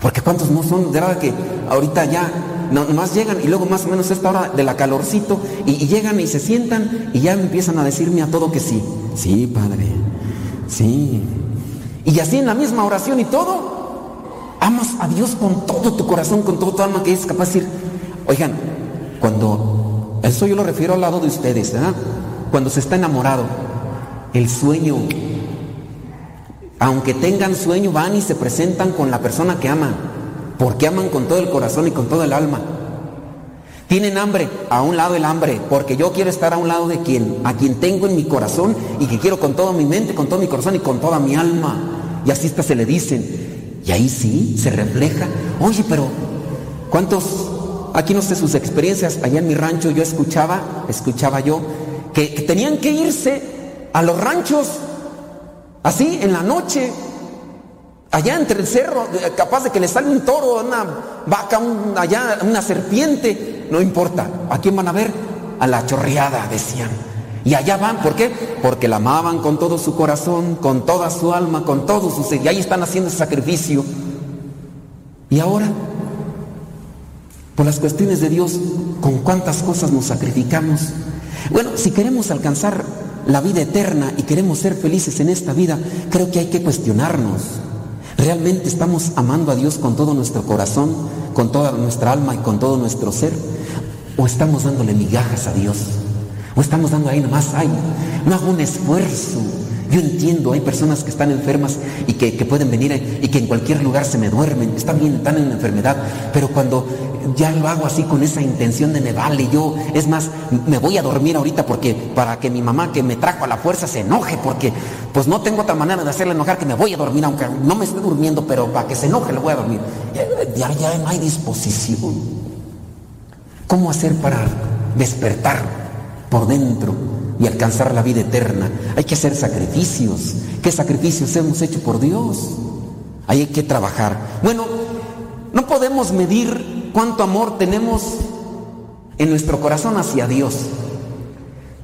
[0.01, 1.33] Porque cuántos no son, de verdad que
[1.69, 2.31] ahorita ya
[2.71, 5.87] no- nomás llegan y luego más o menos esta hora de la calorcito y, y
[5.87, 8.81] llegan y se sientan y ya empiezan a decirme a todo que sí.
[9.15, 9.85] Sí, Padre.
[10.69, 11.21] Sí.
[12.05, 16.41] Y así en la misma oración y todo, amas a Dios con todo tu corazón,
[16.43, 17.67] con todo tu alma, que es capaz de decir,
[18.27, 18.53] oigan,
[19.19, 21.93] cuando, eso yo lo refiero al lado de ustedes, ¿verdad?
[22.51, 23.43] Cuando se está enamorado,
[24.33, 24.95] el sueño,
[26.79, 29.95] aunque tengan sueño, van y se presentan con la persona que aman,
[30.57, 32.61] porque aman con todo el corazón y con todo el alma.
[33.89, 36.99] Tienen hambre, a un lado el hambre, porque yo quiero estar a un lado de
[36.99, 40.27] quien, a quien tengo en mi corazón y que quiero con toda mi mente, con
[40.27, 42.21] todo mi corazón y con toda mi alma.
[42.25, 43.81] Y así hasta se le dicen.
[43.83, 45.27] Y ahí sí se refleja.
[45.59, 46.07] Oye, pero
[46.91, 47.23] ¿cuántos,
[47.95, 51.59] aquí no sé sus experiencias, allá en mi rancho yo escuchaba, escuchaba yo,
[52.13, 53.41] que, que tenían que irse
[53.91, 54.67] a los ranchos,
[55.83, 56.91] así en la noche,
[58.11, 60.85] allá entre el cerro, capaz de que le salga un toro, una
[61.25, 61.59] vaca,
[61.95, 64.27] allá una serpiente, no importa.
[64.49, 65.11] ¿A quién van a ver?
[65.59, 66.89] A la chorreada, decían.
[67.45, 68.29] Y allá van, ¿por qué?
[68.61, 72.43] Porque la amaban con todo su corazón, con toda su alma, con todo su ser.
[72.43, 73.85] Y ahí están haciendo sacrificio.
[75.29, 75.67] Y ahora,
[77.55, 78.59] por las cuestiones de Dios,
[79.01, 80.81] ¿con cuántas cosas nos sacrificamos?
[81.51, 82.83] Bueno, si queremos alcanzar
[83.29, 85.77] la vida eterna y queremos ser felices en esta vida,
[86.09, 87.41] creo que hay que cuestionarnos.
[88.17, 90.93] ¿Realmente estamos amando a Dios con todo nuestro corazón,
[91.33, 93.31] con toda nuestra alma y con todo nuestro ser?
[94.17, 95.77] ¿O estamos dándole migajas a Dios?
[96.55, 97.69] ¿O estamos dando ahí nomás, ay,
[98.25, 99.39] no hago un esfuerzo?
[99.91, 101.77] Yo entiendo, hay personas que están enfermas
[102.07, 105.15] y que, que pueden venir y que en cualquier lugar se me duermen, están bien,
[105.15, 105.97] están en enfermedad,
[106.33, 106.85] pero cuando
[107.35, 110.29] ya lo hago así con esa intención de me vale, yo, es más,
[110.67, 113.57] me voy a dormir ahorita porque para que mi mamá que me trajo a la
[113.57, 114.71] fuerza se enoje, porque
[115.13, 117.75] pues no tengo otra manera de hacerle enojar que me voy a dormir, aunque no
[117.75, 119.79] me esté durmiendo, pero para que se enoje le voy a dormir.
[120.55, 122.15] Ya, ya no hay disposición.
[123.67, 124.47] ¿Cómo hacer para
[124.97, 125.61] despertar
[126.29, 126.95] por dentro
[127.39, 128.69] y alcanzar la vida eterna?
[128.95, 130.35] Hay que hacer sacrificios.
[130.61, 132.57] ¿Qué sacrificios hemos hecho por Dios?
[133.27, 134.17] Ahí hay que trabajar.
[134.41, 134.65] Bueno,
[135.53, 138.17] no podemos medir cuánto amor tenemos
[139.17, 140.55] en nuestro corazón hacia Dios,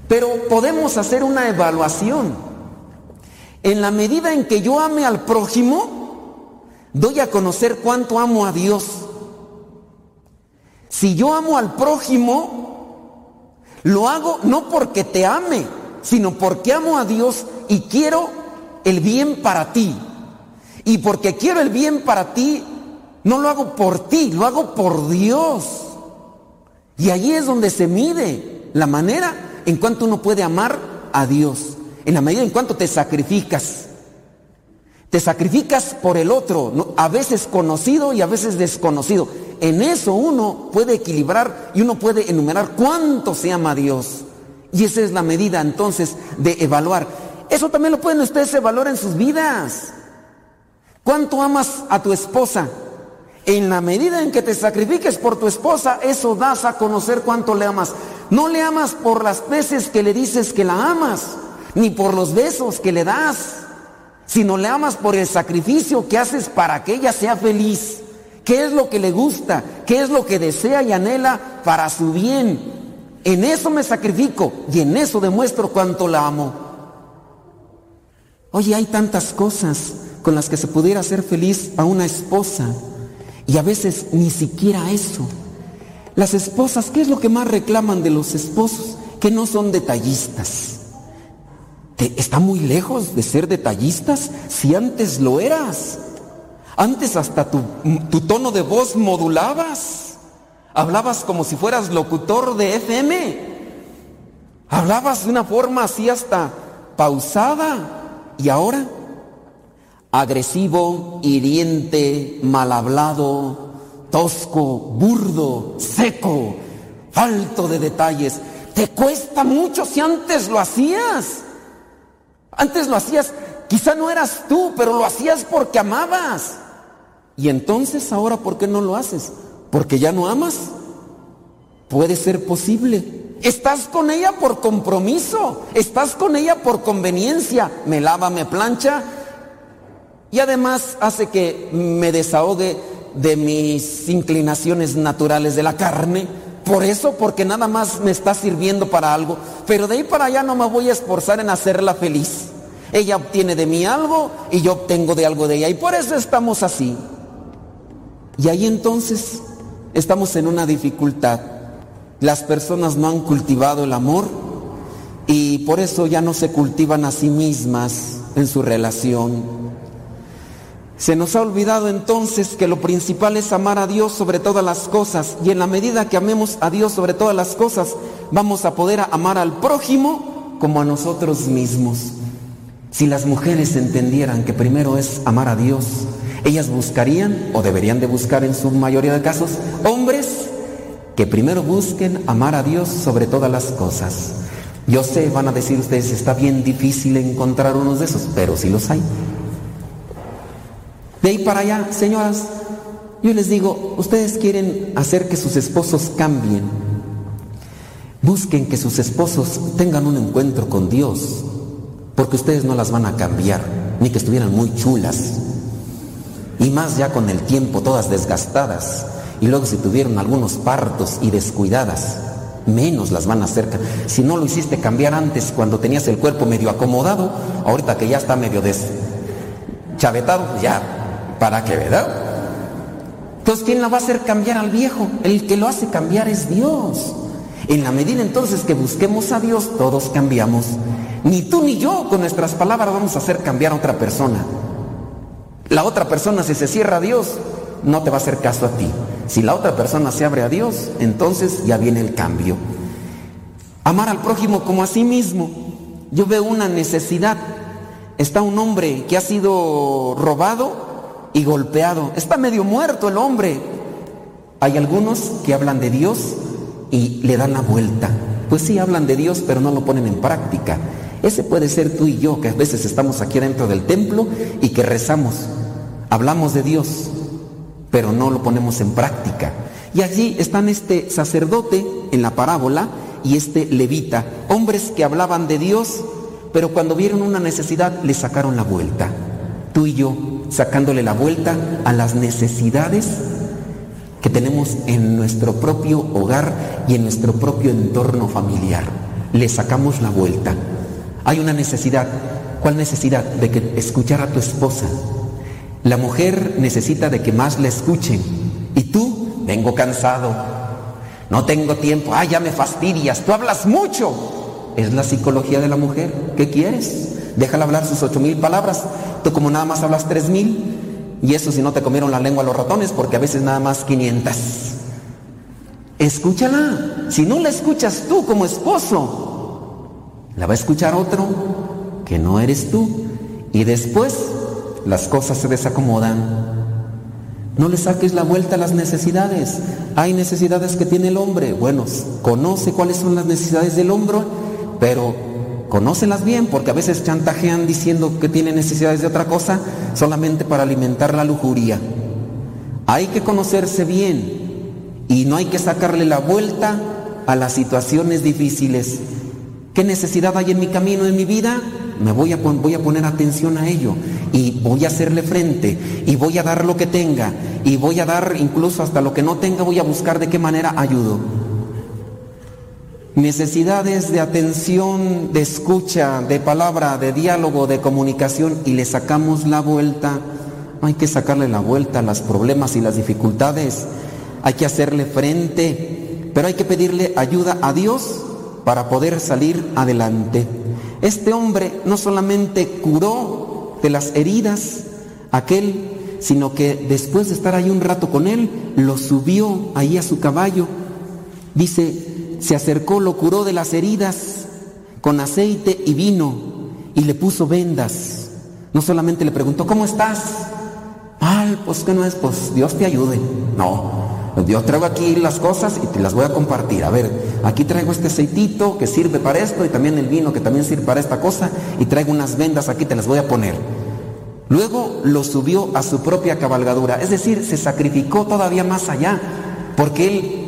[0.07, 2.33] pero podemos hacer una evaluación.
[3.63, 8.51] En la medida en que yo ame al prójimo, doy a conocer cuánto amo a
[8.51, 8.85] Dios.
[10.87, 15.65] Si yo amo al prójimo, lo hago no porque te ame,
[16.01, 18.29] sino porque amo a Dios y quiero
[18.83, 19.95] el bien para ti.
[20.85, 22.63] Y porque quiero el bien para ti,
[23.25, 25.65] no lo hago por ti, lo hago por Dios.
[26.97, 31.75] Y allí es donde se mide la manera en cuanto uno puede amar a Dios.
[32.05, 33.87] En la medida en cuanto te sacrificas.
[35.09, 39.27] Te sacrificas por el otro, a veces conocido y a veces desconocido.
[39.59, 44.25] En eso uno puede equilibrar y uno puede enumerar cuánto se ama a Dios.
[44.71, 47.07] Y esa es la medida entonces de evaluar.
[47.49, 49.93] Eso también lo pueden ustedes evaluar en sus vidas.
[51.03, 52.69] ¿Cuánto amas a tu esposa?
[53.45, 57.53] En la medida en que te sacrifiques por tu esposa, eso das a conocer cuánto
[57.53, 57.93] le amas.
[58.31, 61.37] No le amas por las veces que le dices que la amas,
[61.75, 63.57] ni por los besos que le das,
[64.25, 68.01] sino le amas por el sacrificio que haces para que ella sea feliz.
[68.43, 69.63] ¿Qué es lo que le gusta?
[69.85, 72.73] ¿Qué es lo que desea y anhela para su bien?
[73.23, 76.53] En eso me sacrifico y en eso demuestro cuánto la amo.
[78.49, 79.93] Oye, hay tantas cosas
[80.23, 82.73] con las que se pudiera hacer feliz a una esposa
[83.47, 85.27] y a veces ni siquiera eso.
[86.15, 88.97] Las esposas, ¿qué es lo que más reclaman de los esposos?
[89.19, 90.79] Que no son detallistas.
[91.97, 95.99] Está muy lejos de ser detallistas si antes lo eras.
[96.77, 100.17] Antes hasta tu tono de voz modulabas.
[100.73, 103.55] Hablabas como si fueras locutor de FM.
[104.69, 106.51] Hablabas de una forma así hasta
[106.97, 108.33] pausada.
[108.37, 108.85] Y ahora,
[110.11, 113.65] agresivo, hiriente, mal hablado,
[114.11, 116.55] tosco, burdo, seco,
[117.11, 118.39] falto de detalles.
[118.73, 121.43] Te cuesta mucho si antes lo hacías.
[122.51, 123.33] Antes lo hacías,
[123.67, 126.55] quizá no eras tú, pero lo hacías porque amabas.
[127.37, 129.31] Y entonces ahora, ¿por qué no lo haces?
[129.69, 130.55] ¿Porque ya no amas?
[131.89, 133.35] Puede ser posible.
[133.41, 137.69] Estás con ella por compromiso, estás con ella por conveniencia.
[137.85, 139.03] Me lava, me plancha
[140.35, 142.75] y además hace que me desahogue
[143.15, 146.27] de mis inclinaciones naturales de la carne.
[146.65, 149.37] Por eso, porque nada más me está sirviendo para algo.
[149.65, 152.47] Pero de ahí para allá no me voy a esforzar en hacerla feliz.
[152.91, 155.69] Ella obtiene de mí algo y yo obtengo de algo de ella.
[155.69, 156.97] Y por eso estamos así.
[158.37, 159.39] Y ahí entonces
[159.93, 161.39] estamos en una dificultad.
[162.19, 164.25] Las personas no han cultivado el amor
[165.27, 169.64] y por eso ya no se cultivan a sí mismas en su relación.
[170.97, 174.87] Se nos ha olvidado entonces que lo principal es amar a Dios sobre todas las
[174.87, 177.95] cosas y en la medida que amemos a Dios sobre todas las cosas
[178.31, 182.13] vamos a poder amar al prójimo como a nosotros mismos.
[182.91, 185.85] Si las mujeres entendieran que primero es amar a Dios,
[186.45, 190.49] ellas buscarían o deberían de buscar en su mayoría de casos hombres
[191.17, 194.35] que primero busquen amar a Dios sobre todas las cosas.
[194.87, 198.69] Yo sé, van a decir ustedes, está bien difícil encontrar unos de esos, pero sí
[198.69, 199.01] los hay.
[201.25, 202.43] De ahí para allá, señoras,
[203.23, 206.61] yo les digo, ustedes quieren hacer que sus esposos cambien.
[208.21, 211.43] Busquen que sus esposos tengan un encuentro con Dios,
[212.13, 213.61] porque ustedes no las van a cambiar,
[213.99, 215.39] ni que estuvieran muy chulas.
[216.59, 219.07] Y más ya con el tiempo, todas desgastadas.
[219.41, 222.17] Y luego si tuvieron algunos partos y descuidadas,
[222.67, 223.67] menos las van a hacer.
[224.05, 227.31] Si no lo hiciste cambiar antes, cuando tenías el cuerpo medio acomodado,
[227.65, 230.94] ahorita que ya está medio deschavetado, pues ya,
[231.39, 232.07] ¿para qué, verdad?
[233.39, 235.07] Entonces, ¿quién la va a hacer cambiar al viejo?
[235.23, 237.15] El que lo hace cambiar es Dios.
[237.67, 240.65] En la medida entonces que busquemos a Dios, todos cambiamos.
[241.23, 244.45] Ni tú ni yo con nuestras palabras vamos a hacer cambiar a otra persona.
[245.69, 247.39] La otra persona, si se cierra a Dios,
[247.83, 248.87] no te va a hacer caso a ti.
[249.27, 252.55] Si la otra persona se abre a Dios, entonces ya viene el cambio.
[253.83, 255.49] Amar al prójimo como a sí mismo.
[256.11, 257.37] Yo veo una necesidad.
[258.17, 260.94] Está un hombre que ha sido robado
[261.35, 262.13] y golpeado.
[262.15, 263.59] Está medio muerto el hombre.
[264.61, 266.33] Hay algunos que hablan de Dios
[266.91, 268.09] y le dan la vuelta.
[268.49, 270.77] Pues sí, hablan de Dios, pero no lo ponen en práctica.
[271.21, 274.27] Ese puede ser tú y yo, que a veces estamos aquí dentro del templo
[274.61, 275.47] y que rezamos.
[276.09, 277.09] Hablamos de Dios,
[277.91, 279.51] pero no lo ponemos en práctica.
[279.93, 282.87] Y allí están este sacerdote en la parábola
[283.25, 286.01] y este levita, hombres que hablaban de Dios,
[286.53, 289.09] pero cuando vieron una necesidad le sacaron la vuelta.
[289.73, 290.15] Tú y yo
[290.49, 293.07] sacándole la vuelta a las necesidades
[294.21, 298.83] que tenemos en nuestro propio hogar y en nuestro propio entorno familiar.
[299.33, 300.55] Le sacamos la vuelta.
[301.25, 302.07] Hay una necesidad.
[302.61, 303.23] ¿Cuál necesidad?
[303.23, 304.87] De que escuchar a tu esposa.
[305.83, 308.19] La mujer necesita de que más la escuchen.
[308.75, 310.35] Y tú, vengo cansado.
[311.29, 312.13] No tengo tiempo.
[312.15, 313.21] Ah, ya me fastidias.
[313.21, 314.73] Tú hablas mucho.
[314.75, 316.33] Es la psicología de la mujer.
[316.35, 317.14] ¿Qué quieres?
[317.35, 318.83] Déjala hablar sus ocho mil palabras.
[319.23, 321.19] Tú como nada más hablas tres mil.
[321.21, 323.83] Y eso si no te comieron la lengua los ratones, porque a veces nada más
[323.85, 324.35] 500.
[325.97, 327.07] Escúchala.
[327.09, 331.25] Si no la escuchas tú como esposo, la va a escuchar otro
[332.05, 333.05] que no eres tú.
[333.53, 334.13] Y después
[334.85, 336.53] las cosas se desacomodan.
[337.57, 339.59] No le saques la vuelta a las necesidades.
[339.95, 341.53] Hay necesidades que tiene el hombre.
[341.53, 341.85] Bueno,
[342.21, 344.17] conoce cuáles son las necesidades del hombre,
[344.79, 345.15] pero
[345.75, 349.59] conócelas bien, porque a veces chantajean diciendo que tiene necesidades de otra cosa
[349.93, 351.81] solamente para alimentar la lujuria.
[352.85, 356.79] Hay que conocerse bien y no hay que sacarle la vuelta
[357.27, 359.01] a las situaciones difíciles.
[359.73, 361.59] ¿Qué necesidad hay en mi camino, en mi vida?
[362.01, 363.95] Me voy a, voy a poner atención a ello
[364.31, 367.33] y voy a hacerle frente y voy a dar lo que tenga
[367.65, 370.39] y voy a dar incluso hasta lo que no tenga, voy a buscar de qué
[370.39, 371.44] manera ayudo.
[373.15, 379.61] Necesidades de atención, de escucha, de palabra, de diálogo, de comunicación y le sacamos la
[379.61, 380.19] vuelta.
[380.81, 383.85] Hay que sacarle la vuelta a los problemas y las dificultades.
[384.43, 388.21] Hay que hacerle frente, pero hay que pedirle ayuda a Dios
[388.65, 390.45] para poder salir adelante.
[391.01, 394.83] Este hombre no solamente curó de las heridas
[395.31, 400.03] aquel, sino que después de estar ahí un rato con él, lo subió ahí a
[400.03, 400.67] su caballo.
[401.53, 402.04] Dice,
[402.39, 404.45] se acercó, lo curó de las heridas
[405.01, 406.33] con aceite y vino
[406.93, 408.29] y le puso vendas.
[408.73, 410.47] No solamente le preguntó, ¿cómo estás?
[411.21, 413.19] Mal, pues que no es, pues Dios te ayude.
[413.57, 414.05] No,
[414.47, 416.83] yo traigo aquí las cosas y te las voy a compartir.
[416.83, 417.09] A ver,
[417.43, 420.83] aquí traigo este aceitito que sirve para esto y también el vino que también sirve
[420.83, 421.49] para esta cosa
[421.79, 423.55] y traigo unas vendas aquí, te las voy a poner.
[424.49, 429.19] Luego lo subió a su propia cabalgadura, es decir, se sacrificó todavía más allá,
[429.75, 430.44] porque él,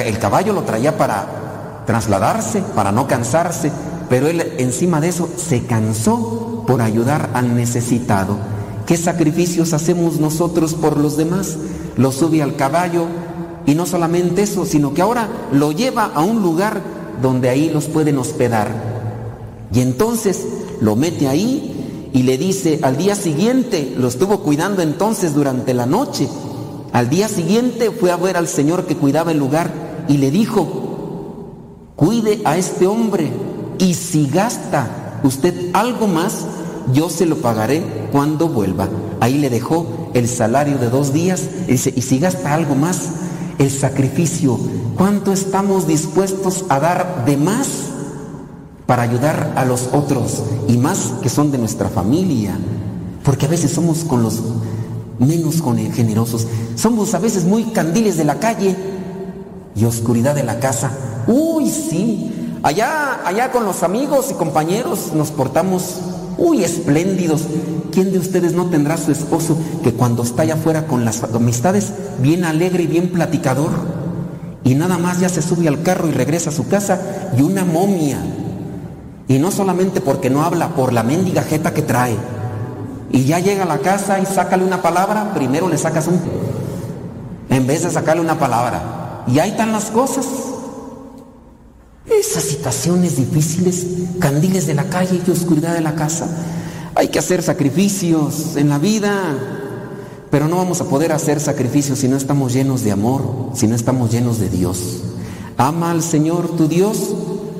[0.00, 3.70] el caballo lo traía para trasladarse, para no cansarse,
[4.08, 8.36] pero él encima de eso se cansó por ayudar al necesitado.
[8.86, 11.56] ¿Qué sacrificios hacemos nosotros por los demás?
[11.96, 13.06] Lo sube al caballo
[13.66, 16.80] y no solamente eso, sino que ahora lo lleva a un lugar
[17.20, 18.70] donde ahí los pueden hospedar.
[19.72, 20.46] Y entonces
[20.80, 25.86] lo mete ahí y le dice, al día siguiente, lo estuvo cuidando entonces durante la
[25.86, 26.28] noche.
[26.92, 29.70] Al día siguiente fue a ver al Señor que cuidaba el lugar
[30.08, 33.32] y le dijo, cuide a este hombre
[33.78, 36.44] y si gasta usted algo más,
[36.92, 38.88] yo se lo pagaré cuando vuelva.
[39.20, 43.08] Ahí le dejó el salario de dos días y dice, y si gasta algo más,
[43.58, 44.58] el sacrificio,
[44.96, 47.68] ¿cuánto estamos dispuestos a dar de más
[48.84, 52.58] para ayudar a los otros y más que son de nuestra familia?
[53.24, 54.42] Porque a veces somos con los
[55.18, 55.62] menos
[55.94, 56.46] generosos.
[56.76, 58.76] Somos a veces muy candiles de la calle
[59.74, 60.90] y oscuridad de la casa.
[61.26, 62.30] Uy, sí.
[62.62, 65.98] Allá, allá con los amigos y compañeros nos portamos,
[66.38, 67.42] uy, espléndidos.
[67.90, 71.92] ¿Quién de ustedes no tendrá su esposo que cuando está allá afuera con las amistades,
[72.20, 73.70] bien alegre y bien platicador?
[74.64, 77.00] Y nada más ya se sube al carro y regresa a su casa
[77.36, 78.18] y una momia.
[79.28, 82.16] Y no solamente porque no habla, por la mendiga jeta que trae.
[83.12, 86.18] Y ya llega a la casa y sácale una palabra, primero le sacas un...
[87.50, 89.24] En vez de sacarle una palabra.
[89.26, 90.26] Y ahí están las cosas.
[92.06, 93.86] Esas situaciones difíciles,
[94.18, 96.26] candiles de la calle y oscuridad de la casa.
[96.94, 99.12] Hay que hacer sacrificios en la vida,
[100.30, 103.76] pero no vamos a poder hacer sacrificios si no estamos llenos de amor, si no
[103.76, 105.02] estamos llenos de Dios.
[105.58, 107.14] Ama al Señor tu Dios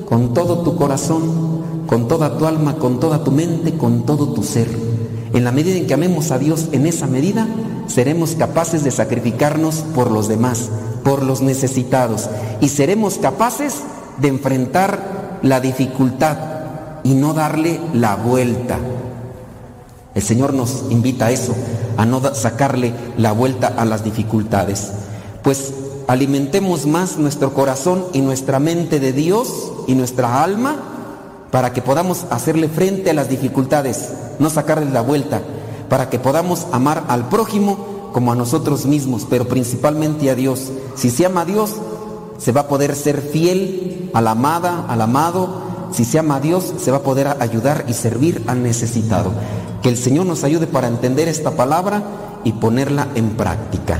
[0.09, 4.43] con todo tu corazón, con toda tu alma, con toda tu mente, con todo tu
[4.43, 4.92] ser.
[5.33, 7.47] En la medida en que amemos a Dios en esa medida,
[7.87, 10.69] seremos capaces de sacrificarnos por los demás,
[11.03, 12.29] por los necesitados,
[12.61, 13.79] y seremos capaces
[14.19, 16.37] de enfrentar la dificultad
[17.03, 18.77] y no darle la vuelta.
[20.13, 21.55] El Señor nos invita a eso,
[21.97, 24.91] a no sacarle la vuelta a las dificultades.
[25.41, 25.73] Pues
[26.07, 30.92] alimentemos más nuestro corazón y nuestra mente de Dios y nuestra alma
[31.53, 35.39] para que podamos hacerle frente a las dificultades, no sacarle la vuelta,
[35.87, 40.71] para que podamos amar al prójimo como a nosotros mismos, pero principalmente a Dios.
[40.95, 41.75] Si se ama a Dios,
[42.39, 45.61] se va a poder ser fiel a la amada, al amado.
[45.91, 49.31] Si se ama a Dios, se va a poder ayudar y servir al necesitado.
[49.83, 52.01] Que el Señor nos ayude para entender esta palabra
[52.43, 53.99] y ponerla en práctica.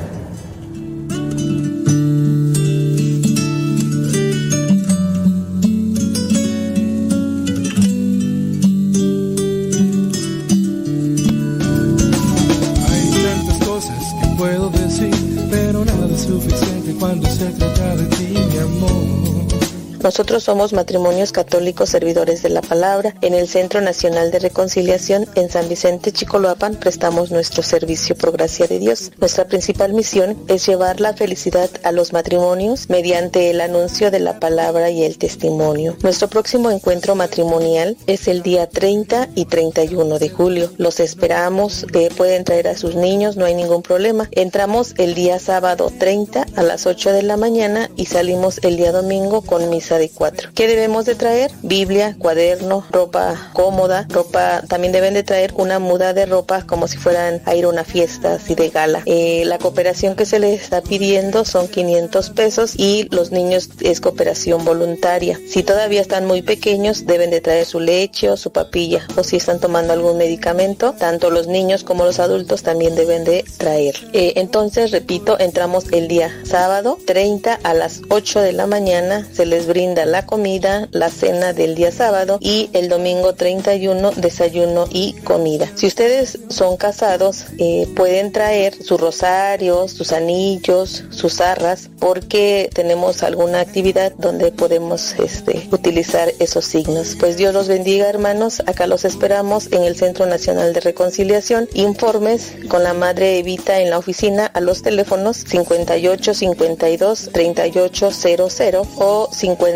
[20.14, 23.16] Nosotros somos matrimonios católicos servidores de la palabra.
[23.22, 28.68] En el Centro Nacional de Reconciliación en San Vicente Chicoloapan prestamos nuestro servicio por gracia
[28.68, 29.12] de Dios.
[29.18, 34.40] Nuestra principal misión es llevar la felicidad a los matrimonios mediante el anuncio de la
[34.40, 35.98] palabra y el testimonio.
[36.04, 40.72] Nuestro próximo encuentro matrimonial es el día 30 y 31 de julio.
[40.78, 44.30] Los esperamos, eh, pueden traer a sus niños, no hay ningún problema.
[44.30, 48.92] Entramos el día sábado 30 a las 8 de la mañana y salimos el día
[48.92, 50.52] domingo con misa de 4.
[50.54, 51.52] ¿Qué debemos de traer?
[51.62, 56.98] Biblia, cuaderno, ropa cómoda, ropa, también deben de traer una muda de ropa como si
[56.98, 59.04] fueran a ir a una fiesta así de gala.
[59.06, 64.02] Eh, la cooperación que se les está pidiendo son 500 pesos y los niños es
[64.02, 65.40] cooperación voluntaria.
[65.48, 69.38] Si todavía están muy pequeños deben de traer su leche o su papilla o si
[69.38, 73.96] están tomando algún medicamento, tanto los niños como los adultos también deben de traer.
[74.14, 79.46] Eh, entonces, repito, entramos el día sábado 30 a las 8 de la mañana, se
[79.46, 85.14] les brinda la comida, la cena del día sábado y el domingo 31 desayuno y
[85.24, 85.70] comida.
[85.76, 93.24] Si ustedes son casados, eh, pueden traer sus rosarios, sus anillos, sus arras, porque tenemos
[93.24, 97.16] alguna actividad donde podemos este, utilizar esos signos.
[97.20, 98.62] Pues Dios los bendiga, hermanos.
[98.66, 101.70] Acá los esperamos en el Centro Nacional de Reconciliación.
[101.74, 108.88] Informes con la Madre Evita en la oficina a los teléfonos 58 52 38 00
[108.98, 109.30] o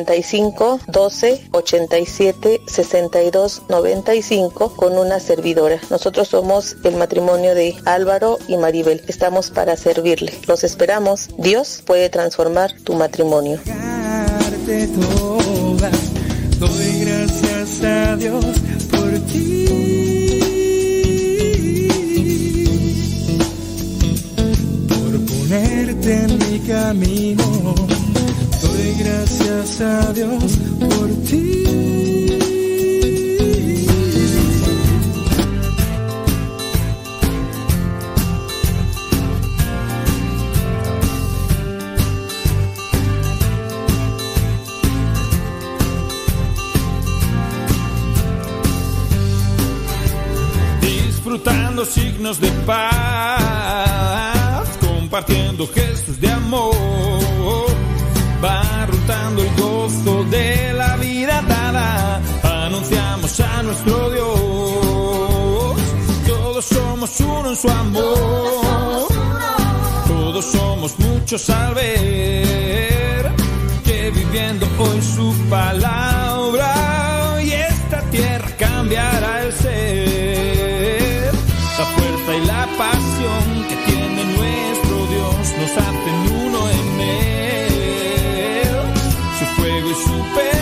[0.07, 5.81] 55 12 87 62 95 con una servidora.
[5.89, 9.01] Nosotros somos el matrimonio de Álvaro y Maribel.
[9.07, 10.33] Estamos para servirle.
[10.47, 11.27] Los esperamos.
[11.37, 13.59] Dios puede transformar tu matrimonio.
[16.59, 18.45] Doy gracias a Dios
[18.89, 20.39] por ti,
[24.87, 27.96] por ponerte en mi camino.
[28.77, 31.63] Doy gracias a Dios por ti.
[50.81, 57.16] disfrutando signos de paz, compartiendo gestos de amor,
[59.09, 62.21] el gozo de la vida dada,
[62.65, 65.77] anunciamos a nuestro Dios,
[66.27, 69.07] todos somos uno en su amor,
[70.07, 73.31] todos somos muchos al ver
[73.85, 79.36] que viviendo hoy su palabra y esta tierra cambiará
[90.03, 90.56] fuego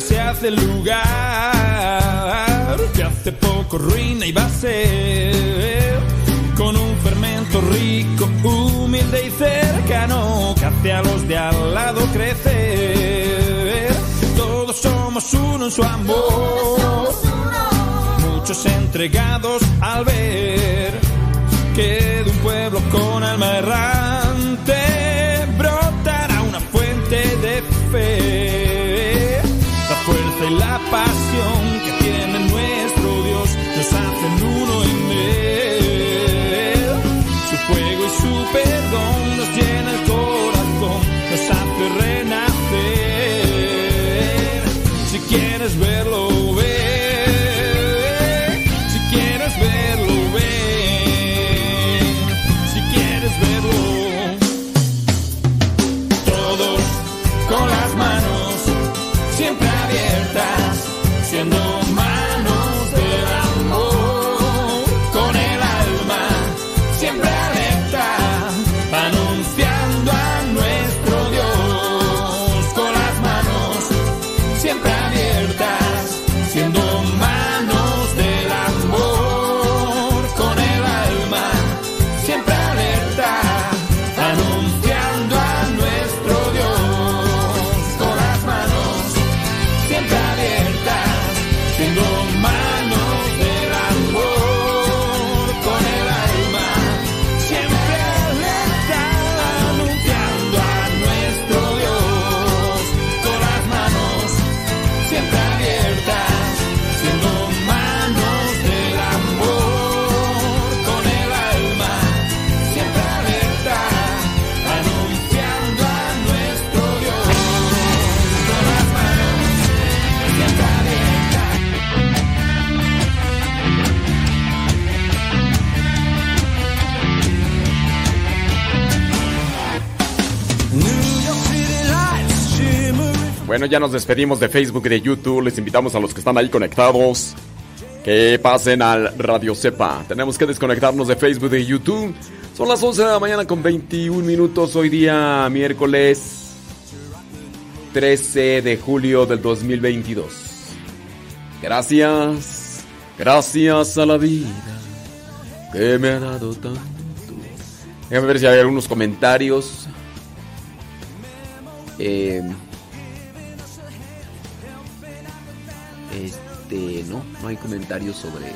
[0.00, 0.96] se hace lugar
[2.94, 6.00] que hace poco ruina y va a ser
[6.56, 13.94] con un fermento rico, humilde y cercano que hace a los de al lado crecer.
[14.36, 17.14] Todos somos uno en su amor,
[18.20, 20.98] muchos entregados al ver
[21.76, 23.93] que de un pueblo con alma errante
[30.78, 31.23] fuerza
[133.66, 135.42] Ya nos despedimos de Facebook y de YouTube.
[135.42, 137.34] Les invitamos a los que están ahí conectados
[138.04, 140.04] que pasen al Radio Cepa.
[140.06, 142.14] Tenemos que desconectarnos de Facebook y de YouTube.
[142.54, 144.76] Son las 11 de la mañana con 21 minutos.
[144.76, 146.52] Hoy día miércoles
[147.94, 150.26] 13 de julio del 2022.
[151.62, 152.84] Gracias,
[153.18, 154.48] gracias a la vida
[155.72, 156.80] que me ha dado tanto.
[158.10, 159.88] Déjame ver si hay algunos comentarios.
[161.98, 162.42] Eh,
[166.74, 168.46] este, no, no hay comentarios sobre.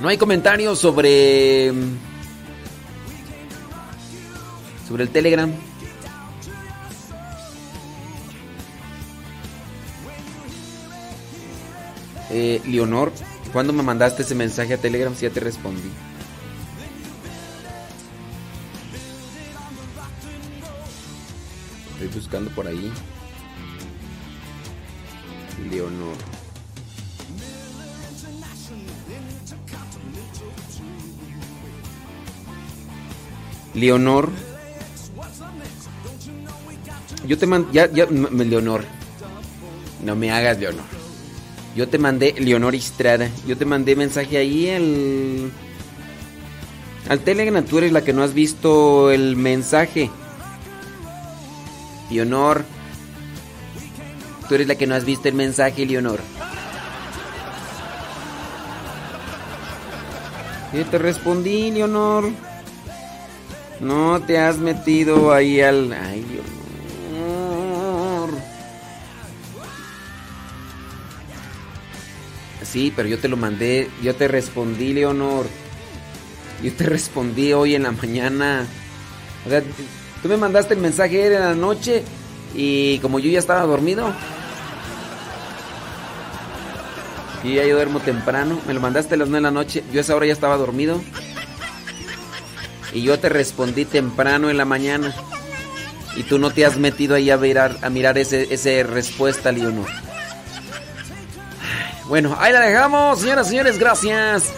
[0.00, 1.72] No hay comentarios sobre.
[4.88, 5.52] Sobre el Telegram.
[12.32, 13.12] Eh, Leonor,
[13.52, 15.14] ¿cuándo me mandaste ese mensaje a Telegram?
[15.14, 15.90] Si ya te respondí.
[21.92, 22.90] Estoy buscando por ahí.
[25.68, 26.16] Leonor.
[33.74, 34.30] Leonor.
[37.26, 37.72] Yo te mandé.
[37.72, 38.84] Ya, ya, Leonor.
[40.04, 40.84] No me hagas, Leonor.
[41.76, 43.28] Yo te mandé, Leonor Estrada.
[43.46, 45.52] Yo te mandé mensaje ahí al.
[47.08, 47.64] Al Telegram.
[47.64, 50.10] Tú eres la que no has visto el mensaje.
[52.10, 52.64] Leonor.
[54.50, 56.18] Tú eres la que no has visto el mensaje, Leonor.
[60.74, 62.24] Yo te respondí, Leonor.
[63.78, 65.92] No te has metido ahí al.
[65.92, 66.26] Ay,
[67.12, 68.30] Leonor.
[72.64, 73.88] Sí, pero yo te lo mandé.
[74.02, 75.46] Yo te respondí, Leonor.
[76.60, 78.66] Yo te respondí hoy en la mañana.
[79.46, 79.62] O sea,
[80.20, 82.02] tú me mandaste el mensaje en la noche
[82.52, 84.12] y como yo ya estaba dormido.
[87.42, 88.60] Y ya yo duermo temprano.
[88.66, 89.84] Me lo mandaste a las 9 de la noche.
[89.92, 91.00] Yo esa hora ya estaba dormido.
[92.92, 95.14] Y yo te respondí temprano en la mañana.
[96.16, 99.86] Y tú no te has metido ahí a mirar, a mirar ese, ese respuesta, Leonor.
[102.08, 104.52] Bueno, ahí la dejamos, señoras y señores, gracias.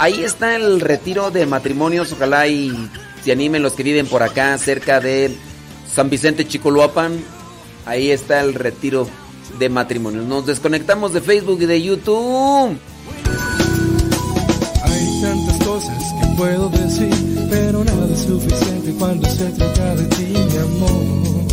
[0.00, 2.12] Ahí está el retiro de matrimonios.
[2.12, 2.90] Ojalá y
[3.24, 5.36] se animen los que viven por acá, cerca de
[5.94, 7.22] San Vicente Chicoloapan.
[7.86, 9.08] Ahí está el retiro
[9.58, 10.26] de matrimonios.
[10.26, 12.78] Nos desconectamos de Facebook y de YouTube.
[14.84, 20.26] Hay tantas cosas que puedo decir, pero nada es suficiente cuando se trata de ti,
[20.26, 21.47] mi amor.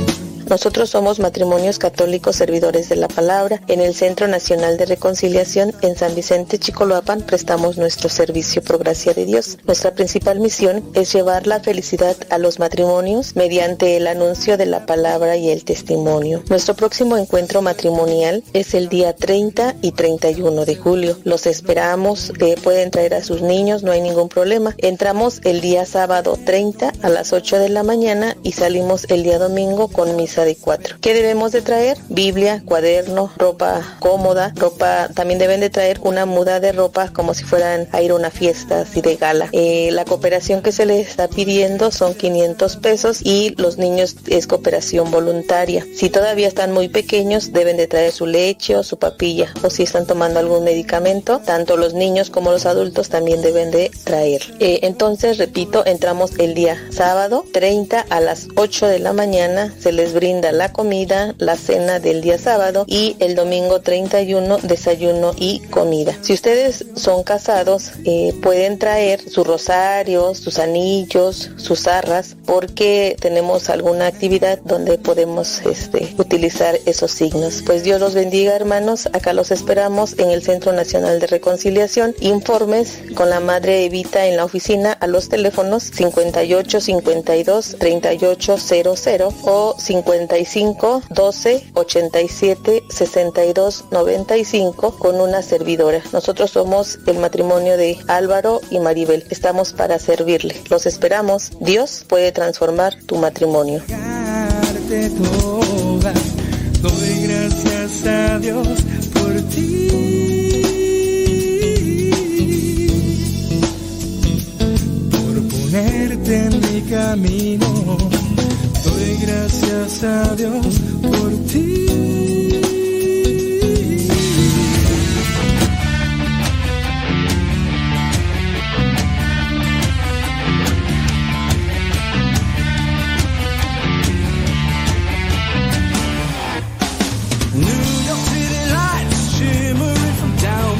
[0.49, 3.61] Nosotros somos matrimonios católicos servidores de la palabra.
[3.67, 9.13] En el Centro Nacional de Reconciliación en San Vicente Chicoloapan prestamos nuestro servicio por gracia
[9.13, 9.57] de Dios.
[9.65, 14.85] Nuestra principal misión es llevar la felicidad a los matrimonios mediante el anuncio de la
[14.85, 16.43] palabra y el testimonio.
[16.47, 21.17] Nuestro próximo encuentro matrimonial es el día 30 y 31 de julio.
[21.23, 24.75] Los esperamos, eh, pueden traer a sus niños, no hay ningún problema.
[24.77, 29.39] Entramos el día sábado 30 a las 8 de la mañana y salimos el día
[29.39, 30.97] domingo con misa de cuatro.
[30.99, 31.97] ¿Qué debemos de traer?
[32.09, 37.43] Biblia, cuaderno, ropa cómoda, ropa, también deben de traer una muda de ropa como si
[37.43, 39.47] fueran a ir a una fiesta así de gala.
[39.51, 44.47] Eh, la cooperación que se les está pidiendo son 500 pesos y los niños es
[44.47, 45.85] cooperación voluntaria.
[45.95, 49.83] Si todavía están muy pequeños deben de traer su leche o su papilla o si
[49.83, 54.41] están tomando algún medicamento, tanto los niños como los adultos también deben de traer.
[54.59, 59.91] Eh, entonces, repito, entramos el día sábado 30 a las 8 de la mañana, se
[59.91, 65.59] les brinda la comida, la cena del día sábado y el domingo 31 desayuno y
[65.69, 66.17] comida.
[66.21, 73.69] Si ustedes son casados, eh, pueden traer su rosario, sus anillos, sus arras, porque tenemos
[73.69, 77.61] alguna actividad donde podemos este, utilizar esos signos.
[77.63, 79.07] Pues Dios los bendiga, hermanos.
[79.13, 82.15] Acá los esperamos en el Centro Nacional de Reconciliación.
[82.19, 89.33] Informes con la Madre Evita en la oficina a los teléfonos 58 52 38 00
[89.43, 89.75] o
[90.15, 96.01] 55 12 87 62 95 con una servidora.
[96.13, 99.25] Nosotros somos el matrimonio de Álvaro y Maribel.
[99.29, 100.61] Estamos para servirle.
[100.69, 101.51] Los esperamos.
[101.59, 103.81] Dios puede transformar tu matrimonio.
[106.81, 108.67] Doy gracias a Dios
[109.13, 109.89] por ti.
[115.11, 117.97] Por ponerte en mi camino,
[119.05, 122.14] doy gracias a Dios por ti.